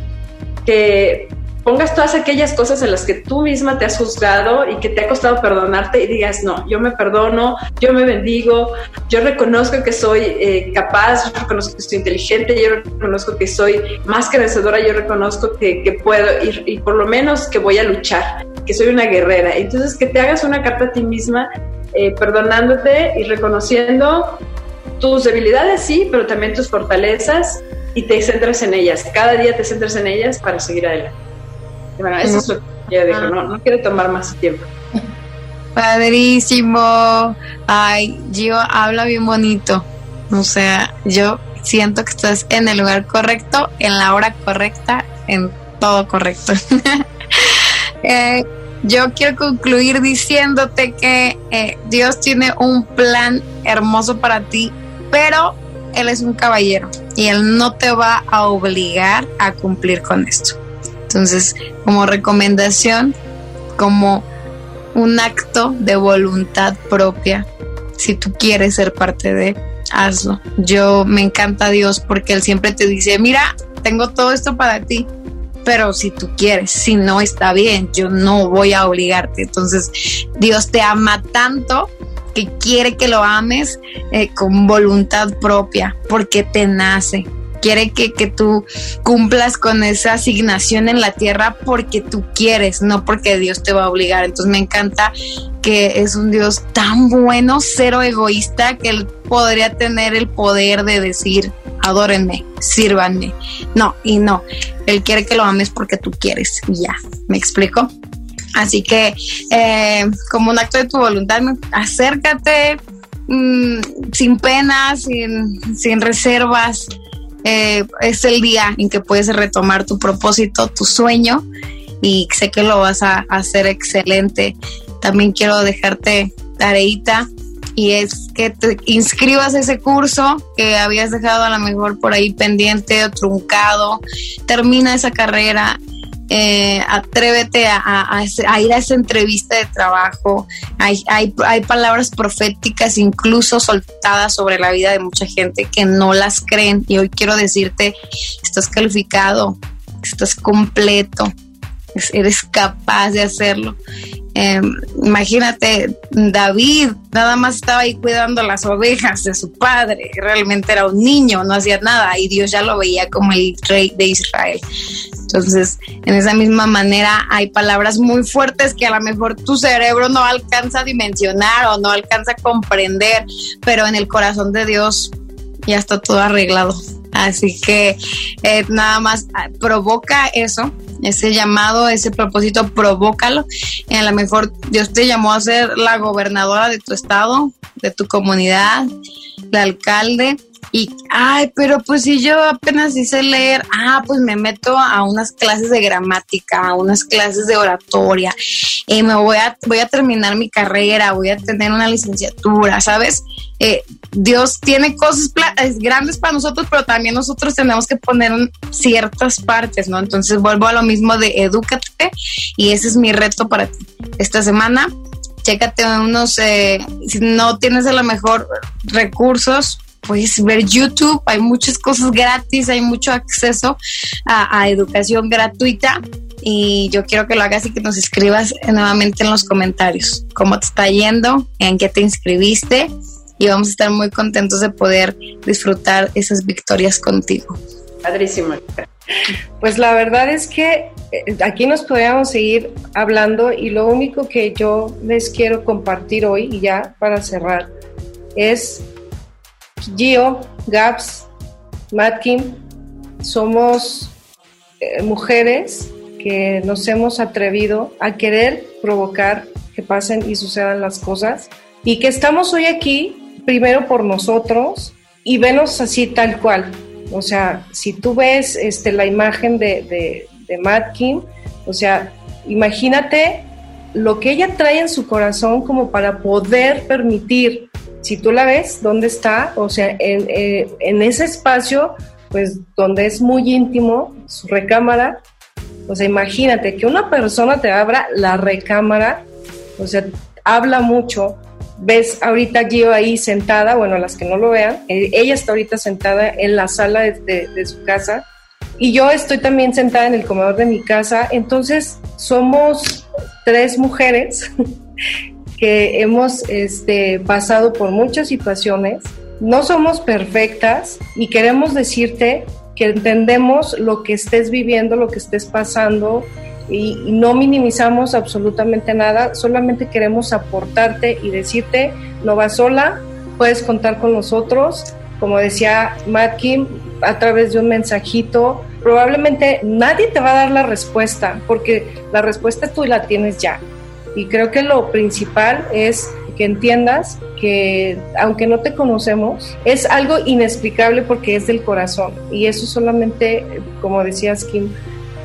que 0.65 1.27
pongas 1.63 1.93
todas 1.93 2.15
aquellas 2.15 2.53
cosas 2.53 2.81
en 2.81 2.91
las 2.91 3.05
que 3.05 3.15
tú 3.15 3.43
misma 3.43 3.77
te 3.77 3.85
has 3.85 3.97
juzgado 3.97 4.67
y 4.67 4.77
que 4.77 4.89
te 4.89 5.01
ha 5.01 5.07
costado 5.07 5.41
perdonarte 5.41 6.03
y 6.03 6.07
digas, 6.07 6.43
no, 6.43 6.67
yo 6.67 6.79
me 6.79 6.91
perdono, 6.91 7.57
yo 7.79 7.93
me 7.93 8.03
bendigo, 8.03 8.73
yo 9.09 9.21
reconozco 9.21 9.83
que 9.83 9.91
soy 9.91 10.21
eh, 10.21 10.71
capaz, 10.73 11.31
yo 11.31 11.39
reconozco 11.39 11.75
que 11.75 11.81
soy 11.81 11.97
inteligente, 11.99 12.61
yo 12.61 12.75
reconozco 12.75 13.37
que 13.37 13.47
soy 13.47 13.81
más 14.05 14.29
que 14.29 14.39
vencedora, 14.39 14.79
yo 14.79 14.93
reconozco 14.93 15.53
que, 15.57 15.83
que 15.83 15.93
puedo 15.93 16.27
y, 16.43 16.63
y, 16.65 16.79
por 16.79 16.95
lo 16.95 17.05
menos 17.05 17.47
que 17.47 17.59
voy 17.59 17.77
a 17.77 17.83
luchar, 17.83 18.45
que 18.65 18.73
soy 18.73 18.87
una 18.87 19.05
guerrera. 19.05 19.55
Entonces, 19.55 19.95
que 19.97 20.07
te 20.07 20.19
hagas 20.19 20.43
una 20.43 20.63
carta 20.63 20.85
a 20.85 20.91
ti 20.91 21.03
misma 21.03 21.49
eh, 21.93 22.11
perdonándote 22.17 23.13
y 23.19 23.23
reconociendo 23.23 24.37
tus 24.99 25.23
debilidades, 25.23 25.81
sí, 25.81 26.07
pero 26.11 26.25
también 26.27 26.53
tus 26.53 26.69
fortalezas 26.69 27.61
y 27.93 28.03
te 28.03 28.21
centras 28.21 28.61
en 28.61 28.73
ellas. 28.73 29.05
Cada 29.13 29.33
día 29.33 29.55
te 29.55 29.63
centras 29.63 29.95
en 29.95 30.07
ellas 30.07 30.39
para 30.39 30.59
seguir 30.59 30.87
adelante. 30.87 31.17
Bueno, 31.99 32.17
eso 32.19 32.37
es 32.37 32.47
lo 32.47 32.59
que 32.59 32.95
yo 32.95 33.05
digo, 33.05 33.21
no, 33.21 33.43
no 33.43 33.59
quiero 33.61 33.81
tomar 33.81 34.09
más 34.09 34.35
tiempo. 34.35 34.63
Padrísimo. 35.73 37.35
Ay, 37.67 38.19
Gio 38.33 38.57
habla 38.57 39.05
bien 39.05 39.25
bonito. 39.25 39.83
O 40.31 40.43
sea, 40.43 40.93
yo 41.05 41.39
siento 41.61 42.03
que 42.03 42.11
estás 42.11 42.45
en 42.49 42.67
el 42.67 42.77
lugar 42.77 43.05
correcto, 43.05 43.69
en 43.79 43.97
la 43.97 44.13
hora 44.13 44.33
correcta, 44.45 45.05
en 45.27 45.51
todo 45.79 46.07
correcto. 46.07 46.53
eh, 48.03 48.43
yo 48.83 49.13
quiero 49.13 49.35
concluir 49.35 50.01
diciéndote 50.01 50.93
que 50.93 51.37
eh, 51.51 51.77
Dios 51.89 52.19
tiene 52.19 52.53
un 52.59 52.83
plan 52.83 53.41
hermoso 53.63 54.17
para 54.17 54.41
ti, 54.41 54.71
pero 55.11 55.55
Él 55.93 56.09
es 56.09 56.21
un 56.21 56.33
caballero 56.33 56.89
y 57.15 57.27
Él 57.27 57.57
no 57.57 57.73
te 57.73 57.91
va 57.91 58.23
a 58.27 58.47
obligar 58.47 59.27
a 59.39 59.53
cumplir 59.53 60.01
con 60.01 60.27
esto. 60.27 60.55
Entonces, 61.03 61.55
como 61.85 62.05
recomendación, 62.05 63.13
como 63.77 64.23
un 64.95 65.19
acto 65.19 65.75
de 65.77 65.95
voluntad 65.95 66.75
propia, 66.89 67.45
si 67.97 68.15
tú 68.15 68.33
quieres 68.33 68.75
ser 68.75 68.93
parte 68.93 69.33
de, 69.33 69.55
hazlo. 69.91 70.39
Yo 70.57 71.05
me 71.05 71.21
encanta 71.21 71.69
Dios 71.69 71.99
porque 71.99 72.33
Él 72.33 72.41
siempre 72.41 72.71
te 72.71 72.87
dice, 72.87 73.19
mira, 73.19 73.55
tengo 73.83 74.09
todo 74.09 74.31
esto 74.31 74.57
para 74.57 74.81
ti, 74.81 75.05
pero 75.63 75.93
si 75.93 76.11
tú 76.11 76.29
quieres, 76.37 76.71
si 76.71 76.95
no 76.95 77.21
está 77.21 77.53
bien, 77.53 77.89
yo 77.93 78.09
no 78.09 78.49
voy 78.49 78.73
a 78.73 78.87
obligarte. 78.87 79.43
Entonces, 79.43 79.91
Dios 80.39 80.71
te 80.71 80.81
ama 80.81 81.21
tanto 81.31 81.89
que 82.33 82.47
quiere 82.59 82.97
que 82.97 83.07
lo 83.07 83.23
ames 83.23 83.79
eh, 84.11 84.29
con 84.33 84.67
voluntad 84.67 85.33
propia, 85.39 85.97
porque 86.07 86.43
te 86.43 86.65
nace, 86.67 87.25
quiere 87.61 87.91
que, 87.91 88.13
que, 88.13 88.27
tú 88.27 88.65
cumplas 89.03 89.57
con 89.57 89.83
esa 89.83 90.13
asignación 90.13 90.89
en 90.89 90.99
la 90.99 91.11
tierra 91.11 91.57
porque 91.63 92.01
tú 92.01 92.23
quieres, 92.33 92.81
no 92.81 93.05
porque 93.05 93.37
Dios 93.37 93.63
te 93.63 93.73
va 93.73 93.85
a 93.85 93.89
obligar. 93.89 94.25
Entonces 94.25 94.51
me 94.51 94.57
encanta 94.57 95.13
que 95.61 96.01
es 96.01 96.15
un 96.15 96.31
Dios 96.31 96.63
tan 96.73 97.09
bueno, 97.09 97.59
cero 97.61 98.01
egoísta, 98.01 98.77
que 98.77 98.89
Él 98.89 99.07
podría 99.27 99.77
tener 99.77 100.15
el 100.15 100.27
poder 100.27 100.83
de 100.83 100.99
decir, 100.99 101.51
adórenme, 101.81 102.45
sírvanme. 102.59 103.33
No, 103.75 103.95
y 104.03 104.17
no, 104.17 104.43
Él 104.85 105.03
quiere 105.03 105.25
que 105.25 105.35
lo 105.35 105.43
ames 105.43 105.69
porque 105.69 105.97
tú 105.97 106.11
quieres. 106.11 106.61
Ya, 106.67 106.95
¿me 107.27 107.37
explico? 107.37 107.87
Así 108.53 108.83
que, 108.83 109.13
eh, 109.51 110.09
como 110.29 110.51
un 110.51 110.59
acto 110.59 110.77
de 110.77 110.85
tu 110.85 110.97
voluntad, 110.97 111.41
acércate 111.71 112.77
mmm, 113.27 113.79
sin 114.11 114.37
pena, 114.37 114.95
sin, 114.95 115.77
sin 115.77 116.01
reservas, 116.01 116.87
eh, 117.43 117.85
es 118.01 118.23
el 118.25 118.41
día 118.41 118.75
en 118.77 118.89
que 118.89 118.99
puedes 118.99 119.27
retomar 119.27 119.85
tu 119.85 119.97
propósito, 119.97 120.67
tu 120.67 120.85
sueño 120.85 121.43
y 122.01 122.27
sé 122.33 122.51
que 122.51 122.63
lo 122.63 122.79
vas 122.79 123.01
a 123.03 123.25
hacer 123.29 123.67
excelente. 123.67 124.55
También 125.01 125.31
quiero 125.31 125.59
dejarte 125.59 126.33
tareita 126.57 127.27
y 127.75 127.91
es 127.91 128.29
que 128.33 128.49
te 128.49 128.77
inscribas 128.85 129.55
a 129.55 129.59
ese 129.59 129.79
curso 129.79 130.37
que 130.57 130.77
habías 130.77 131.11
dejado 131.11 131.43
a 131.43 131.49
lo 131.49 131.59
mejor 131.59 131.99
por 131.99 132.13
ahí 132.13 132.33
pendiente 132.33 133.03
o 133.03 133.11
truncado. 133.11 133.99
Termina 134.45 134.93
esa 134.93 135.11
carrera 135.11 135.79
eh, 136.33 136.81
atrévete 136.87 137.67
a, 137.67 138.23
ir 138.61 138.73
a 138.73 138.77
esa 138.77 138.95
entrevista 138.95 139.57
de 139.57 139.65
trabajo. 139.65 140.47
Hay, 140.79 141.03
hay, 141.07 141.61
palabras 141.61 142.09
proféticas 142.09 142.97
incluso 142.97 143.59
soltadas 143.59 144.35
sobre 144.35 144.57
la 144.57 144.71
vida 144.71 144.93
de 144.93 144.99
mucha 144.99 145.25
gente 145.25 145.65
que 145.65 145.83
no 145.83 146.13
las 146.13 146.39
creen. 146.39 146.85
Y 146.87 146.99
hoy 146.99 147.09
quiero 147.09 147.35
decirte, 147.35 147.95
estás 148.41 148.69
calificado, 148.69 149.57
estás 150.01 150.33
completo, 150.35 151.25
eres 152.13 152.43
capaz 152.43 153.09
de 153.11 153.23
hacerlo. 153.23 153.75
Em, 154.33 154.73
imagínate, 155.03 155.97
David 156.11 156.91
nada 157.11 157.35
más 157.35 157.55
estaba 157.55 157.81
ahí 157.81 157.95
cuidando 157.95 158.41
las 158.43 158.65
ovejas 158.65 159.23
de 159.23 159.33
su 159.33 159.51
padre, 159.51 160.09
realmente 160.15 160.71
era 160.71 160.87
un 160.87 160.97
niño, 160.97 161.43
no 161.43 161.53
hacía 161.53 161.79
nada 161.79 162.17
y 162.17 162.29
Dios 162.29 162.51
ya 162.51 162.61
lo 162.61 162.77
veía 162.77 163.09
como 163.09 163.33
el 163.33 163.55
rey 163.67 163.93
de 163.97 164.07
Israel. 164.07 164.59
Entonces, 165.33 165.79
en 166.05 166.13
esa 166.13 166.33
misma 166.33 166.65
manera 166.65 167.25
hay 167.29 167.49
palabras 167.49 167.97
muy 167.97 168.23
fuertes 168.23 168.73
que 168.73 168.85
a 168.85 168.91
lo 168.91 169.01
mejor 169.01 169.35
tu 169.35 169.57
cerebro 169.57 170.09
no 170.09 170.23
alcanza 170.23 170.81
a 170.81 170.83
dimensionar 170.83 171.67
o 171.67 171.77
no 171.77 171.89
alcanza 171.89 172.31
a 172.31 172.35
comprender, 172.35 173.25
pero 173.61 173.85
en 173.85 173.95
el 173.95 174.07
corazón 174.07 174.51
de 174.51 174.65
Dios 174.65 175.11
ya 175.67 175.77
está 175.77 175.99
todo 175.99 176.19
arreglado. 176.19 176.75
Así 177.11 177.59
que 177.59 177.97
eh, 178.43 178.65
nada 178.69 178.99
más 178.99 179.27
ah, 179.33 179.49
provoca 179.59 180.27
eso, 180.27 180.71
ese 181.01 181.33
llamado, 181.33 181.89
ese 181.89 182.11
propósito, 182.11 182.67
provócalo. 182.69 183.45
Y 183.89 183.95
a 183.95 184.03
lo 184.03 184.11
mejor 184.11 184.51
Dios 184.69 184.93
te 184.93 185.07
llamó 185.07 185.33
a 185.33 185.41
ser 185.41 185.77
la 185.77 185.97
gobernadora 185.97 186.69
de 186.69 186.79
tu 186.79 186.93
estado, 186.93 187.51
de 187.75 187.91
tu 187.91 188.07
comunidad, 188.07 188.85
el 189.51 189.57
alcalde 189.57 190.37
Y, 190.71 190.89
ay, 191.09 191.51
pero 191.55 191.79
pues 191.79 192.03
si 192.03 192.21
yo 192.21 192.41
apenas 192.43 192.95
hice 192.95 193.23
leer, 193.23 193.65
ah, 193.77 194.03
pues 194.05 194.21
me 194.21 194.35
meto 194.35 194.77
a 194.77 195.03
unas 195.03 195.31
clases 195.31 195.69
de 195.69 195.81
gramática, 195.81 196.69
a 196.69 196.75
unas 196.75 197.03
clases 197.03 197.47
de 197.47 197.57
oratoria, 197.57 198.33
y 198.87 199.03
me 199.03 199.15
voy 199.15 199.37
a, 199.37 199.57
voy 199.67 199.79
a 199.79 199.87
terminar 199.87 200.35
mi 200.35 200.49
carrera, 200.49 201.11
voy 201.13 201.29
a 201.29 201.37
tener 201.37 201.71
una 201.71 201.87
licenciatura, 201.87 202.79
¿sabes? 202.79 203.23
Eh, 203.59 203.83
Dios 204.11 204.59
tiene 204.59 204.95
cosas 204.95 205.31
grandes 205.77 206.17
para 206.17 206.33
nosotros, 206.33 206.67
pero 206.69 206.83
también 206.83 207.15
nosotros 207.15 207.53
tenemos 207.53 207.85
que 207.85 207.95
poner 207.95 208.31
ciertas 208.71 209.39
partes, 209.39 209.87
¿no? 209.87 209.99
Entonces 209.99 210.39
vuelvo 210.39 210.67
a 210.67 210.73
lo 210.73 210.83
mismo 210.83 211.17
de 211.17 211.43
edúcate 211.43 212.11
y 212.57 212.71
ese 212.71 212.87
es 212.87 212.97
mi 212.97 213.11
reto 213.11 213.47
para 213.47 213.67
ti 213.67 213.85
esta 214.17 214.41
semana. 214.41 214.87
Chécate 215.43 215.85
unos, 215.85 216.37
eh, 216.39 216.79
si 217.07 217.19
no 217.19 217.57
tienes 217.57 217.85
a 217.87 217.93
lo 217.93 218.03
mejor 218.03 218.47
recursos, 218.83 219.79
puedes 220.01 220.43
ver 220.43 220.65
YouTube, 220.65 221.21
hay 221.25 221.39
muchas 221.39 221.77
cosas 221.77 222.11
gratis, 222.11 222.69
hay 222.69 222.81
mucho 222.81 223.11
acceso 223.11 223.77
a, 224.25 224.69
educación 224.69 225.29
gratuita 225.29 226.01
y 226.41 226.89
yo 226.91 227.05
quiero 227.05 227.27
que 227.27 227.35
lo 227.35 227.43
hagas 227.43 227.65
y 227.65 227.73
que 227.73 227.81
nos 227.81 227.97
escribas 227.97 228.53
nuevamente 228.67 229.23
en 229.23 229.29
los 229.29 229.43
comentarios 229.43 230.25
cómo 230.33 230.59
te 230.59 230.65
está 230.65 230.87
yendo, 230.87 231.47
en 231.59 231.77
qué 231.77 231.89
te 231.89 232.01
inscribiste 232.01 232.89
y 233.37 233.47
vamos 233.47 233.69
a 233.69 233.71
estar 233.71 233.89
muy 233.89 234.09
contentos 234.09 234.59
de 234.59 234.69
poder 234.69 235.17
disfrutar 235.45 236.11
esas 236.15 236.45
victorias 236.45 236.99
contigo. 236.99 237.57
Padrísimo. 238.01 238.55
Pues 239.59 239.77
la 239.77 239.93
verdad 239.93 240.29
es 240.29 240.47
que 240.47 240.91
eh, 241.11 241.37
aquí 241.43 241.65
nos 241.65 241.81
podríamos 241.81 242.31
seguir 242.31 242.71
hablando 242.93 243.51
y 243.51 243.69
lo 243.69 243.87
único 243.87 244.27
que 244.27 244.53
yo 244.53 244.95
les 245.03 245.29
quiero 245.29 245.65
compartir 245.65 246.25
hoy 246.25 246.49
y 246.51 246.59
ya 246.59 246.95
para 246.99 247.21
cerrar 247.21 247.69
es 248.35 248.81
Gio, 249.95 250.39
Gaps, 250.67 251.27
Matkin, 251.91 252.55
somos 253.21 254.09
eh, 254.79 255.01
mujeres 255.03 255.91
que 256.19 256.61
nos 256.63 256.87
hemos 256.87 257.19
atrevido 257.19 257.93
a 257.99 258.15
querer 258.17 258.65
provocar 258.81 259.45
que 259.75 259.81
pasen 259.81 260.29
y 260.29 260.35
sucedan 260.35 260.81
las 260.81 260.99
cosas 260.99 261.49
y 261.83 261.99
que 261.99 262.07
estamos 262.07 262.53
hoy 262.53 262.65
aquí 262.65 263.41
primero 263.45 263.87
por 263.87 264.03
nosotros 264.03 264.93
y 265.23 265.37
venos 265.37 265.81
así 265.81 266.07
tal 266.07 266.39
cual. 266.39 266.71
O 267.11 267.21
sea, 267.21 267.65
si 267.71 267.93
tú 267.93 268.15
ves 268.15 268.55
este, 268.55 268.91
la 268.91 269.05
imagen 269.05 269.57
de, 269.57 269.83
de, 269.83 270.27
de 270.47 271.21
o 271.65 271.73
sea, 271.73 272.11
imagínate 272.47 273.43
lo 273.93 274.19
que 274.19 274.31
ella 274.31 274.55
trae 274.55 274.79
en 274.79 274.89
su 274.89 275.07
corazón 275.07 275.63
como 275.63 275.91
para 275.91 276.19
poder 276.19 276.87
permitir 276.87 277.70
si 278.01 278.17
tú 278.17 278.31
la 278.31 278.45
ves, 278.45 278.81
¿dónde 278.81 279.07
está? 279.07 279.53
O 279.55 279.69
sea, 279.69 279.95
en, 279.99 280.25
eh, 280.29 280.67
en 280.79 281.01
ese 281.01 281.25
espacio, 281.25 281.95
pues 282.29 282.59
donde 282.75 283.05
es 283.05 283.21
muy 283.21 283.53
íntimo, 283.53 284.15
su 284.27 284.47
recámara, 284.47 285.21
o 285.87 285.95
sea, 285.95 286.05
imagínate 286.05 286.75
que 286.75 286.85
una 286.85 287.09
persona 287.09 287.59
te 287.59 287.71
abra 287.71 288.07
la 288.15 288.37
recámara, 288.37 289.23
o 289.77 289.87
sea, 289.87 290.05
habla 290.43 290.79
mucho. 290.81 291.37
Ves 291.83 292.19
ahorita 292.21 292.69
Gio 292.69 292.93
ahí 292.93 293.17
sentada, 293.17 293.75
bueno, 293.75 293.97
las 293.97 294.15
que 294.15 294.25
no 294.25 294.37
lo 294.37 294.51
vean, 294.51 294.83
eh, 294.87 295.09
ella 295.13 295.33
está 295.33 295.51
ahorita 295.51 295.77
sentada 295.77 296.29
en 296.29 296.55
la 296.55 296.67
sala 296.67 297.01
de 297.01 297.65
su 297.65 297.83
casa 297.83 298.25
y 298.81 298.93
yo 298.93 299.11
estoy 299.11 299.37
también 299.37 299.75
sentada 299.75 300.07
en 300.07 300.15
el 300.15 300.25
comedor 300.25 300.55
de 300.55 300.65
mi 300.65 300.81
casa. 300.81 301.27
Entonces, 301.31 301.99
somos 302.17 303.07
tres 303.45 303.77
mujeres 303.77 304.51
que 305.61 306.01
hemos 306.01 306.49
este, 306.49 307.19
pasado 307.19 307.71
por 307.71 307.91
muchas 307.91 308.27
situaciones, 308.27 309.03
no 309.39 309.61
somos 309.61 310.01
perfectas 310.01 310.97
y 311.15 311.27
queremos 311.27 311.75
decirte 311.75 312.45
que 312.75 312.85
entendemos 312.85 313.77
lo 313.77 314.01
que 314.01 314.13
estés 314.13 314.49
viviendo, 314.49 314.95
lo 314.95 315.07
que 315.07 315.19
estés 315.19 315.45
pasando 315.45 316.25
y, 316.67 316.95
no 317.05 317.35
minimizamos 317.35 318.15
absolutamente 318.15 318.95
nada, 318.95 319.35
solamente 319.35 319.87
queremos 319.87 320.33
aportarte 320.33 321.19
y 321.21 321.29
decirte, 321.29 321.93
no 322.23 322.35
vas 322.35 322.55
sola, 322.55 322.99
puedes 323.37 323.61
contar 323.61 323.99
con 323.99 324.13
nosotros, 324.13 324.95
como 325.19 325.37
decía 325.37 325.95
Matt 326.07 326.37
Kim, 326.37 326.65
a 327.01 327.19
través 327.19 327.53
de 327.53 327.59
un 327.59 327.67
mensajito. 327.67 328.63
Probablemente 328.81 329.59
nadie 329.63 330.07
te 330.07 330.19
va 330.19 330.31
a 330.31 330.35
dar 330.35 330.51
la 330.51 330.63
respuesta, 330.63 331.39
porque 331.45 331.87
la 332.11 332.23
respuesta 332.23 332.67
tú 332.73 332.83
la 332.85 333.03
tienes 333.03 333.37
ya. 333.37 333.59
Y 334.15 334.25
creo 334.25 334.51
que 334.51 334.61
lo 334.61 334.91
principal 334.91 335.65
es 335.73 336.09
que 336.37 336.45
entiendas 336.45 337.19
que 337.39 337.97
aunque 338.19 338.47
no 338.47 338.59
te 338.59 338.73
conocemos, 338.73 339.57
es 339.65 339.85
algo 339.85 340.17
inexplicable 340.25 341.01
porque 341.01 341.35
es 341.35 341.47
del 341.47 341.63
corazón. 341.63 342.13
Y 342.31 342.45
eso 342.45 342.65
solamente, 342.65 343.45
como 343.81 344.03
decías 344.03 344.45
Kim, 344.45 344.69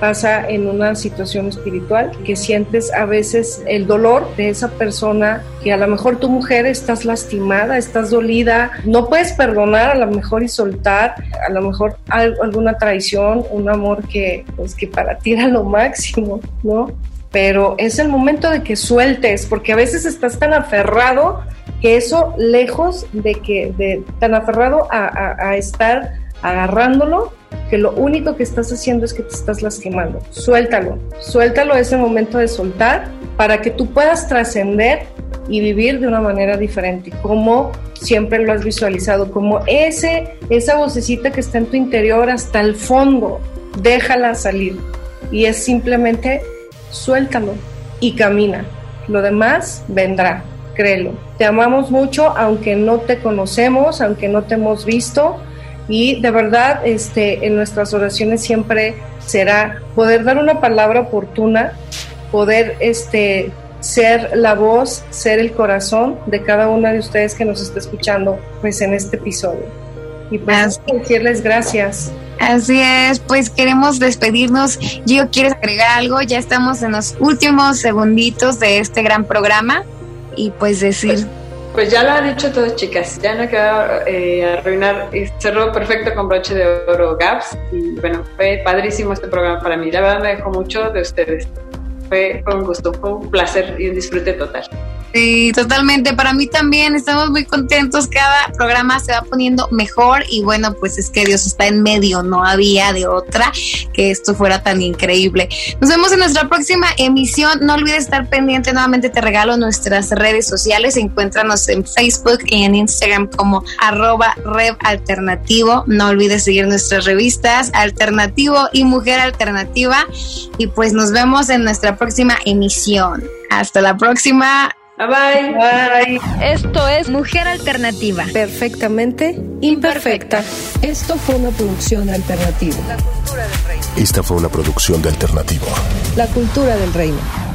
pasa 0.01 0.49
en 0.49 0.67
una 0.69 0.95
situación 0.95 1.49
espiritual, 1.49 2.13
que 2.25 2.37
sientes 2.37 2.93
a 2.93 3.07
veces 3.07 3.63
el 3.67 3.87
dolor 3.87 4.29
de 4.37 4.51
esa 4.51 4.69
persona, 4.69 5.43
que 5.63 5.73
a 5.73 5.77
lo 5.77 5.87
mejor 5.89 6.19
tu 6.19 6.29
mujer 6.29 6.67
estás 6.67 7.05
lastimada, 7.05 7.79
estás 7.79 8.11
dolida, 8.11 8.73
no 8.85 9.09
puedes 9.09 9.33
perdonar 9.33 9.91
a 9.91 9.95
lo 9.95 10.07
mejor 10.09 10.43
y 10.43 10.49
soltar, 10.49 11.15
a 11.47 11.51
lo 11.51 11.63
mejor 11.63 11.97
alguna 12.09 12.77
traición, 12.77 13.45
un 13.51 13.69
amor 13.69 14.07
que, 14.09 14.45
pues, 14.57 14.75
que 14.75 14.87
para 14.87 15.17
ti 15.19 15.33
era 15.33 15.49
lo 15.49 15.65
máximo, 15.65 16.41
¿no? 16.63 16.93
Pero 17.31 17.75
es 17.79 17.99
el 17.99 18.09
momento 18.09 18.51
de 18.51 18.63
que 18.63 18.77
sueltes, 18.77 19.47
porque 19.47 19.73
a 19.73 19.77
veces 19.77 20.05
estás 20.07 20.39
tan 20.39 20.55
aferrado 20.55 21.43
que 21.81 21.97
eso, 21.97 22.35
lejos 22.39 23.07
de 23.13 23.35
que, 23.35 23.73
de, 23.77 24.03
tan 24.19 24.35
aferrado 24.35 24.89
a, 24.91 25.57
estar 25.57 26.15
agarrándolo, 26.43 27.33
que 27.69 27.79
lo 27.79 27.93
único 27.93 28.37
que 28.37 28.43
estás 28.43 28.73
haciendo 28.73 29.05
es 29.05 29.13
que 29.13 29.23
te 29.23 29.35
estás 29.35 29.63
lastimando. 29.63 30.21
Suéltalo, 30.31 30.99
suéltalo 31.21 31.75
ese 31.75 31.97
momento 31.97 32.39
de 32.39 32.49
soltar 32.49 33.09
para 33.37 33.61
que 33.61 33.71
tú 33.71 33.93
puedas 33.93 34.29
trascender 34.29 35.01
y 35.49 35.61
vivir 35.61 36.01
de 36.01 36.09
una 36.09 36.21
manera 36.21 36.57
diferente, 36.57 37.13
como 37.23 37.73
siempre 37.95 38.39
lo 38.39 38.53
has 38.53 38.65
visualizado, 38.65 39.31
como 39.31 39.61
ese, 39.67 40.37
esa 40.51 40.77
vocecita 40.77 41.31
que 41.31 41.41
está 41.41 41.59
en 41.59 41.67
tu 41.67 41.77
interior 41.77 42.31
hasta 42.31 42.61
el 42.61 42.75
fondo, 42.75 43.41
déjala 43.83 44.35
salir. 44.35 44.79
Y 45.31 45.45
es 45.47 45.63
simplemente 45.63 46.43
suéltalo 46.91 47.55
y 48.01 48.13
camina. 48.13 48.65
Lo 49.09 49.23
demás 49.23 49.85
vendrá, 49.89 50.43
créelo. 50.75 51.13
Te 51.39 51.45
amamos 51.45 51.91
mucho, 51.91 52.37
aunque 52.37 52.77
no 52.77 52.99
te 52.99 53.19
conocemos, 53.19 54.01
aunque 54.01 54.29
no 54.29 54.43
te 54.43 54.55
hemos 54.55 54.85
visto. 54.85 55.37
Y 55.89 56.21
de 56.21 56.31
verdad, 56.31 56.81
este, 56.85 57.47
en 57.47 57.57
nuestras 57.57 57.95
oraciones 57.95 58.43
siempre 58.43 58.97
será 59.25 59.83
poder 59.95 60.25
dar 60.25 60.39
una 60.39 60.61
palabra 60.61 61.01
oportuna, 61.01 61.73
poder 62.33 62.77
este, 62.81 63.53
ser 63.81 64.31
la 64.35 64.55
voz, 64.55 65.05
ser 65.11 65.39
el 65.39 65.53
corazón 65.53 66.19
de 66.27 66.43
cada 66.43 66.69
una 66.69 66.93
de 66.93 66.99
ustedes 66.99 67.35
que 67.35 67.45
nos 67.45 67.63
está 67.63 67.79
escuchando 67.79 68.39
pues 68.61 68.81
en 68.81 68.95
este 68.95 69.17
episodio. 69.17 69.86
Y 70.31 70.39
pues 70.39 70.81
decirles 70.87 71.43
gracias. 71.43 72.13
Así 72.41 72.81
es, 72.81 73.21
pues 73.21 73.51
queremos 73.51 73.99
despedirnos. 73.99 74.79
Gio, 75.07 75.29
¿quieres 75.31 75.55
agregar 75.55 75.99
algo? 75.99 76.21
Ya 76.23 76.39
estamos 76.39 76.83
en 76.83 76.93
los 76.93 77.17
últimos 77.19 77.79
segunditos 77.79 78.61
de 78.61 78.79
este 78.79 79.03
gran 79.03 79.25
programa 79.25 79.85
y 80.37 80.51
pues 80.51 80.81
decir... 80.81 81.13
Pues, 81.13 81.27
pues 81.73 81.91
ya 81.91 82.03
lo 82.03 82.11
ha 82.11 82.21
dicho 82.23 82.51
todo, 82.53 82.75
chicas. 82.75 83.19
Ya 83.23 83.35
no 83.35 83.49
queda 83.49 84.03
eh, 84.07 84.59
arruinar. 84.59 85.11
Cerró 85.39 85.73
perfecto 85.73 86.15
con 86.15 86.29
broche 86.29 86.55
de 86.55 86.67
oro 86.67 87.17
Gaps. 87.17 87.57
Y 87.73 87.99
bueno, 88.01 88.23
fue 88.37 88.61
padrísimo 88.65 89.13
este 89.13 89.29
programa 89.29 89.61
para 89.61 89.77
mí. 89.77 89.91
La 89.91 90.01
verdad 90.01 90.21
me 90.21 90.37
dejó 90.37 90.51
mucho 90.51 90.91
de 90.91 91.03
ustedes. 91.03 91.49
Fue, 92.09 92.43
fue 92.45 92.55
un 92.55 92.65
gusto, 92.65 92.93
fue 92.95 93.15
un 93.15 93.31
placer 93.31 93.77
y 93.79 93.89
un 93.89 93.95
disfrute 93.95 94.33
total. 94.35 94.65
Sí, 95.17 95.51
totalmente. 95.55 96.13
Para 96.13 96.35
mí 96.35 96.47
también 96.47 96.95
estamos 96.95 97.31
muy 97.31 97.47
contentos. 97.47 98.07
Cada 98.07 98.53
programa 98.55 99.01
se 99.01 99.13
va 99.13 99.23
poniendo 99.23 99.67
mejor 99.71 100.23
y 100.29 100.43
bueno, 100.43 100.75
pues 100.75 100.99
es 100.99 101.09
que 101.09 101.25
Dios 101.25 101.47
está 101.47 101.67
en 101.67 101.83
medio. 101.83 102.23
No 102.23 102.45
había 102.45 102.93
de 102.93 103.07
otra 103.07 103.51
que 103.95 104.11
esto 104.11 104.35
fuera 104.35 104.63
tan 104.63 104.83
increíble. 104.83 105.49
Nos 105.81 105.89
vemos 105.89 106.13
en 106.13 106.19
nuestra 106.19 106.51
próxima 106.51 106.89
emisión. 106.99 107.61
No 107.63 107.77
olvides 107.77 108.05
estar 108.05 108.29
pendiente. 108.29 108.75
Nuevamente 108.75 109.09
te 109.09 109.23
regalo 109.23 109.57
nuestras 109.57 110.11
redes 110.11 110.47
sociales. 110.49 110.99
Encuéntranos 110.99 111.67
en 111.71 111.87
Facebook 111.87 112.41
y 112.49 112.65
en 112.65 112.75
Instagram 112.75 113.31
como 113.31 113.65
arroba 113.81 114.35
Rev. 114.45 114.77
No 115.87 116.09
olvides 116.09 116.45
seguir 116.45 116.67
nuestras 116.67 117.07
revistas 117.07 117.71
Alternativo 117.73 118.69
y 118.71 118.85
Mujer 118.85 119.21
Alternativa. 119.21 120.07
Y 120.59 120.67
pues 120.67 120.93
nos 120.93 121.11
vemos 121.11 121.49
en 121.49 121.65
nuestra 121.65 121.97
próxima 121.97 122.37
emisión. 122.45 123.25
Hasta 123.49 123.81
la 123.81 123.97
próxima. 123.97 124.75
Bye 124.99 125.07
bye. 125.09 125.53
Bye. 125.53 126.21
Esto 126.41 126.89
es 126.89 127.11
Mujer 127.11 127.47
Alternativa. 127.47 128.25
Perfectamente 128.33 129.39
imperfecta. 129.61 130.43
Esto 130.81 131.17
fue 131.17 131.35
una 131.35 131.51
producción 131.51 132.09
alternativa. 132.09 132.97
Esta 133.95 134.23
fue 134.23 134.39
una 134.39 134.49
producción 134.49 135.03
de 135.03 135.11
alternativo. 135.11 135.67
La 136.17 136.27
cultura 136.29 136.77
del 136.77 136.95
reino. 136.95 137.46